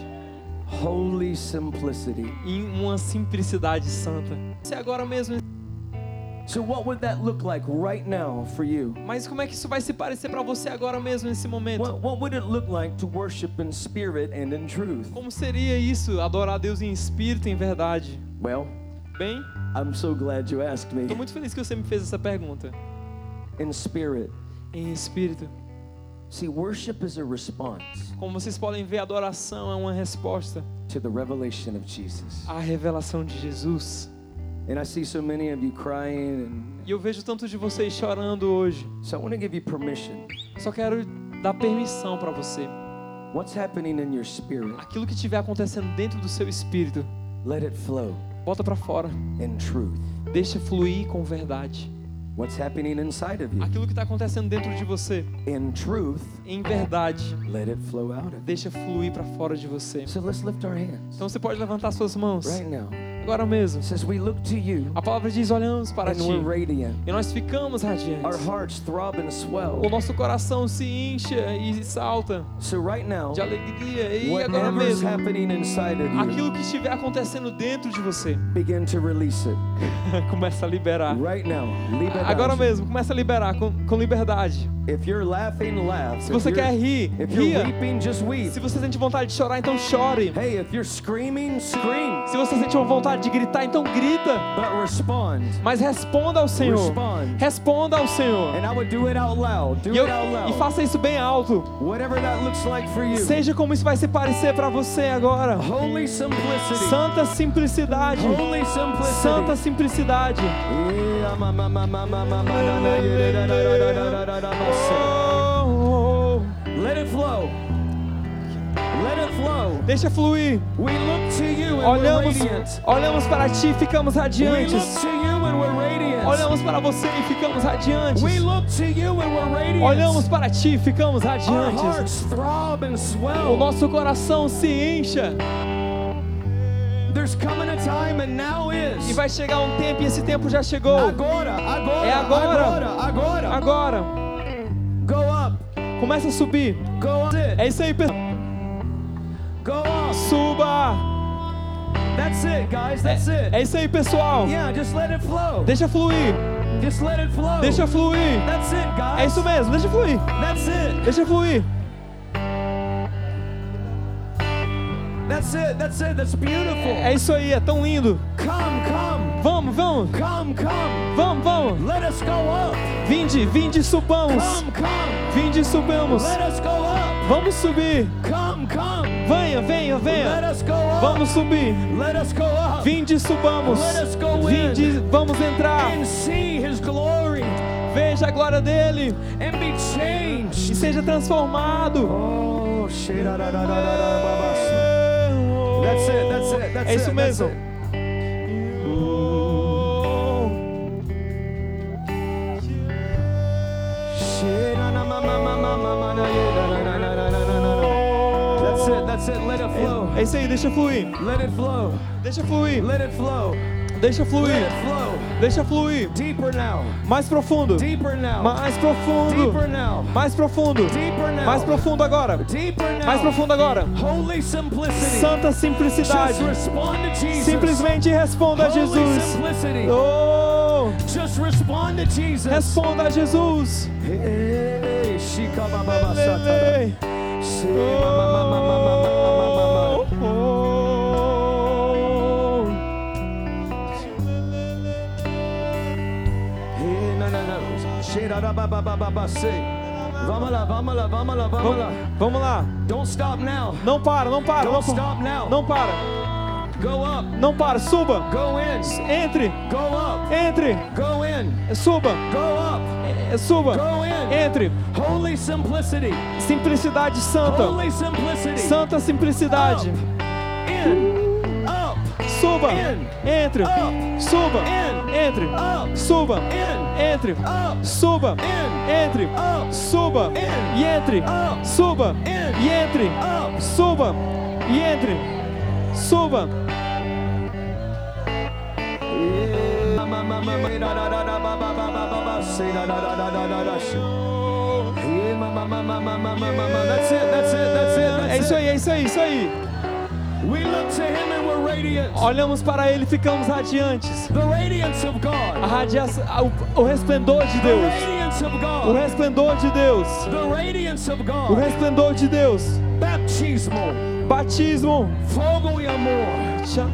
Holy 0.83 1.33
simplicity. 1.37 2.25
em 2.45 2.63
uma 2.81 2.97
simplicidade 2.97 3.85
santa. 3.87 4.35
Se 4.63 4.75
agora 4.75 5.05
mesmo, 5.05 5.37
So, 6.47 6.61
what 6.61 6.85
would 6.85 7.01
that 7.01 7.23
look 7.23 7.43
like 7.43 7.65
right 7.67 8.05
now 8.07 8.45
for 8.55 8.63
you? 8.63 8.93
mas 9.05 9.27
como 9.27 9.41
é 9.41 9.47
que 9.47 9.53
isso 9.55 9.67
vai 9.67 9.81
se 9.81 9.91
parecer 9.93 10.29
para 10.29 10.43
você 10.43 10.69
agora 10.69 10.99
mesmo 10.99 11.27
nesse 11.27 11.47
momento? 11.47 11.81
What, 11.81 11.99
what 12.05 12.19
would 12.21 12.35
it 12.35 12.45
look 12.45 12.69
like 12.69 12.95
to 12.97 13.07
worship 13.07 13.59
in 13.59 13.71
spirit 13.71 14.31
and 14.31 14.53
in 14.53 14.67
truth? 14.67 15.11
Como 15.11 15.31
seria 15.31 15.77
isso, 15.79 16.21
adorar 16.21 16.55
a 16.55 16.57
Deus 16.59 16.81
em 16.81 16.91
espírito 16.91 17.47
e 17.47 17.51
em 17.51 17.55
verdade? 17.55 18.19
Well, 18.41 18.67
Bem, 19.17 19.43
I'm 19.75 19.93
so 19.93 20.13
glad 20.13 20.51
you 20.51 20.61
asked 20.61 20.93
me. 20.93 21.03
estou 21.03 21.15
muito 21.17 21.31
feliz 21.33 21.53
que 21.53 21.63
você 21.63 21.75
me 21.75 21.83
fez 21.83 22.03
essa 22.03 22.19
pergunta. 22.19 22.71
In 23.59 23.71
spirit. 23.73 24.29
Em 24.73 24.91
espírito. 24.91 25.49
See, 26.29 26.47
worship 26.49 27.03
is 27.03 27.17
a 27.17 27.23
response 27.23 27.83
Como 28.19 28.37
vocês 28.39 28.57
podem 28.57 28.83
ver, 28.83 28.97
a 28.97 29.03
adoração 29.03 29.71
é 29.71 29.75
uma 29.75 29.93
resposta 29.93 30.63
to 30.89 30.99
the 30.99 31.07
revelation 31.09 31.77
of 31.77 31.87
Jesus. 31.87 32.43
à 32.47 32.59
revelação 32.59 33.23
de 33.23 33.39
Jesus. 33.39 34.09
E 36.85 36.91
eu 36.91 36.99
vejo 36.99 37.23
tanto 37.23 37.47
de 37.47 37.55
vocês 37.55 37.93
chorando 37.93 38.47
hoje. 38.51 38.87
so 39.03 39.15
I 39.15 39.19
want 39.19 39.33
to 39.33 39.39
give 39.39 39.55
you 39.55 39.61
permission. 39.61 40.25
Só 40.57 40.71
quero 40.71 41.05
dar 41.43 41.53
permissão 41.53 42.17
para 42.17 42.31
você. 42.31 42.67
What's 43.33 43.55
happening 43.55 44.01
in 44.01 44.13
your 44.13 44.25
spirit? 44.25 44.73
Aquilo 44.79 45.05
que 45.05 45.13
estiver 45.13 45.37
acontecendo 45.37 45.93
dentro 45.95 46.19
do 46.19 46.27
seu 46.27 46.47
espírito, 46.49 47.05
Let 47.45 47.63
it 47.63 47.77
flow 47.77 48.15
bota 48.45 48.63
para 48.63 48.75
fora. 48.75 49.09
in 49.39 49.57
truth. 49.57 49.99
Deixa 50.31 50.59
fluir 50.59 51.07
com 51.07 51.23
verdade. 51.23 51.91
What's 52.37 52.59
happening 52.59 52.99
inside 52.99 53.43
of 53.43 53.55
you? 53.55 53.63
Aquilo 53.63 53.85
que 53.85 53.93
está 53.93 54.01
acontecendo 54.01 54.49
dentro 54.49 54.73
de 54.75 54.83
você, 54.83 55.23
In 55.47 55.71
truth, 55.71 56.21
em 56.45 56.61
verdade, 56.61 57.35
let 57.47 57.69
it 57.69 57.81
flow 57.89 58.11
out 58.11 58.35
deixa 58.45 58.69
fluir 58.69 59.11
para 59.13 59.23
fora 59.23 59.55
de 59.55 59.67
você. 59.67 60.05
So 60.07 60.19
let's 60.19 60.41
lift 60.41 60.65
our 60.65 60.75
hands 60.75 61.15
Então 61.15 61.29
você 61.29 61.39
pode 61.39 61.59
levantar 61.59 61.91
suas 61.91 62.15
mãos 62.15 62.45
right 62.45 62.69
now. 62.69 62.89
Agora 63.25 63.45
mesmo. 63.45 63.81
Says 63.83 64.03
we 64.05 64.19
look 64.19 64.39
to 64.43 64.55
you 64.55 64.91
A 64.95 65.01
palavra 65.01 65.29
diz: 65.31 65.49
olhamos 65.51 65.91
para 65.91 66.11
and 66.11 66.15
ti 66.15 66.21
we're 66.23 66.41
radiant. 66.41 66.95
e 67.05 67.11
nós 67.11 67.31
ficamos 67.31 67.83
Our 67.83 67.91
radiantes. 67.95 68.45
hearts 68.47 68.79
throb 68.79 69.17
and 69.19 69.27
O 69.27 69.31
swell. 69.31 69.81
nosso 69.89 70.13
coração 70.13 70.67
se 70.67 70.85
incha 70.85 71.53
e 71.55 71.83
salta 71.83 72.45
So 72.59 72.79
right 72.81 73.07
now, 73.07 73.33
de 73.33 73.41
alegria. 73.41 74.15
E 74.15 74.43
agora 74.43 74.71
mesmo, 74.71 75.07
happening 75.07 75.51
inside 75.51 76.01
of 76.01 76.13
you, 76.13 76.19
aquilo 76.21 76.51
que 76.51 76.61
estiver 76.61 76.91
acontecendo 76.91 77.51
dentro 77.51 77.89
de 77.91 77.99
você, 78.01 78.35
begin 78.53 78.85
to 78.85 78.99
release 78.99 79.47
it. 79.49 79.57
começa 80.29 80.65
a 80.65 80.69
liberar. 80.69 81.15
Right 81.17 81.47
now, 81.47 81.67
liberdade. 81.91 82.31
Agora 82.31 82.55
mesmo, 82.55 82.85
começa 82.85 83.11
a 83.11 83.15
liberar 83.15 83.55
com, 83.57 83.71
com 83.87 83.97
liberdade. 83.97 84.69
Laughing, 85.25 85.87
laugh. 85.87 86.21
Se 86.21 86.31
você 86.31 86.51
quer 86.51 86.71
rir, 86.73 87.11
ria. 87.27 87.63
weeping, 87.65 87.99
just 87.99 88.21
weep. 88.23 88.51
Se 88.51 88.59
você 88.59 88.79
sente 88.79 88.97
vontade 88.97 89.27
de 89.31 89.33
chorar, 89.33 89.57
então 89.59 89.77
chore. 89.77 90.31
Hey, 90.37 90.63
scream. 91.59 92.27
Se 92.27 92.37
você 92.37 92.55
sente 92.55 92.77
vontade 92.77 93.23
de 93.23 93.29
gritar, 93.29 93.65
então 93.65 93.83
grita. 93.83 94.39
Mas 95.63 95.79
responda 95.79 96.39
ao 96.39 96.47
Senhor. 96.47 96.77
Respond. 96.77 97.35
Responda 97.37 97.97
ao 97.97 98.07
Senhor. 98.07 98.55
E, 99.91 99.97
eu- 99.97 100.05
e 100.49 100.53
faça 100.53 100.83
isso 100.83 100.97
bem 100.99 101.17
alto. 101.17 101.63
Like. 102.65 102.87
Seja 103.25 103.53
como 103.53 103.73
isso 103.73 103.83
vai 103.83 103.97
se 103.97 104.07
parecer 104.07 104.53
para 104.53 104.69
você 104.69 105.03
agora. 105.05 105.57
Simplicity. 105.61 106.89
Santa 106.89 107.25
simplicidade. 107.25 108.21
Simplicity. 108.21 109.13
Santa 109.21 109.55
simplicidade. 109.55 110.41
Yeah, 110.41 111.35
Deixa 119.85 120.09
fluir. 120.09 120.59
Olhamos, 121.85 122.35
olhamos 122.85 123.27
para 123.27 123.47
ti 123.49 123.67
e 123.67 123.73
ficamos 123.75 124.15
radiantes. 124.15 124.97
Olhamos 126.25 126.61
para 126.63 126.79
você 126.79 127.07
e 127.07 127.23
ficamos 127.33 127.63
radiantes. 127.63 128.23
Olhamos 129.81 130.27
para 130.27 130.49
ti 130.49 130.73
e 130.73 130.77
ficamos 130.79 131.23
radiantes. 131.23 132.25
O 133.53 133.57
nosso 133.57 133.87
coração 133.87 134.49
se 134.49 134.67
incha. 134.67 135.33
E 139.07 139.13
vai 139.13 139.29
chegar 139.29 139.59
um 139.59 139.77
tempo 139.77 140.01
e 140.01 140.05
esse 140.07 140.23
tempo 140.23 140.49
já 140.49 140.63
chegou. 140.63 140.97
Agora, 140.97 141.53
agora, 141.53 142.07
é 142.07 142.13
agora, 142.13 142.65
agora, 142.65 142.89
agora. 142.99 143.49
agora 143.49 144.24
começa 146.05 146.27
a 146.27 146.31
subir. 146.31 146.75
go 147.01 147.25
up, 147.25 147.35
É 147.57 147.67
isso 147.67 147.81
aí, 147.81 147.93
pessoal. 147.93 148.19
Suba. 150.13 150.95
That's 152.15 152.45
it, 152.45 152.67
guys. 152.69 153.01
That's 153.01 153.27
it. 153.27 153.49
É 153.51 153.61
isso 153.63 153.75
aí, 153.75 153.87
pessoal. 153.87 154.47
Yeah, 154.47 154.71
just 154.71 154.93
let 154.93 155.11
it 155.11 155.25
flow. 155.25 155.63
Deixa 155.65 155.87
fluir. 155.87 156.35
Just 156.81 157.01
let 157.01 157.19
it 157.19 157.33
flow. 157.33 157.59
Deixa 157.59 157.87
fluir. 157.87 158.39
That's 158.45 158.71
it, 158.71 158.87
guys. 158.95 159.19
É 159.19 159.25
isso 159.25 159.43
mesmo, 159.43 159.71
deixa 159.71 159.89
fluir. 159.89 160.19
That's 160.41 160.67
it. 160.67 161.01
Deixa 161.03 161.25
fluir. 161.25 161.63
That's 165.27 165.55
it. 165.55 165.77
That's 165.79 166.01
it. 166.01 166.15
That's 166.15 166.35
beautiful. 166.35 166.91
É 166.91 167.13
isso 167.13 167.33
aí, 167.33 167.51
é 167.51 167.59
tão 167.59 167.83
lindo. 167.83 168.19
Come, 168.37 168.81
come, 168.85 169.24
Vamos, 169.45 169.75
vamos. 169.75 170.09
come, 170.11 170.55
come. 170.55 171.15
Vamos, 171.15 171.43
vamos. 171.43 171.79
Let 171.81 172.01
us 172.03 172.19
go 172.23 172.31
up. 172.49 172.73
Vinde, 173.07 173.45
vinde, 173.45 173.83
subamos. 173.83 174.41
Come, 174.41 174.71
come. 174.71 175.31
Vinde, 175.35 175.63
subamos. 175.63 176.23
Let 176.23 176.41
us 176.41 176.59
go 176.59 176.69
up. 176.71 177.27
Vamos 177.29 177.53
subir. 177.53 178.07
Come, 178.23 178.65
come. 178.67 179.05
Venha, 179.27 179.61
venha, 179.61 179.97
Let 179.99 180.03
venha. 180.03 180.49
us 180.49 180.63
go 180.63 180.73
up. 180.73 180.99
Vamos 181.01 181.29
subir. 181.29 181.75
Let 181.95 182.15
us 182.15 182.33
go 182.33 182.43
up. 182.43 182.83
Vinde, 182.83 183.19
subamos. 183.19 183.77
Let 183.79 183.97
us 184.07 184.15
go 184.15 184.37
Vinde, 184.41 184.79
in 184.97 185.11
vamos 185.11 185.37
entrar. 185.39 185.91
and 185.93 186.07
see 186.07 186.59
His 186.59 186.79
glory 186.79 187.43
Veja 187.93 188.25
a 188.25 188.31
glória 188.31 188.59
dele 188.59 189.13
and 189.39 189.59
be 189.59 189.73
changed. 189.93 190.71
e 190.71 190.75
seja 190.75 191.03
transformado. 191.03 192.07
Oh. 192.09 192.87
That's 192.87 193.09
it. 196.09 196.29
That's 196.29 196.51
it. 196.51 196.73
That's 196.73 196.89
É 196.89 196.95
isso 196.95 197.09
it. 197.11 197.13
Mesmo. 197.15 197.74
É 210.15 210.21
isso 210.23 210.37
aí, 210.37 210.47
deixa 210.47 210.69
fluir. 210.71 211.07
Let 211.21 211.41
it 211.41 211.51
flow. 211.55 211.93
Deixa 212.23 212.43
fluir. 212.43 212.83
Let 212.83 213.01
it 213.01 213.13
flow. 213.15 213.53
Deixa 213.99 214.23
Let 214.23 214.29
fluir. 214.29 214.55
it 214.55 214.71
flow. 214.83 215.19
Deixa 215.41 215.63
fluir. 215.63 216.09
Deeper 216.11 216.53
now. 216.55 216.85
Mais 217.05 217.27
profundo. 217.27 217.75
Deeper 217.75 218.15
now. 218.15 218.43
Mais 218.43 218.77
profundo. 218.77 219.35
Deeper 219.35 219.67
now. 219.67 220.03
Mais 220.13 220.35
profundo. 220.35 220.83
Deeper 220.87 221.31
now. 221.33 221.45
Mais 221.45 221.63
profundo 221.63 222.03
agora. 222.03 222.37
Deeper 222.37 222.91
now. 222.99 223.05
Mais 223.05 223.21
profundo 223.21 223.53
agora. 223.53 223.85
Holy 224.01 224.41
simplicity. 224.41 225.19
Santa 225.19 225.47
Just 225.49 225.59
simplicidade. 225.61 226.43
respond 226.43 226.97
to 227.03 227.09
Jesus. 227.19 227.45
Simplesmente 227.45 228.09
responda 228.09 228.67
a 228.67 228.69
Holy 228.69 228.87
Jesus. 228.87 229.23
simplicity. 229.23 229.87
Oh, 229.89 230.93
Just 231.07 231.39
respond 231.39 231.97
to 231.97 232.05
Jesus. 232.05 232.51
responda 232.51 233.03
a 233.07 233.11
Jesus. 233.11 233.89
Hey, 234.05 235.17
shika 235.19 235.67
ba 235.69 235.83
ba 235.83 236.13
Vamos 250.27 250.49
lá, 250.49 250.65
vamos 250.65 250.95
lá, 250.95 251.07
vamos 251.07 251.35
lá, 251.35 251.47
vamos 251.47 251.77
lá. 251.77 251.91
Vamos, 252.17 252.41
lá. 252.41 252.65
Don't 252.87 253.07
stop 253.07 253.43
now. 253.43 253.75
Não 253.83 254.01
para, 254.01 254.29
não 254.29 254.41
para. 254.41 254.69
Don't 254.69 254.89
stop 254.89 255.21
now. 255.21 255.49
não 255.49 255.63
para. 255.63 255.91
Go 256.81 257.03
up. 257.03 257.27
Não 257.37 257.55
para. 257.55 257.79
Suba. 257.79 258.19
Go 258.31 258.59
in. 258.59 258.81
Entre. 259.09 259.49
Go 259.69 259.77
up. 259.77 260.33
Entre. 260.33 260.73
Go 260.95 261.23
in. 261.23 261.75
Suba. 261.75 262.09
Go 262.31 262.57
up. 262.59 263.37
Suba. 263.37 263.77
Go 263.77 264.03
in. 264.03 264.33
Entre. 264.33 264.71
Holy 264.95 265.37
simplicity. 265.37 266.11
Simplicidade 266.39 267.17
santa. 267.17 267.63
Holy 267.63 267.91
simplicity. 267.91 268.57
Santa 268.57 268.99
simplicidade. 268.99 269.89
In 270.67 271.24
suba, 272.55 272.71
entre, 273.25 273.63
suba, 274.19 274.59
entre, 275.13 275.47
suba, 275.95 276.41
entre, 276.97 277.35
suba, 277.83 278.35
entre, 278.87 279.29
suba 279.71 280.31
e 280.75 280.83
entre, 280.83 281.23
suba 281.63 282.15
e 282.25 282.69
entre, 282.69 283.11
suba 283.59 284.15
e 284.69 284.79
entre, 284.79 285.17
suba. 285.93 286.47
É 298.29 298.37
isso 298.37 298.55
aí, 298.55 298.67
é 298.67 298.75
isso 298.75 298.91
aí, 298.91 299.01
é 299.01 299.05
isso 299.05 299.19
aí. 299.19 299.64
Olhamos 302.21 302.61
para 302.61 302.91
ele 302.91 303.03
e 303.03 303.07
ficamos 303.07 303.47
radiantes. 303.47 304.27
A 305.63 305.67
radiação, 305.67 306.51
o, 306.75 306.83
resplendor 306.83 307.45
de 307.47 307.59
Deus. 307.59 307.93
O 308.89 308.93
resplendor 308.93 309.55
de 309.57 309.69
Deus. 309.71 310.07
O 311.51 311.55
resplendor 311.55 312.13
de 312.13 312.27
Deus. 312.27 312.63
Baptismal. 312.99 313.89
Batismo. 314.27 315.09
Fogo 315.27 315.81
e 315.81 315.87
amor. 315.87 316.25
Cha- 316.65 316.87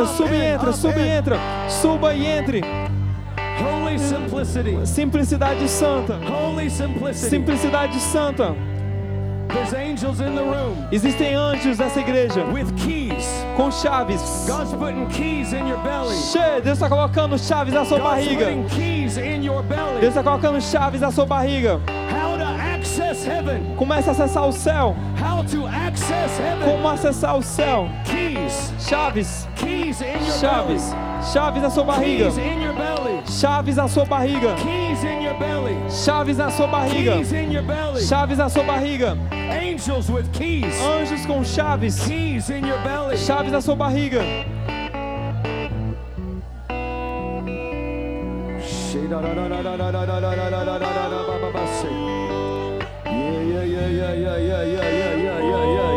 entra, 0.00 0.06
suba 0.06 0.34
e 0.34 0.42
entra, 0.44 0.72
suba 0.72 0.98
e 1.00 1.08
entra, 1.08 1.36
suba 1.68 2.14
e 2.14 2.26
entre. 2.26 2.62
Holy 3.62 3.98
simplicity. 3.98 4.86
Simplicidade 4.86 5.68
santa, 5.68 6.14
Holy 6.26 6.70
simplicity. 6.70 7.28
simplicidade 7.30 8.00
santa. 8.00 8.54
There's 9.48 9.74
angels 9.74 10.20
in 10.20 10.36
the 10.36 10.42
room 10.44 10.86
Existem 10.92 11.34
anjos 11.34 11.76
nessa 11.76 11.98
igreja 12.00 12.44
with 12.52 12.72
keys. 12.76 13.26
com 13.56 13.70
chaves. 13.72 14.46
God's 14.46 14.72
putting 14.74 15.06
keys 15.08 15.52
in 15.52 15.66
your 15.66 15.78
belly. 15.82 16.14
Che, 16.32 16.60
Deus 16.62 16.78
está 16.78 16.88
colocando 16.88 17.36
chaves 17.36 17.74
na 17.74 17.84
sua 17.84 17.98
God's 17.98 18.24
barriga. 18.24 18.44
putting 18.46 18.68
keys 18.68 19.16
in 19.18 19.42
your 19.42 19.62
belly. 19.64 20.00
Deus 20.00 20.14
está 20.14 20.22
colocando 20.22 20.60
chaves 20.60 21.00
na 21.00 21.10
sua 21.10 21.26
barriga. 21.26 21.80
How 22.10 22.38
to 22.38 22.44
access 22.44 23.24
heaven. 23.26 23.74
Comece 23.76 24.08
a 24.08 24.12
acessar 24.12 24.46
o 24.46 24.52
céu. 24.52 24.94
How 25.20 25.42
to 25.44 25.66
access. 25.66 25.89
Como 26.64 26.88
acessar 26.88 27.36
o 27.36 27.42
céu? 27.42 27.88
Chaves, 28.78 29.48
chaves, 30.40 30.94
chaves 31.32 31.62
na 31.62 31.70
sua 31.70 31.84
barriga. 31.84 32.30
Chaves 33.26 33.76
na 33.76 33.88
sua 33.88 34.04
barriga. 34.04 34.56
Chaves 35.88 36.36
na 36.36 36.50
sua 36.50 36.66
barriga. 36.66 37.12
Chaves 38.00 38.38
na 38.38 38.48
sua 38.48 38.64
barriga. 38.64 39.16
Angels 39.62 40.08
with 40.10 40.28
keys. 40.32 40.74
Anjos 40.80 41.26
com 41.26 41.44
chaves. 41.44 41.98
Chaves 43.16 43.52
na 43.52 43.60
sua 43.60 43.76
barriga. 43.76 44.20
Yeah, 53.06 53.42
yeah, 53.42 53.64
yeah, 53.64 54.12
yeah, 54.12 54.36
yeah, 54.36 54.36
yeah, 54.36 54.62
yeah, 54.62 55.14
yeah, 55.16 55.40
yeah, 55.40 55.74
yeah. 55.74 55.89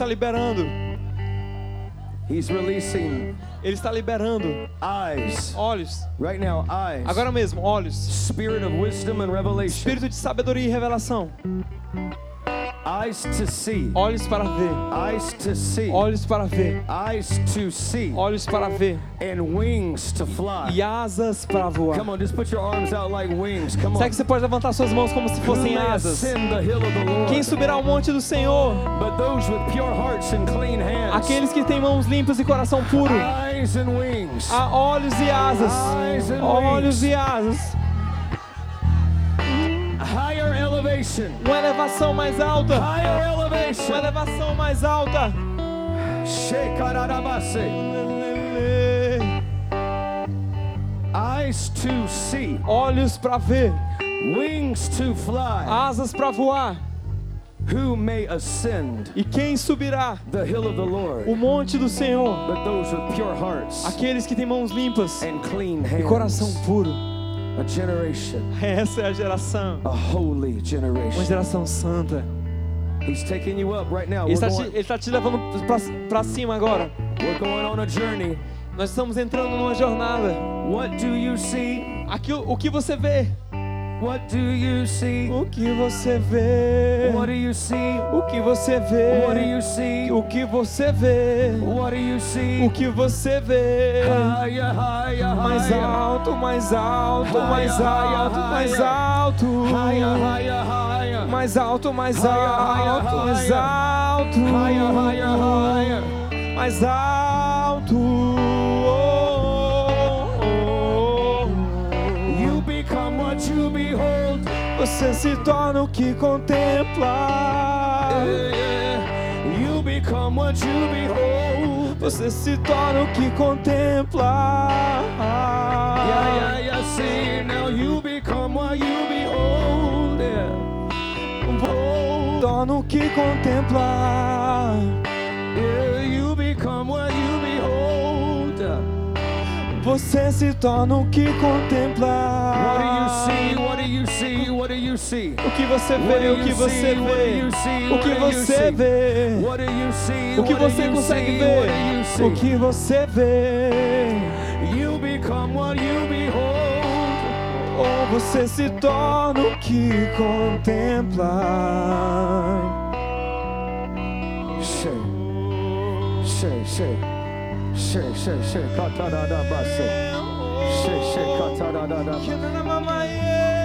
Está 0.00 0.06
liberando. 0.06 0.64
He's 2.26 2.48
releasing 2.48 3.36
Ele 3.62 3.74
está 3.74 3.92
liberando 3.92 4.48
eyes. 4.80 5.52
olhos. 5.54 6.06
Right 6.18 6.40
now, 6.40 6.64
eyes. 6.70 7.06
Agora 7.06 7.30
mesmo, 7.30 7.60
olhos. 7.60 7.94
Spirit 7.94 8.64
of 8.64 8.72
wisdom 8.80 9.20
and 9.20 9.30
revelation. 9.30 9.76
Espírito 9.76 10.08
de 10.08 10.14
sabedoria 10.14 10.64
e 10.64 10.70
revelação. 10.70 11.30
Eyes 13.00 13.22
to 13.22 13.46
see. 13.46 13.90
Olhos 13.94 14.26
para 14.28 14.44
ver. 14.44 14.70
Eyes 14.92 15.32
to 15.42 15.54
see. 15.56 15.88
Olhos 15.90 16.26
para 16.26 16.46
ver. 16.46 16.82
Eyes 16.88 17.40
to 17.54 17.70
see. 17.70 18.12
Olhos 18.14 18.44
para 18.46 18.68
ver. 18.68 18.98
And 19.20 19.40
wings 19.54 20.12
to 20.12 20.26
fly. 20.26 20.70
E 20.70 20.82
asas 20.82 21.46
para 21.46 21.70
voar. 21.70 21.96
Come 21.96 22.10
on, 22.10 22.18
just 22.18 22.34
put 22.36 22.52
your 22.52 22.60
arms 22.60 22.92
out 22.92 23.10
like 23.10 23.32
wings. 23.32 23.74
Come 23.76 23.94
Será 23.96 24.06
on. 24.06 24.10
que 24.10 24.16
você 24.16 24.24
pode 24.24 24.42
levantar 24.42 24.72
suas 24.74 24.92
mãos 24.92 25.12
como 25.12 25.28
se 25.28 25.40
fossem 25.40 25.76
asas? 25.78 26.22
ascend 26.22 26.50
the 26.50 26.60
hill 26.62 26.76
of 26.78 26.92
the 26.92 27.04
Lord? 27.04 27.32
Quem 27.32 27.42
subirá 27.42 27.72
ao 27.72 27.82
monte 27.82 28.12
do 28.12 28.20
Senhor? 28.20 28.74
But 28.98 29.16
those 29.16 29.50
with 29.50 29.72
pure 29.72 29.92
hearts 29.94 30.32
and 30.34 30.44
clean 30.46 30.80
hands. 30.80 31.14
Aqueles 31.14 31.52
que 31.52 31.64
têm 31.64 31.80
mãos 31.80 32.06
limpas 32.06 32.38
e 32.38 32.44
coração 32.44 32.84
puro. 32.84 33.14
Eyes 33.14 33.76
and 33.76 33.88
wings. 33.98 34.50
Há 34.52 34.68
olhos 34.70 35.14
e 35.18 35.30
asas. 35.30 35.72
Eyes 35.96 36.30
and 36.30 36.42
Olhos 36.44 37.02
wings. 37.02 37.04
e 37.04 37.14
asas. 37.14 37.79
Elevation. 41.00 41.30
Uma 41.44 41.58
elevação 41.58 42.14
mais 42.14 42.40
alta. 42.40 42.74
Higher 42.78 43.34
Uma 43.34 43.46
elevation. 43.46 43.94
elevação 43.96 44.54
mais 44.54 44.84
alta. 44.84 45.32
Eyes 51.14 51.68
to 51.70 52.08
see. 52.08 52.60
Olhos 52.66 53.16
para 53.18 53.38
ver. 53.38 53.72
Wings 54.36 54.88
to 54.88 55.14
fly. 55.14 55.64
Asas 55.66 56.12
para 56.12 56.30
voar. 56.30 56.76
Who 57.72 57.94
may 57.96 58.26
ascend 58.26 59.10
E 59.14 59.22
quem 59.22 59.54
subirá 59.56 60.18
the 60.32 60.44
hill 60.44 60.66
of 60.66 60.76
the 60.76 60.82
Lord? 60.82 61.28
o 61.30 61.36
monte 61.36 61.76
do 61.76 61.88
Senhor? 61.90 62.46
But 62.46 62.64
those 62.64 62.90
with 62.94 63.14
pure 63.14 63.34
hearts 63.36 63.84
Aqueles 63.84 64.26
que 64.26 64.34
têm 64.34 64.46
mãos 64.46 64.70
limpas 64.70 65.22
and 65.22 65.40
clean 65.40 65.82
e 65.98 66.02
coração 66.02 66.46
hands. 66.48 66.66
puro. 66.66 66.90
Essa 68.62 69.02
é 69.02 69.06
a 69.06 69.12
geração. 69.12 69.80
Uma 71.16 71.24
geração 71.24 71.66
santa. 71.66 72.24
Ele 74.24 74.34
está 74.34 74.48
te, 74.48 74.62
ele 74.68 74.78
está 74.78 74.98
te 74.98 75.10
levando 75.10 75.38
para 76.08 76.22
cima 76.22 76.54
agora. 76.54 76.90
Nós 78.76 78.90
estamos 78.90 79.16
entrando 79.16 79.50
numa 79.50 79.74
jornada. 79.74 80.34
Aquilo, 82.08 82.44
o 82.50 82.56
que 82.56 82.70
você 82.70 82.96
vê? 82.96 83.26
What 84.00 84.28
do 84.34 84.38
you 84.38 84.86
see? 84.86 85.28
O 85.30 85.44
que 85.44 85.70
você 85.74 86.18
vê? 86.18 87.10
What 87.14 87.26
do 87.26 87.32
you 87.34 87.52
see? 87.52 87.98
O 88.12 88.22
que 88.22 88.40
você 88.40 88.80
vê? 88.80 89.26
What 89.26 89.34
do 89.38 89.44
you 89.44 89.60
see? 89.60 90.10
O 90.10 90.22
que 90.22 90.44
você 90.46 90.90
vê? 90.90 91.52
What 91.60 91.90
do 91.94 92.00
you 92.00 92.18
see? 92.18 92.64
O 92.64 92.70
que 92.70 92.88
você 92.88 93.40
vê? 93.40 94.04
Higher, 94.04 94.72
higher, 94.74 95.36
Mais 95.36 95.70
alto, 95.70 96.32
mais 96.34 96.72
alto, 96.72 97.38
mais 97.38 97.80
alto, 97.80 98.38
mais 98.38 98.80
alto. 98.80 99.64
Higher, 99.64 100.16
higher, 100.16 100.64
higher. 100.64 101.26
Mais 101.28 101.56
alto, 101.58 101.92
mais 101.92 102.24
alto, 102.24 103.16
mais 103.16 103.52
alto, 103.52 104.38
Higher, 104.38 104.92
higher, 104.94 105.36
higher. 105.36 106.02
mais 106.56 106.82
alto. 106.82 108.34
Você 115.00 115.14
se 115.14 115.34
torna 115.36 115.82
o 115.82 115.88
que 115.88 116.12
contempla. 116.12 118.10
You 119.58 119.82
become 119.82 120.38
what 120.38 120.62
you 120.62 120.90
behold. 120.92 121.98
Você 121.98 122.30
se 122.30 122.58
torna 122.58 123.04
o 123.04 123.06
que 123.14 123.30
contempla. 123.30 124.68
Yeah, 126.06 126.36
yeah, 126.36 126.58
yeah. 126.58 126.84
See, 126.84 127.42
now 127.44 127.70
you 127.70 128.02
become 128.02 128.54
what 128.54 128.78
you 128.78 129.08
behold. 129.08 130.20
Yeah. 130.20 130.50
Torna 132.42 132.74
o 132.74 132.82
que 132.82 133.08
contempla. 133.08 134.74
Yeah, 135.56 135.99
Você 139.90 140.30
se 140.30 140.54
torna 140.54 140.98
o 140.98 141.06
que 141.06 141.24
contempla. 141.40 142.54
What 142.54 142.78
do 142.78 142.86
you 142.92 143.08
see? 143.26 143.56
What 143.60 143.76
do 143.76 143.88
you 143.88 144.06
see? 144.06 144.50
What 144.50 144.68
do 144.68 144.74
you 144.76 144.96
see? 144.96 145.34
O 145.44 145.50
que 145.50 145.66
você 145.66 145.98
vê, 145.98 146.28
o 146.30 146.44
que 146.44 146.52
você 146.52 146.94
vê, 146.94 147.92
o 147.92 147.98
que 147.98 148.14
você 148.14 148.70
vê, 148.70 149.44
What 149.44 149.64
do 149.64 149.72
you 149.72 149.92
see? 149.92 150.38
o 150.38 150.44
que 150.44 150.54
você 150.54 150.88
consegue 150.90 151.38
ver, 151.38 152.24
o 152.24 152.30
que 152.30 152.54
você 152.54 153.04
vê. 153.08 153.70
You 154.78 154.96
become 155.00 155.54
what 155.56 155.76
you 155.82 156.06
behold. 156.06 156.38
Ou 157.76 158.06
você 158.20 158.46
se 158.46 158.70
torna 158.70 159.40
o 159.40 159.58
que 159.58 159.90
contempla. 160.16 161.26
Shay, 164.62 164.92
shay, 166.24 166.64
shay, 166.64 166.96
She, 167.90 167.98
she, 168.14 168.30
she, 168.46 168.60
kata 168.76 169.10
da 169.10 169.26
da 169.26 169.42
basi. 169.50 169.86
She, 170.78 170.94
she, 171.10 171.22
kata 171.38 171.72
da 171.72 171.86
da 171.86 172.02
da. 172.04 173.59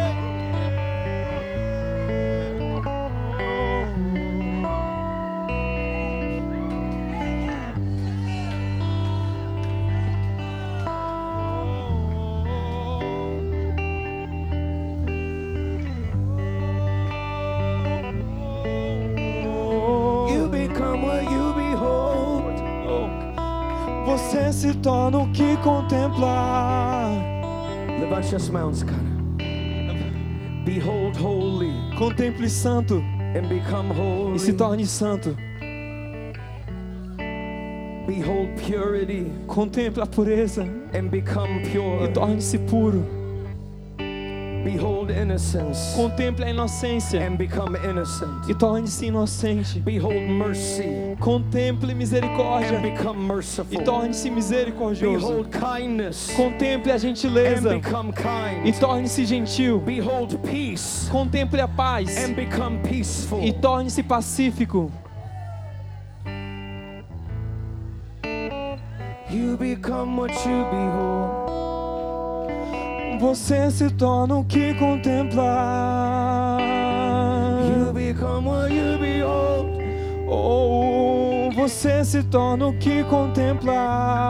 O 24.87 25.27
que 25.33 25.57
contempla. 25.63 27.09
Levante 27.99 28.35
as 28.35 28.49
mãos, 28.49 28.83
cara. 28.83 29.15
Behold 30.63 31.17
holy 31.17 31.73
Contemple 31.97 32.47
santo 32.47 32.97
and 33.35 33.47
become 33.47 33.89
holy. 33.91 34.35
e 34.35 34.39
se 34.39 34.53
torne 34.53 34.85
santo. 34.85 35.35
Behold 38.05 38.49
purity 38.61 39.31
Contemple 39.47 40.03
a 40.03 40.05
pureza 40.05 40.63
and 40.93 41.09
become 41.09 41.61
e 41.63 41.69
pure. 41.71 42.07
torne-se 42.13 42.59
puro. 42.59 43.03
Behold 44.65 45.11
innocence 45.11 45.93
Contemple 45.95 46.43
a 46.43 46.49
inocência 46.49 47.21
and 47.21 47.37
become 47.37 47.75
innocent. 47.87 48.49
e 48.49 48.53
torne-se 48.55 49.05
inocente. 49.05 49.79
Behold 49.79 50.15
mercy 50.27 51.15
Contemple 51.19 51.93
misericórdia 51.93 52.77
and 52.77 52.81
become 52.81 53.19
e 53.19 53.27
merciful. 53.27 53.83
torne-se 53.83 54.27
misericordioso. 54.29 55.27
Behold 55.27 55.49
kindness 55.51 56.31
Contemple 56.35 56.91
a 56.91 56.95
and 56.95 56.99
gentileza 57.01 57.69
become 57.75 58.09
e 58.09 58.13
kind. 58.13 58.79
torne-se 58.79 59.23
gentil. 59.25 59.79
Behold 59.79 60.39
peace 60.39 61.07
Contemple 61.11 61.61
a 61.61 61.67
paz 61.67 62.17
and 62.17 62.33
become 62.35 62.79
peaceful. 62.81 63.43
e 63.43 63.53
torne-se 63.53 64.01
pacífico. 64.01 64.91
You 69.29 69.57
become 69.57 70.17
what 70.17 70.31
you 70.45 70.63
behold. 70.71 71.24
Você 73.19 73.71
se 73.71 73.89
torna 73.91 74.35
o 74.35 74.43
que 74.43 74.73
contemplar. 74.75 76.59
You 77.67 77.93
become 77.93 78.47
what 78.47 78.73
you 78.73 78.97
behold. 78.99 79.79
Oh, 80.27 81.49
você 81.55 82.03
se 82.03 82.23
torna 82.23 82.67
o 82.67 82.77
que 82.77 83.03
contemplar. 83.05 84.25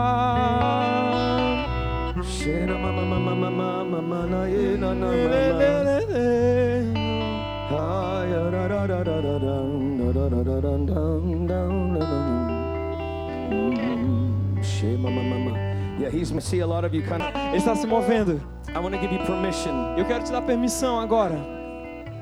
Yeah, 15.98 16.10
he's 16.10 16.32
see 16.44 16.60
a 16.60 16.66
lot 16.66 16.84
of 16.84 16.94
you 16.94 17.02
kind 17.02 17.22
of. 17.22 17.34
Ele 17.34 17.56
está 17.56 17.74
se 17.74 17.86
movendo. 17.86 18.55
I 18.76 18.78
want 18.78 18.94
to 18.94 19.00
give 19.00 19.10
you 19.10 19.18
permission. 19.24 19.94
Eu 19.96 20.04
quero 20.04 20.22
te 20.22 20.30
dar 20.30 20.42
permissão 20.42 21.00
agora. 21.00 21.38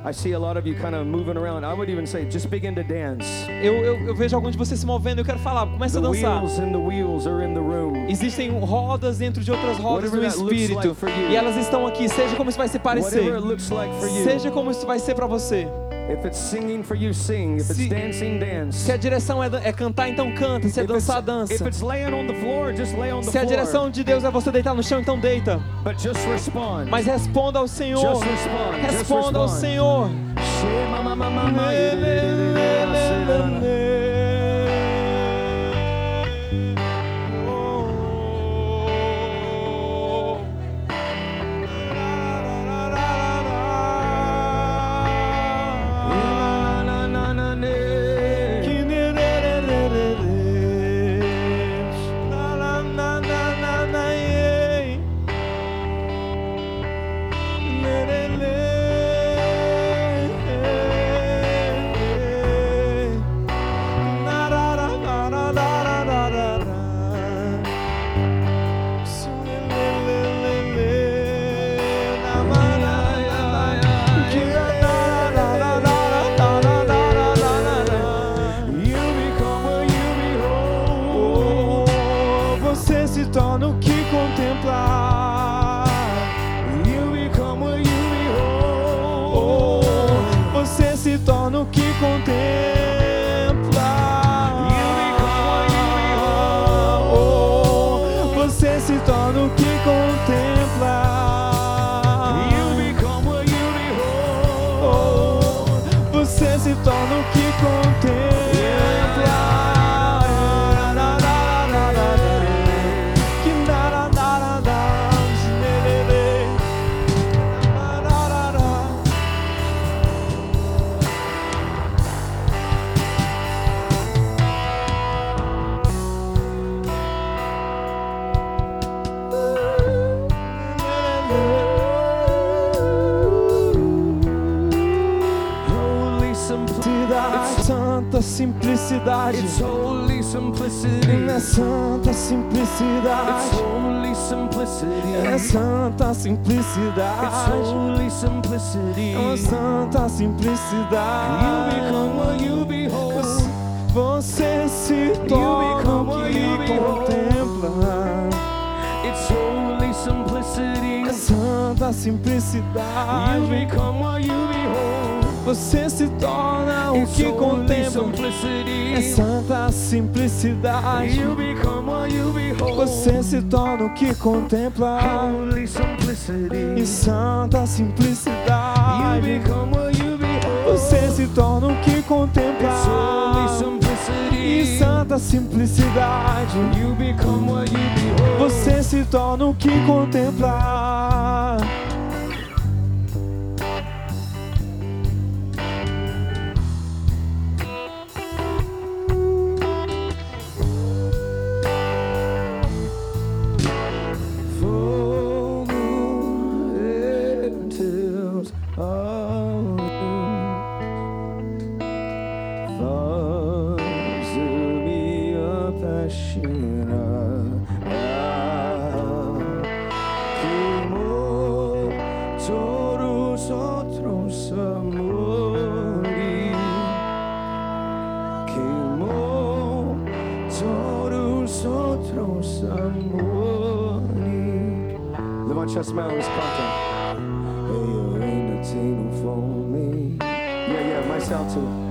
I 0.07 0.13
see 0.13 0.35
a 0.35 0.39
lot 0.39 0.57
of 0.57 0.69
you 0.69 0.75
kind 0.77 0.95
of 0.95 1.05
moving 1.07 1.37
around. 1.37 1.65
I 1.65 1.73
would 1.75 1.89
even 1.91 2.07
say, 2.07 2.31
just 2.31 2.49
begin 2.49 2.75
to 2.77 2.85
dance. 2.85 3.27
Eu, 3.49 3.73
eu, 3.75 4.07
eu 4.09 4.15
vejo 4.15 4.37
alguns 4.37 4.53
de 4.53 4.59
vocês 4.59 4.79
se 4.79 4.87
movendo. 4.87 5.21
Eu 5.23 5.25
quero 5.25 5.39
falar. 5.41 5.67
Comece 5.67 5.95
The 5.95 5.99
a 5.99 6.03
dançar. 6.03 6.43
wheels 6.43 6.59
and 6.61 6.71
the 6.73 6.79
wheels 6.79 7.27
are 7.27 7.43
in 7.45 7.55
the 7.55 7.61
room. 7.61 8.07
Existem 8.09 8.51
rodas 8.61 9.19
dentro 9.19 9.43
de 9.43 9.51
outras 9.51 9.79
rodas 9.79 10.13
Whatever 10.13 10.21
do 10.21 10.27
that 10.29 10.39
looks 10.39 10.61
Espírito. 10.61 10.89
like 10.89 10.95
for 11.01 11.09
you. 11.09 11.31
E 11.31 11.37
elas 11.37 11.57
estão 11.57 11.87
aqui. 11.89 12.09
Seja 12.09 12.37
como 12.37 12.51
isso 12.51 12.59
vai 12.59 12.69
se 12.69 12.79
parecer. 12.79 13.19
Whatever 13.19 13.39
it 13.39 13.47
looks 13.49 13.71
like 13.71 13.93
for 13.99 14.09
you. 14.09 14.23
Seja 14.25 14.51
como 14.53 14.71
isso 14.71 14.87
vai 14.87 14.99
ser 15.01 15.15
para 15.15 15.27
você. 15.27 15.67
Se, 17.65 17.89
dancing, 17.89 18.39
dance. 18.39 18.79
se 18.79 18.93
a 18.93 18.97
direção 18.97 19.43
é, 19.43 19.51
é, 19.65 19.73
cantar, 19.73 20.09
então 20.09 20.35
canta. 20.35 20.69
Se 20.69 20.81
é 20.81 20.83
if 20.83 20.89
dançar, 20.89 21.23
dança. 21.23 21.55
Floor, 21.55 23.23
se 23.23 23.39
a 23.39 23.45
direção 23.45 23.91
de 23.91 24.05
Deus 24.05 24.23
é 24.23 24.31
você 24.31 24.51
deitar 24.51 24.75
no 24.75 24.83
chão, 24.83 25.01
então 25.01 25.19
deita. 25.19 25.61
Mas 26.91 27.07
responda 27.07 27.59
ao 27.59 27.67
Senhor. 27.67 28.01
Just 28.01 28.23
respond, 28.23 28.81
responda 28.83 29.25
just 29.25 29.37
ao 29.37 29.49
Senhor. 29.49 30.11
Simplicidade. 139.33 139.39
It's 139.45 139.61
holy 139.61 140.23
simplicity. 140.23 141.31
É 141.31 141.41
santa 141.41 142.11
It's 142.11 142.19
simplicidade. 142.19 143.57
holy 143.57 144.15
simplicity. 144.15 145.27
É 145.27 145.39
santa 145.39 146.05
It's 146.11 146.19
simplicidade. 146.23 147.73
holy 147.73 148.11
simplicity. 148.11 149.15
É 149.15 149.37
santa 149.37 150.03
You 150.03 150.09
simplicidade. 150.11 151.75
become 151.75 152.17
what 152.19 152.45
you 152.45 152.65
behold. 152.65 153.25
Você 153.93 154.69
se 154.69 155.13
torna 155.29 156.03
o 156.03 156.23
que 156.29 156.39
you 156.39 156.59
contempla. 156.81 158.29
It's 159.05 159.29
holy 159.31 159.95
simplicity. 159.95 161.09
É 161.09 161.13
santa 161.13 161.87
You 161.87 161.93
simplicidade. 161.93 163.47
become 163.49 164.01
what 164.01 164.23
you 164.23 164.33
behold. 164.49 164.54
Você 165.45 165.91
se 165.91 166.09
torna 166.19 166.93
o 166.93 167.07
que 167.07 167.25
contempla. 167.33 168.11
É 168.97 169.03
santa 169.03 169.71
simplicidade. 169.71 171.21
Você 172.75 173.23
se 173.23 173.43
torna 173.43 173.85
o 173.85 173.91
que 173.95 174.15
contempla. 174.15 174.99
E 176.77 176.87
santa 176.87 177.67
simplicidade. 177.67 179.43
Você 180.67 181.11
se 181.11 181.27
torna 181.29 181.67
o 181.69 181.77
que 181.83 182.03
contempla. 182.03 182.71
E 184.33 184.79
santa 184.79 185.19
simplicidade. 185.19 186.59
Você 188.39 188.83
se 188.83 189.05
torna 189.05 189.45
o 189.45 189.55
que 189.55 189.71
contempla. 189.85 191.14
Levante 235.85 235.91
as 235.91 235.93
mãos, 235.93 236.27
canta. 236.29 237.21
Eu 237.69 238.23
ainda 238.23 238.63
tenho 238.67 239.11
fome. 239.23 240.17
Yeah, 240.19 240.81
yeah, 240.81 241.07
mais 241.07 241.31
alto. 241.31 241.84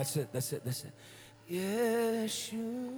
That's 0.00 0.16
it, 0.16 0.32
that's 0.32 0.52
it, 0.54 0.64
that's 0.64 0.84
it. 0.84 0.92
Yeshua. 1.50 2.89